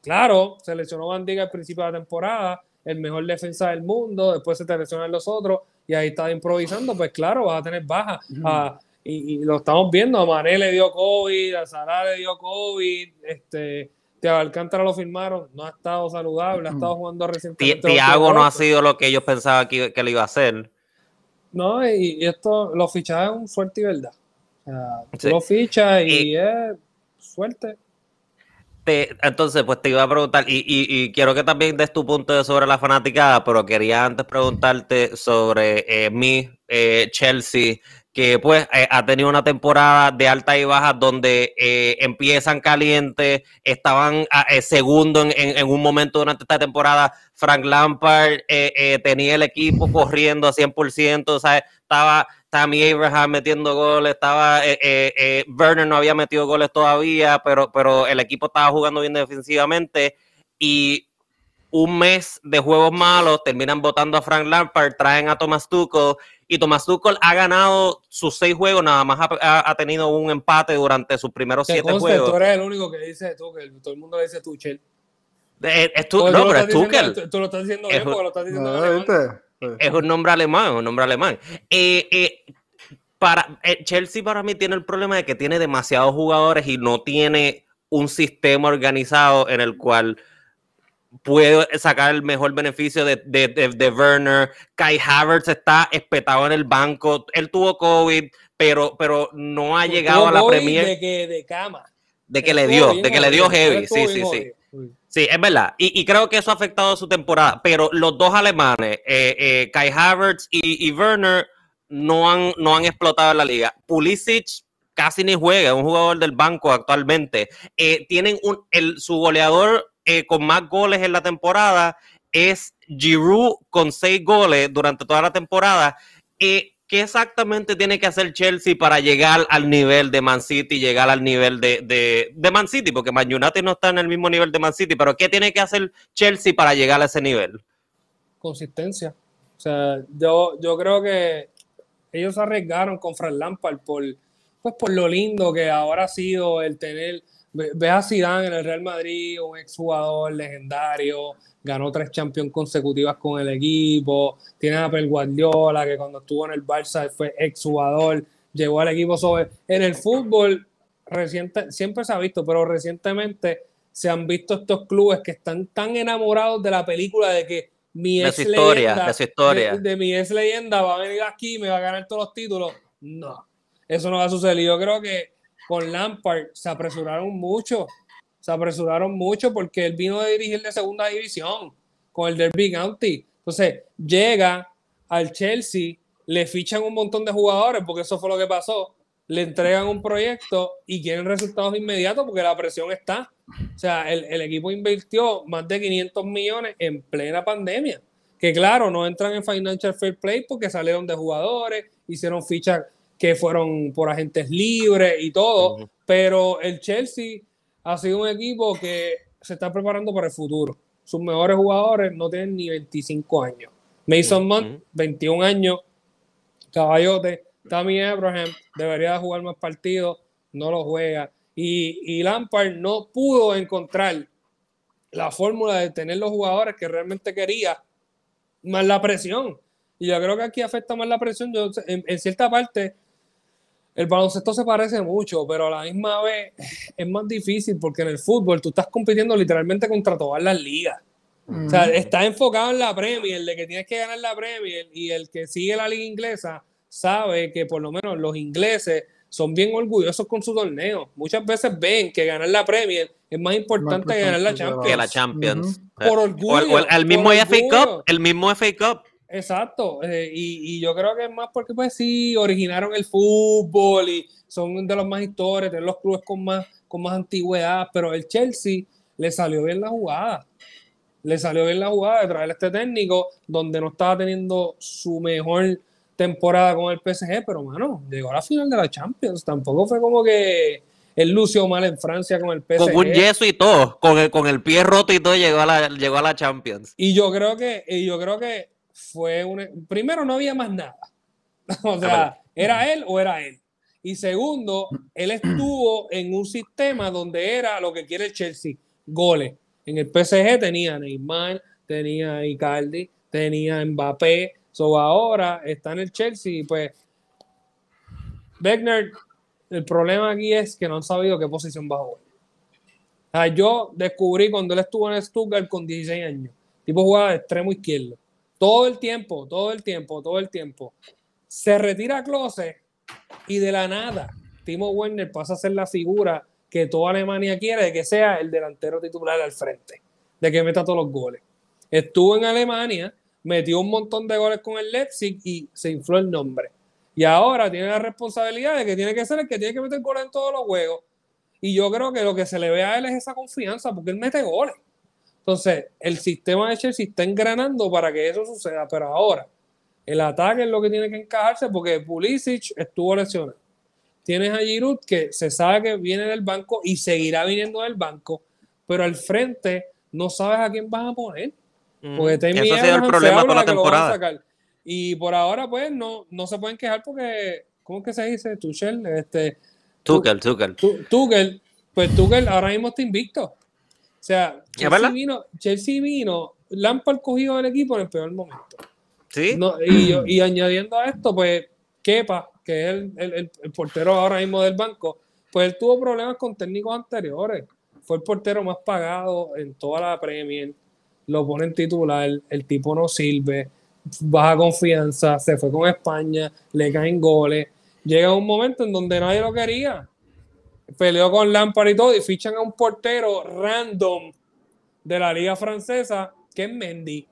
[0.00, 4.56] claro, se lesionó Bandiga al principio de la temporada, el mejor defensa del mundo, después
[4.56, 8.18] se te lesionan los otros y ahí está improvisando, pues claro, vas a tener baja.
[8.42, 13.08] Ah, y, lo estamos viendo, a Mané le dio COVID, a Salah le dio COVID,
[13.24, 13.90] este,
[14.22, 17.88] Alcántara lo firmaron, no ha estado saludable, ha estado jugando recientemente.
[17.88, 20.70] Tiago no ha sido lo que ellos pensaban que, que le iba a hacer.
[21.52, 24.12] No, y, esto, lo fichajes es un suerte y verdad.
[24.64, 26.76] O sea, lo fichas y, es
[27.18, 27.76] suerte.
[28.88, 32.78] Entonces, pues te iba a preguntar, y, quiero que también des tu punto sobre la
[32.78, 37.76] fanaticada, pero quería antes preguntarte sobre eh, mi eh, Chelsea
[38.12, 41.54] que pues eh, ha tenido una temporada de alta y baja donde
[42.00, 48.40] empiezan calientes, estaban ah, segundo en, un momento durante esta temporada, Frank Lampard
[49.04, 51.62] tenía el equipo corriendo a 100%, ¿sabes?
[51.88, 54.62] estaba Tammy Abraham metiendo goles, estaba
[55.58, 60.16] Werner no había metido goles todavía, pero, pero el equipo estaba jugando bien defensivamente
[60.58, 61.08] y
[61.70, 66.58] un mes de juegos malos, terminan votando a Frank Lampard, traen a Thomas Tuchel y
[66.58, 71.30] Tomás Tuchel ha ganado sus seis juegos, nada más ha, tenido un empate durante sus
[71.30, 72.30] primeros siete juegos.
[72.30, 74.80] Tú eres el único que dice Tuchel, todo el mundo le dice Tuchel.
[75.60, 77.30] Es, tu, no, pero es Tuchel.
[77.30, 81.04] Tú, lo estás diciendo bien porque lo estás diciendo Es un nombre alemán, un nombre
[81.04, 81.38] alemán.
[81.68, 82.44] Eh, eh,
[83.18, 87.02] para, eh, Chelsea para mí tiene el problema de que tiene demasiados jugadores y no
[87.02, 90.16] tiene un sistema organizado en el cual
[91.22, 94.50] puede sacar el mejor beneficio de, de, de, Werner.
[94.74, 97.26] Kai Havertz está espetado en el banco.
[97.32, 100.84] Él tuvo COVID, pero, pero no ha llegado a la Premier.
[100.84, 101.84] De que de cama.
[102.26, 103.86] De que le dio, de que le dio heavy.
[103.86, 104.52] Sí, sí, sí.
[105.08, 105.74] Sí, es verdad.
[105.78, 107.60] Y, creo que eso ha afectado su temporada.
[107.62, 111.46] Pero los dos alemanes, eh, eh, Kai Havertz y, Werner,
[111.88, 113.74] no han, no han explotado en la liga.
[113.86, 114.46] Pulisic
[114.98, 117.48] casi ni juega, es un jugador del banco actualmente.
[117.76, 121.96] Eh, tienen un, el, su goleador eh, con más goles en la temporada
[122.32, 125.96] es Giroud con seis goles durante toda la temporada.
[126.88, 131.22] ¿Qué exactamente tiene que hacer Chelsea para llegar al nivel de Man City, llegar al
[131.22, 132.92] nivel de, de, Man City?
[132.92, 135.52] Porque Man United no está en el mismo nivel de Man City, pero ¿qué tiene
[135.52, 137.62] que hacer Chelsea para llegar a ese nivel?
[138.38, 139.14] Consistencia.
[139.58, 141.50] O sea, yo, yo creo que
[142.10, 144.02] ellos arriesgaron con Fran Lampard por,
[144.62, 147.22] pues por lo lindo que ahora ha sido el tener
[147.52, 153.40] Ve a Zidane en el Real Madrid, un exjugador legendario, ganó tres Champions consecutivas con
[153.40, 154.38] el equipo.
[154.58, 159.16] Tiene a Pel Guardiola, que cuando estuvo en el Barça fue exjugador, llegó al equipo
[159.16, 159.48] sobre.
[159.66, 160.66] En el fútbol,
[161.06, 165.96] reciente, siempre se ha visto, pero recientemente se han visto estos clubes que están tan
[165.96, 169.76] enamorados de la película de que mi ex leyenda, historia.
[169.76, 172.34] De, mi ex leyenda va a venir aquí y me va a ganar todos los
[172.34, 172.72] títulos.
[173.00, 173.48] No,
[173.88, 174.58] eso no va a suceder.
[174.58, 175.37] Yo creo que
[175.68, 177.86] con Lampard se apresuraron mucho,
[178.40, 181.74] se apresuraron mucho porque él vino de dirigir de segunda división
[182.10, 183.26] con el Derby County.
[183.40, 184.66] Entonces llega
[185.08, 188.94] al Chelsea, le fichan un montón de jugadores porque eso fue lo que pasó.
[189.26, 193.30] Le entregan un proyecto y quieren resultados inmediatos porque la presión está.
[193.74, 198.00] O sea, el, equipo invirtió más de 500 millones en plena pandemia.
[198.38, 202.84] Que claro, no entran en Financial Fair Play porque salieron de jugadores, hicieron fichas
[203.18, 207.40] que fueron por agentes libres y todo, pero el Chelsea
[207.82, 210.78] ha sido un equipo que se está preparando para el futuro.
[211.04, 213.72] Sus mejores jugadores no tienen ni 25 años.
[214.06, 215.80] Mason Mount, 21 años,
[216.72, 217.44] caballote.
[217.68, 220.18] Tammy Abraham debería jugar más partidos,
[220.52, 221.30] no lo juega.
[221.54, 224.26] Y, y Lampard no pudo encontrar
[225.10, 227.82] la fórmula de tener los jugadores que realmente quería,
[228.62, 229.58] más la presión.
[229.98, 231.52] Y yo creo que aquí afecta más la presión.
[231.52, 232.94] Yo, en cierta parte,
[233.98, 236.52] el baloncesto se parece mucho, pero a la misma vez
[236.96, 240.98] es más difícil porque en el fútbol tú estás compitiendo literalmente contra todas las ligas.
[241.48, 245.10] O sea, estás enfocado en la Premier, de que tienes que ganar la Premier y
[245.10, 249.74] el que sigue la liga inglesa sabe que por lo menos los ingleses son bien
[249.74, 251.10] orgullosos con su torneo.
[251.16, 254.86] Muchas veces ven que ganar la Premier es más importante que ganar la Champions.
[254.86, 255.80] Que la Champions.
[255.96, 256.86] Por orgullo.
[256.88, 259.02] el, mismo FA Cup, el mismo FA Cup.
[259.30, 264.26] Exacto, eh, y, yo creo que es más porque pues sí, originaron el fútbol y
[264.46, 268.26] son de los más históricos, de los clubes con más, con más antigüedad, pero el
[268.26, 268.84] Chelsea
[269.18, 270.46] le salió bien la jugada,
[271.22, 275.20] le salió bien la jugada de traer a este técnico donde no estaba teniendo su
[275.20, 275.78] mejor
[276.16, 280.00] temporada con el PSG, pero mano, llegó a la final de la Champions, tampoco fue
[280.00, 280.82] como que
[281.14, 282.78] Él lució mal en Francia con el PSG.
[282.78, 285.66] Con un yeso y todo, con el, con el pie roto y todo, llegó a
[285.66, 286.94] la, llegó a la Champions.
[286.96, 289.86] Y yo creo que, y yo creo que fue un.
[289.86, 290.98] Primero, no había más nada.
[291.82, 293.60] o sea, ¿era él o era él?
[294.02, 298.74] Y segundo, él estuvo en un sistema donde era lo que quiere el Chelsea,
[299.06, 299.54] goles.
[299.84, 304.54] En el PSG tenía Neymar, tenía Icardi, tenía Mbappé.
[304.72, 306.92] So ahora está en el Chelsea y pues
[308.60, 309.10] Beckner,
[309.70, 313.54] el problema aquí es que no han sabido qué posición va a jugar.
[313.54, 316.52] yo descubrí cuando él estuvo en Stuttgart con 16 años,
[316.84, 318.16] tipo jugaba de extremo izquierdo.
[318.58, 320.92] Todo el tiempo, todo el tiempo, todo el tiempo.
[321.46, 322.76] Se retira Close
[323.46, 324.30] y de la nada,
[324.64, 328.50] Timo Werner pasa a ser la figura que toda Alemania quiere de que sea el
[328.50, 330.02] delantero titular al frente,
[330.40, 331.40] de que meta todos los goles.
[331.90, 333.14] Estuvo en Alemania,
[333.44, 336.70] metió un montón de goles con el Leipzig y se infló el nombre.
[337.14, 340.00] Y ahora tiene la responsabilidad de que tiene que ser el que tiene que meter
[340.00, 341.00] goles en todos los juegos.
[341.60, 344.10] Y yo creo que lo que se le ve a él es esa confianza, porque
[344.10, 344.74] él mete goles.
[345.48, 349.46] Entonces, el sistema de Chelsea está engranando para que eso suceda, pero ahora
[350.04, 353.56] el ataque es lo que tiene que encajarse porque Pulisic estuvo lesionado.
[354.22, 358.42] Tienes a Giroud que se sabe que viene del banco y seguirá viniendo del banco,
[358.86, 361.54] pero al frente no sabes a quién vas a poner.
[362.18, 364.42] Porque te Eso ha sido el problema con la temporada.
[364.84, 368.54] Y por ahora, pues, no, no se pueden quejar porque, ¿cómo es que se dice?
[368.58, 369.56] Tuchel, este.
[370.02, 370.76] Tuchel, Tuchel.
[371.08, 371.62] Tuchel,
[371.94, 373.54] pues Tuchel ahora mismo está invicto.
[374.28, 378.76] O sea, Chelsea vino, Chelsea vino, Lampard cogido del equipo en el peor momento.
[380.26, 381.64] y, añadiendo a esto, pues
[382.02, 385.16] Kepa, que es el, portero ahora mismo del banco,
[385.50, 387.64] pues él tuvo problemas con técnicos anteriores.
[388.02, 390.74] Fue el portero más pagado en toda la Premier.
[391.26, 393.70] Lo ponen titular, el tipo no sirve,
[394.20, 397.68] baja confianza, se fue con España, le caen goles.
[398.04, 400.06] Llega un momento en donde nadie lo quería.
[400.96, 404.32] Peleó con Lampard y todo, y fichan a un portero random
[405.04, 407.28] de la liga francesa, que es Mendy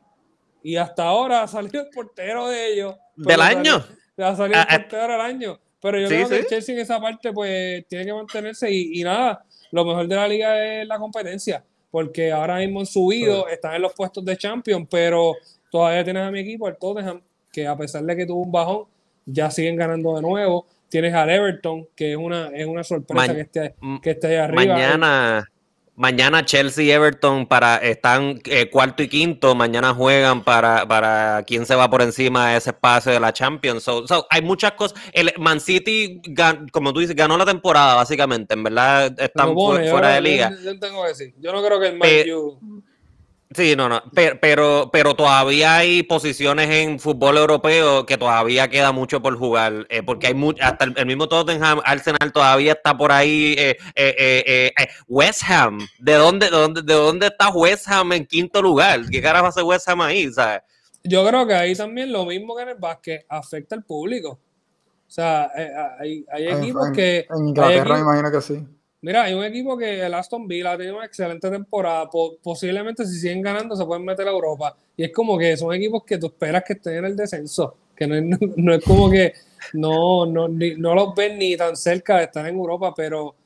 [0.66, 2.96] y hasta ahora ha salido el portero de ellos.
[3.14, 3.84] ¿Del año?
[4.18, 4.78] ha salido el ah, ah.
[4.78, 5.60] portero del año.
[5.80, 9.44] Pero yo creo que el Chelsea en esa parte pues tiene que mantenerse y, nada,
[9.70, 13.82] lo mejor de la liga es la competencia, porque ahora mismo han subido, están en
[13.82, 15.34] los puestos de champion, pero
[15.70, 17.20] todavía tienes a mi equipo, el Tottenham,
[17.52, 18.86] que a pesar de que tuvo un bajón,
[19.24, 20.66] ya siguen ganando de nuevo.
[20.88, 24.74] Tienes al Everton, que es una, es una sorpresa que, esté, que esté ahí arriba.
[24.74, 25.50] Mañana,
[25.96, 29.54] Mañana Chelsea y Everton para, están eh, cuarto y quinto.
[29.54, 33.82] Mañana juegan para, para quién se va por encima de ese espacio de la Champions.
[33.82, 35.00] So, hay muchas cosas.
[35.14, 36.20] El Man City,
[36.70, 38.52] como tú dices, ganó la temporada, básicamente.
[38.52, 40.52] En verdad, están fuera de liga.
[40.62, 41.34] Yo, tengo que decir.
[41.38, 42.10] Yo no creo que el Man
[43.56, 49.22] Sí, no, no, pero, pero, todavía hay posiciones en fútbol europeo que todavía queda mucho
[49.22, 53.54] por jugar, eh, porque hay mucho, hasta el, mismo Tottenham, Arsenal todavía está por ahí,
[53.56, 54.72] eh, eh,
[55.08, 59.00] West Ham, ¿de dónde, de dónde, de dónde está West Ham en quinto lugar?
[59.10, 60.30] ¿Qué carajo hace West Ham ahí?
[60.30, 60.60] ¿sabes?
[61.02, 64.38] Yo creo que ahí también lo mismo que en el básquet afecta al público.
[65.08, 65.50] O sea,
[65.98, 67.26] hay, hay equipos que...
[67.30, 68.66] En Inglaterra me imagino que sí.
[69.06, 72.10] Mira, hay un equipo que el Aston Villa tenido una excelente temporada.
[72.42, 74.76] posiblemente si siguen ganando se pueden meter a Europa.
[74.96, 77.76] Y es como que son equipos que tú esperas que estén en el descenso.
[77.94, 79.32] Que no es, como que
[79.74, 83.36] no, no, no los ven ni tan cerca de estar en Europa, pero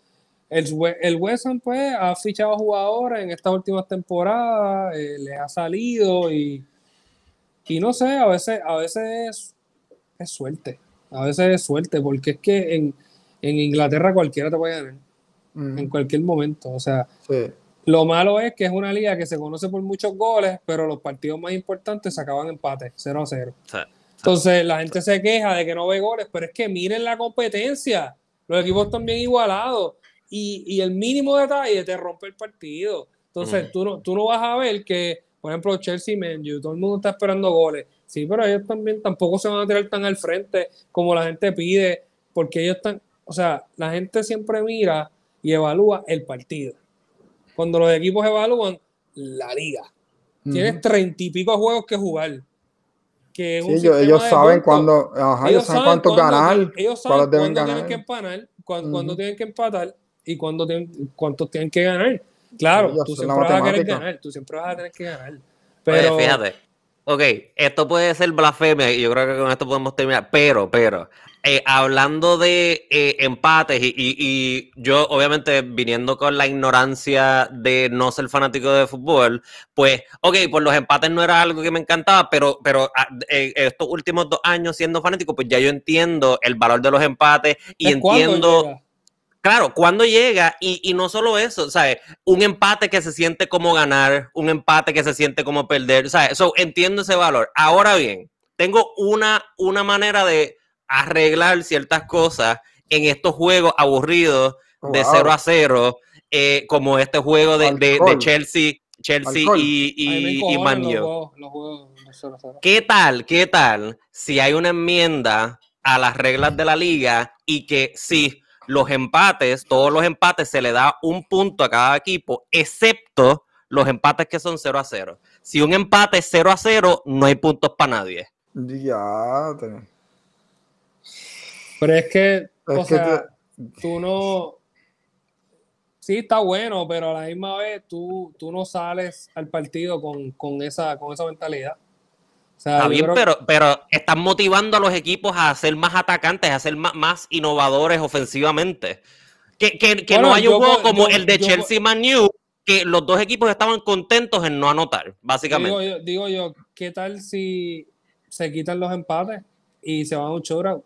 [0.49, 0.65] el,
[1.03, 6.33] el West Ham pues ha fichado jugadores en estas últimas temporadas, eh, les ha salido
[6.33, 6.65] y,
[7.67, 9.55] y no sé, a veces, a veces
[10.19, 10.79] es, suerte.
[11.11, 12.95] A veces es suerte, porque es que en,
[13.43, 15.10] en Inglaterra cualquiera te puede ganar
[15.61, 16.71] en cualquier momento.
[16.71, 17.07] O sea,
[17.87, 21.01] lo malo es que es una liga que se conoce por muchos goles, pero los
[21.01, 23.55] partidos más importantes se acaban empate, 0 a 0.
[24.17, 27.17] Entonces la gente se queja de que no ve goles, pero es que miren la
[27.17, 28.15] competencia.
[28.47, 29.95] Los equipos están bien igualados
[30.29, 33.09] y, el mínimo detalle te rompe el partido.
[33.29, 36.79] Entonces tú, no, tú no vas a ver que, por ejemplo, Chelsea y todo el
[36.79, 37.87] mundo está esperando goles.
[38.07, 41.53] Sí, pero ellos también tampoco se van a tirar tan al frente como la gente
[41.53, 45.11] pide, porque ellos están, o sea, la gente siempre mira
[45.43, 46.75] y evalúa el partido.
[47.55, 48.79] Cuando los equipos evalúan
[49.15, 49.83] la liga,
[50.45, 52.43] tienes treinta y pico juegos que jugar.
[53.33, 55.13] Que ellos, saben cuándo,
[55.47, 60.37] ellos, saben cuánto ganar, ellos saben cuándo tienen que empanar, cuándo, tienen que empatar y
[60.37, 62.23] cuándo tienen, cuántos tienen que ganar.
[62.59, 65.35] Claro, tú siempre vas a querer ganar, tú siempre vas a tener que ganar.
[65.85, 66.55] Pero, fíjate,
[67.05, 67.23] ok,
[67.55, 71.09] esto puede ser blasfemia y yo creo que con esto podemos terminar, pero, pero,
[71.43, 78.29] eh, hablando de eh, empates y, yo obviamente viniendo con la ignorancia de no ser
[78.29, 79.43] fanático de fútbol,
[79.73, 83.53] pues ok, pues los empates no era algo que me encantaba, pero, pero ah, eh,
[83.57, 87.57] estos últimos dos años siendo fanático, pues ya yo entiendo el valor de los empates
[87.79, 88.81] y entiendo...
[89.43, 91.97] Claro, cuando llega, y, no solo eso, ¿sabes?
[92.25, 96.37] Un empate que se siente como ganar, un empate que se siente como perder, ¿sabes?
[96.37, 97.51] So, entiendo ese valor.
[97.55, 100.59] Ahora bien, tengo una, una manera de
[100.91, 102.59] arreglar ciertas cosas
[102.89, 105.97] en estos juegos aburridos de 0 a 0,
[106.31, 110.83] eh, como este juego de, de, Chelsea, Chelsea y, y, Man
[112.61, 113.25] ¿Qué tal?
[113.25, 118.43] ¿Qué tal si hay una enmienda a las reglas de la liga y que sí,
[118.67, 123.87] los empates, todos los empates se le da un punto a cada equipo, excepto los
[123.87, 125.21] empates que son 0 a 0.
[125.41, 128.29] Si un empate es 0 a 0, no hay puntos para nadie.
[128.55, 129.55] Ya.
[131.81, 133.25] Pero es que, o sea,
[133.81, 134.59] tú no.
[135.99, 140.63] Sí, está bueno, pero a la misma vez tú, tú no sales al partido con,
[140.63, 141.77] esa, con esa mentalidad.
[142.57, 146.77] Está bien, pero, pero están motivando a los equipos a ser más atacantes, a ser
[146.77, 149.03] más, innovadores ofensivamente.
[149.59, 152.03] Que, no hay un juego como el de Chelsea Man
[152.65, 155.79] que los dos equipos estaban contentos en no anotar, básicamente.
[155.79, 157.87] Digo yo, digo yo, ¿qué tal si
[158.29, 159.43] se quitan los empates
[159.83, 160.85] y se van a un shootout?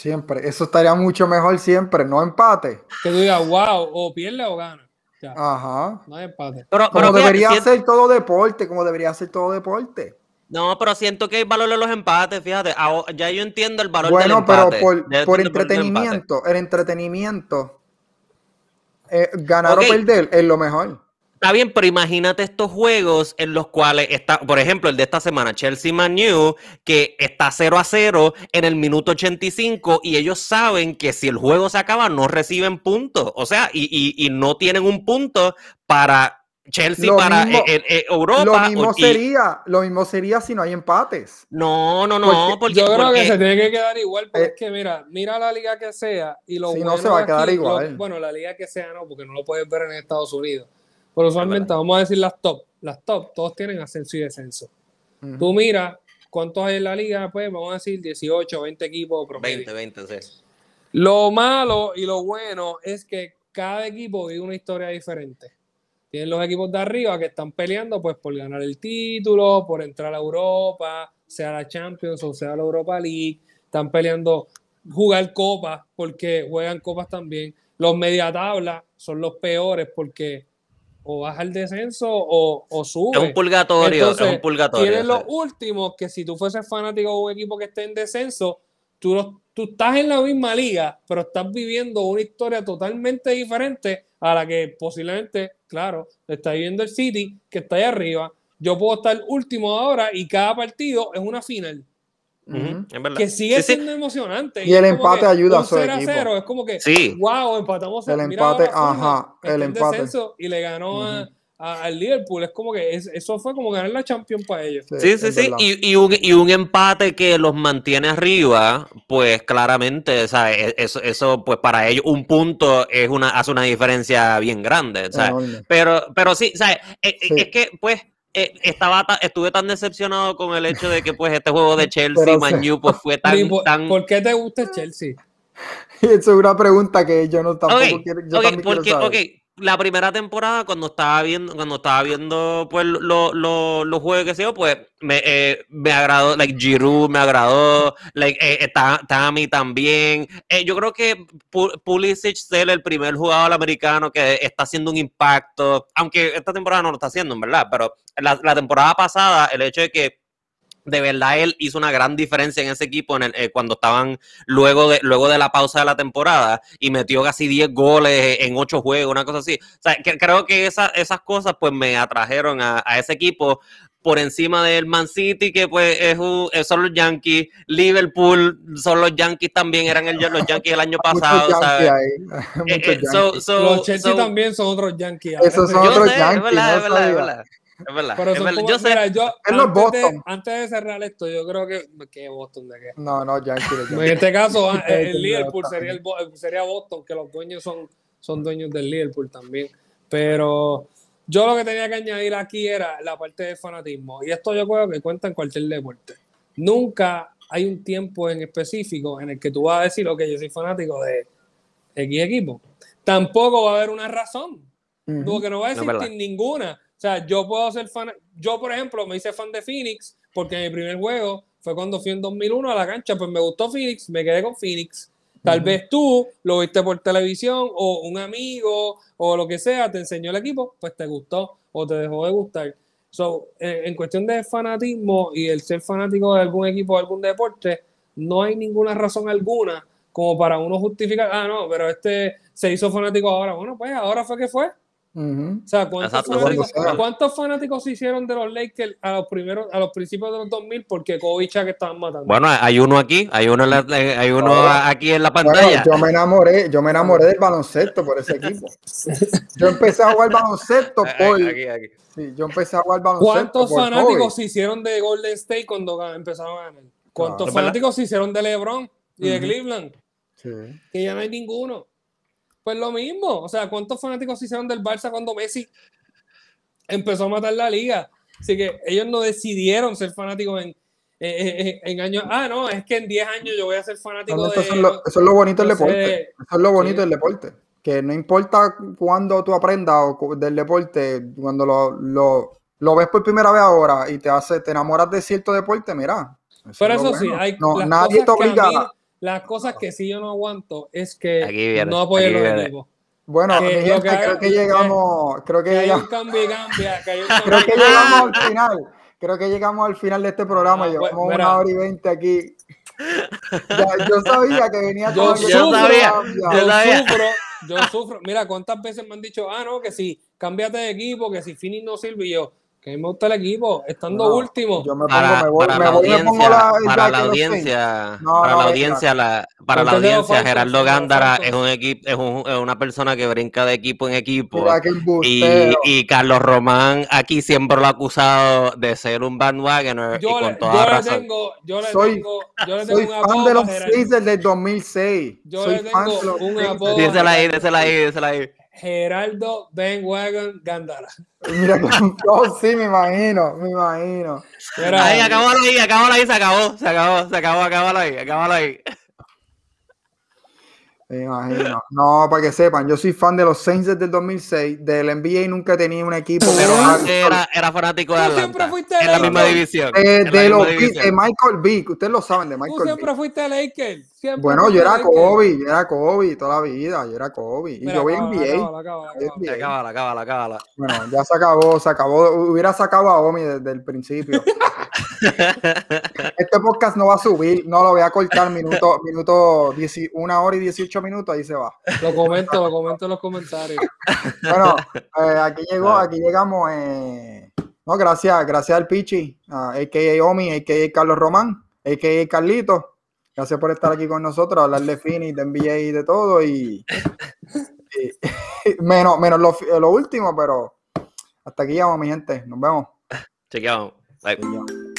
[0.00, 2.80] Siempre, eso estaría mucho mejor siempre, no empate.
[3.02, 4.88] Que tú digas, wow, o pierde o gana.
[5.36, 6.00] Ajá.
[6.06, 6.64] No hay empate.
[6.90, 10.16] como debería ser todo deporte, como debería ser todo deporte.
[10.48, 12.74] No, pero siento que hay valor en los empates, fíjate.
[13.14, 14.80] Ya yo entiendo el valor del empate.
[14.80, 17.80] Bueno, pero por, entretenimiento, el entretenimiento,
[19.10, 20.98] eh, ganar o perder es lo mejor.
[21.42, 25.20] Está bien, pero imagínate estos juegos en los cuales está, por ejemplo, el de esta
[25.20, 26.16] semana, Chelsea Man
[26.84, 31.38] que está 0 a 0 en el minuto 85 y ellos saben que si el
[31.38, 33.32] juego se acaba no reciben puntos.
[33.34, 35.54] O sea, y, y no tienen un punto
[35.86, 36.40] para
[36.70, 38.44] Chelsea para eh, eh, eh, Europa.
[38.44, 41.46] Lo mismo, sería, lo mismo sería si no hay empates.
[41.50, 42.56] No, no, no.
[42.58, 44.30] Porque, yo creo que se tiene que quedar igual.
[44.30, 46.38] Porque es que, mira, mira la liga que sea.
[46.46, 47.96] Y lo si no se va a quedar igual.
[47.96, 50.68] bueno, la liga que sea no, porque no lo puedes ver en Estados Unidos.
[51.14, 52.62] Pero usualmente, vamos a decir las top.
[52.80, 54.68] Las top, todos tienen ascenso y descenso.
[55.38, 56.00] Tú mira
[56.30, 59.28] cuántos hay en la liga, pues vamos a decir 18, 20 equipos.
[59.28, 59.56] Promedio.
[59.56, 60.42] 20, 20, sí.
[60.92, 65.60] Lo malo y lo bueno es que cada equipo vive una historia diferente
[66.10, 70.12] tienen los equipos de arriba que están peleando pues por ganar el título, por entrar
[70.12, 73.40] a Europa, sea la Champions o sea la Europa League.
[73.64, 74.48] Están peleando
[74.90, 77.54] jugar copas porque juegan copas también.
[77.78, 80.46] Los media tabla son los peores porque
[81.02, 83.18] o baja el descenso o, o sube.
[83.18, 84.90] Es un purgatorio, es un purgatorio.
[84.90, 88.60] Tienen los últimos que si tú fueses fanático de un equipo que esté en descenso,
[88.98, 94.34] tú, tú estás en la misma liga, pero estás viviendo una historia totalmente diferente a
[94.34, 98.32] la que posiblemente, claro, está viviendo el City, que está ahí arriba.
[98.58, 101.84] Yo puedo estar último ahora y cada partido es una final.
[103.16, 104.64] Que sigue siendo emocionante.
[104.64, 106.12] Y, el empate ayuda a su equipo.
[106.12, 107.14] 0, es como que, sí.
[107.18, 108.06] wow, empatamos.
[108.08, 110.04] El empate, ajá, el empate.
[110.38, 111.28] Y le ganó a
[111.60, 112.44] al Liverpool.
[112.44, 114.86] Es como que eso fue como ganar la Champions para ellos.
[114.98, 115.50] Sí, sí, sí.
[115.58, 122.04] Y, un, empate que los mantiene arriba, pues claramente, e, Eso, eso, pues para ellos,
[122.06, 125.10] un punto es una, hace una diferencia bien grande.
[125.68, 126.78] Pero, pero sí, ¿sabes?
[127.02, 128.00] E, es, que, pues.
[128.32, 132.80] Estaba estuve tan decepcionado con el hecho de que pues este juego de Chelsea Manu
[132.80, 135.14] pues fue tan, tan ¿por qué te gusta el Chelsea?
[136.00, 140.10] Eso es una pregunta que yo no tampoco quiero, yo también quiero saber la primera
[140.10, 145.22] temporada, cuando estaba viendo, cuando estaba viendo pues los juegos que se dio, pues me,
[145.24, 148.72] eh, me agradó, like Giroud me agradó, like eh,
[149.06, 150.26] Tami también.
[150.48, 151.26] Eh, yo creo que
[151.84, 156.90] Pulisic es el primer jugador americano que está haciendo un impacto, aunque esta temporada no
[156.90, 160.19] lo está haciendo, en verdad, pero la temporada pasada, el hecho de que
[160.84, 164.18] de verdad él hizo una gran diferencia en ese equipo en el, eh, cuando estaban
[164.46, 168.56] luego de, luego de la pausa de la temporada y metió casi 10 goles en
[168.56, 169.58] 8 juegos, una cosa así.
[169.62, 173.60] O sea, que, creo que esas cosas pues me atrajeron a, ese equipo
[174.02, 176.18] por encima del Man City, que pues es
[176.52, 181.48] eh, son los Yankees, Liverpool son los Yankees también, eran los Yankees el año pasado.
[182.66, 185.38] Eh, los Chelsea también son otros Yankees.
[185.42, 187.59] Esos son otros Yankees.
[187.88, 188.14] Es verdad.
[188.16, 188.34] Pero
[188.66, 188.94] yo sé.
[189.12, 191.88] Yo, antes, De, antes de cerrar esto, yo creo que.
[192.10, 192.90] ¿Qué Boston de qué?
[192.96, 193.66] No, no, Yankees.
[193.90, 196.02] En este caso, ah, el Liverpool sería, el,
[196.34, 197.88] sería Boston, que los dueños son,
[198.18, 199.70] son dueños del Liverpool también.
[200.08, 200.88] Pero
[201.26, 204.20] yo lo que tenía que añadir aquí era la parte de fanatismo.
[204.24, 206.14] Y esto yo creo que cuenta en cualquier deporte.
[206.56, 210.38] Nunca hay un tiempo en específico en el que tú vas a decir, ok, yo
[210.38, 211.26] soy fanático de
[211.94, 212.60] X equipo.
[213.04, 214.60] Tampoco va a haber una razón.
[215.24, 216.80] Porque no va a existir ninguna.
[217.00, 218.12] O sea, yo puedo ser fan.
[218.38, 222.12] Yo, por ejemplo, me hice fan de Phoenix porque mi primer juego fue cuando fui
[222.12, 223.16] en 2001 a la cancha.
[223.16, 225.10] Pues me gustó Phoenix, me quedé con Phoenix.
[225.42, 229.96] Tal vez tú lo viste por televisión o un amigo o lo que sea te
[229.96, 232.76] enseñó el equipo, pues te gustó o te dejó de gustar.
[233.08, 237.22] So, eh, en cuestión de fanatismo y el ser fanático de algún equipo o algún
[237.22, 237.82] deporte,
[238.16, 242.90] no hay ninguna razón alguna como para uno justificar, ah, no, pero este se hizo
[242.92, 243.54] fanático ahora.
[243.54, 244.70] Bueno, pues ahora fue que fue.
[245.12, 249.80] O sea, ¿cuántos fanáticos, ¿cuántos fanáticos, se hicieron de los Lakers a los primeros, a
[249.80, 252.26] los principios de los 2000 porque Kobe que estaban matando?
[252.26, 255.82] Bueno, hay uno aquí, hay uno, hay uno aquí en la pantalla.
[255.84, 258.68] yo me enamoré, yo me enamoré del baloncesto por ese equipo.
[259.56, 261.42] Yo empecé a jugar baloncesto por.
[261.42, 261.86] Aquí, aquí.
[262.14, 263.32] Sí, yo empecé a jugar baloncesto.
[263.32, 266.84] ¿Cuántos fanáticos se hicieron de Golden State cuando empezaron a ganar?
[267.12, 268.88] ¿Cuántos fanáticos se hicieron de LeBron
[269.18, 269.96] y de Cleveland?
[270.36, 270.50] Sí.
[270.92, 271.89] Que ya no hay ninguno.
[272.62, 275.66] Pues lo mismo, o sea, ¿cuántos fanáticos se hicieron del Barça cuando Messi
[276.86, 278.10] empezó a matar la liga?
[278.38, 280.74] Así que ellos no decidieron ser fanáticos en,
[281.20, 282.24] en, años.
[282.26, 284.60] Ah, no, es que en 10 años yo voy a ser fanático de.
[284.60, 286.22] Eso es, lo, eso es lo bonito del deporte.
[286.22, 287.52] Eso es lo bonito del deporte.
[287.82, 293.50] Que no importa cuándo tú aprendas del deporte, cuando lo, lo, lo, ves por primera
[293.52, 296.36] vez ahora y te hace, te enamoras de cierto deporte, mira.
[296.78, 298.92] Pero eso sí, hay no, nadie te obliga.
[299.20, 302.86] Las cosas que sí yo no aguanto es que no apoyen los equipos.
[303.26, 304.00] Bueno, creo
[304.40, 308.78] que llegamos, creo que, llegamos, creo que llegamos al final,
[309.20, 312.08] creo que llegamos al final de este programa, ah, llevamos pues, una hora y veinte
[312.08, 312.56] aquí.
[314.08, 317.24] yo sabía que venía yo, yo sabía, yo, sufro,
[317.68, 318.20] yo sufro.
[318.26, 321.54] Mira, cuántas veces me han dicho, ah, no, que si cámbiate de equipo, que si
[321.54, 324.82] Fini no sirve, y yo, que me gusta el equipo, estando último.
[324.86, 328.40] Yo me pongo, para, me voy, para me la audiencia, la, para la audiencia, no,
[328.40, 332.42] para no, la audiencia, la, para la audiencia, Gerardo Gándara es un equipo, es, un,
[332.46, 334.66] es, una persona que brinca de equipo en equipo.
[335.22, 340.42] Y, y, Carlos Román aquí siempre lo ha acusado de ser un bandwagoner yo y
[340.42, 341.12] con toda yo razón.
[341.12, 344.24] Le tengo, yo le soy, tengo, yo le tengo soy un fan de los Sixers
[344.24, 345.38] del 2006.
[345.44, 346.96] Yo soy le tengo fan de los un apodo.
[346.96, 348.50] Dísela ahí, dísela ahí, dísela ahí.
[348.72, 351.08] Geraldo Ben Wagon Gandara.
[351.48, 351.80] Mira,
[352.28, 354.42] oh, sí, me imagino, me imagino.
[354.76, 358.80] ahí, acabó ahí, acabó ahí, se acabó, se acabó, se acabó, acabó ahí, acabó ahí.
[361.10, 361.82] Me imagino.
[361.90, 364.84] No, para que sepan, yo soy fan de los Saints desde el 2006.
[364.84, 366.46] Del NBA nunca tenía un equipo.
[366.56, 366.72] Pero
[367.04, 368.42] era, era fanático de Atlanta.
[368.42, 369.90] siempre fuiste en la misma división.
[369.96, 371.90] Eh, de, los de Michael Vick.
[371.90, 374.06] Ustedes lo saben de Michael Tú siempre fuiste a Lakers.
[374.38, 375.58] bueno, yo era Kobe.
[375.58, 377.04] Yo era Kobe toda la vida.
[377.06, 377.72] Yo era Kobe.
[377.72, 379.54] Y yo voy a NBA.
[379.54, 380.58] Acábala, acábala, acábala.
[380.76, 381.80] Bueno, ya se acabó.
[381.80, 382.30] Se acabó.
[382.52, 384.44] Hubiera sacado a Omi desde el principio.
[385.20, 387.66] este podcast no va a subir.
[387.66, 388.50] No lo voy a cortar.
[388.50, 389.74] Minuto, minuto
[390.14, 391.72] una hora y 18 minutos, ahí se va.
[392.02, 393.84] Lo comento, lo comento en los comentarios.
[394.42, 396.70] Bueno, eh, aquí llegó, aquí llegamos.
[396.72, 397.52] Eh,
[397.86, 402.98] no, gracias, gracias al Pichi, a AKA Omi, AKA Carlos Román, AKA Carlito.
[403.34, 406.42] Gracias por estar aquí con nosotros, hablar de Fini, de NBA y de todo.
[406.42, 406.84] Y,
[408.80, 410.74] menos, menos lo, último, pero
[411.44, 412.44] hasta aquí llegamos, mi gente.
[412.46, 412.86] Nos vemos.
[413.50, 413.94] Chequeamos.
[414.22, 414.89] Bye.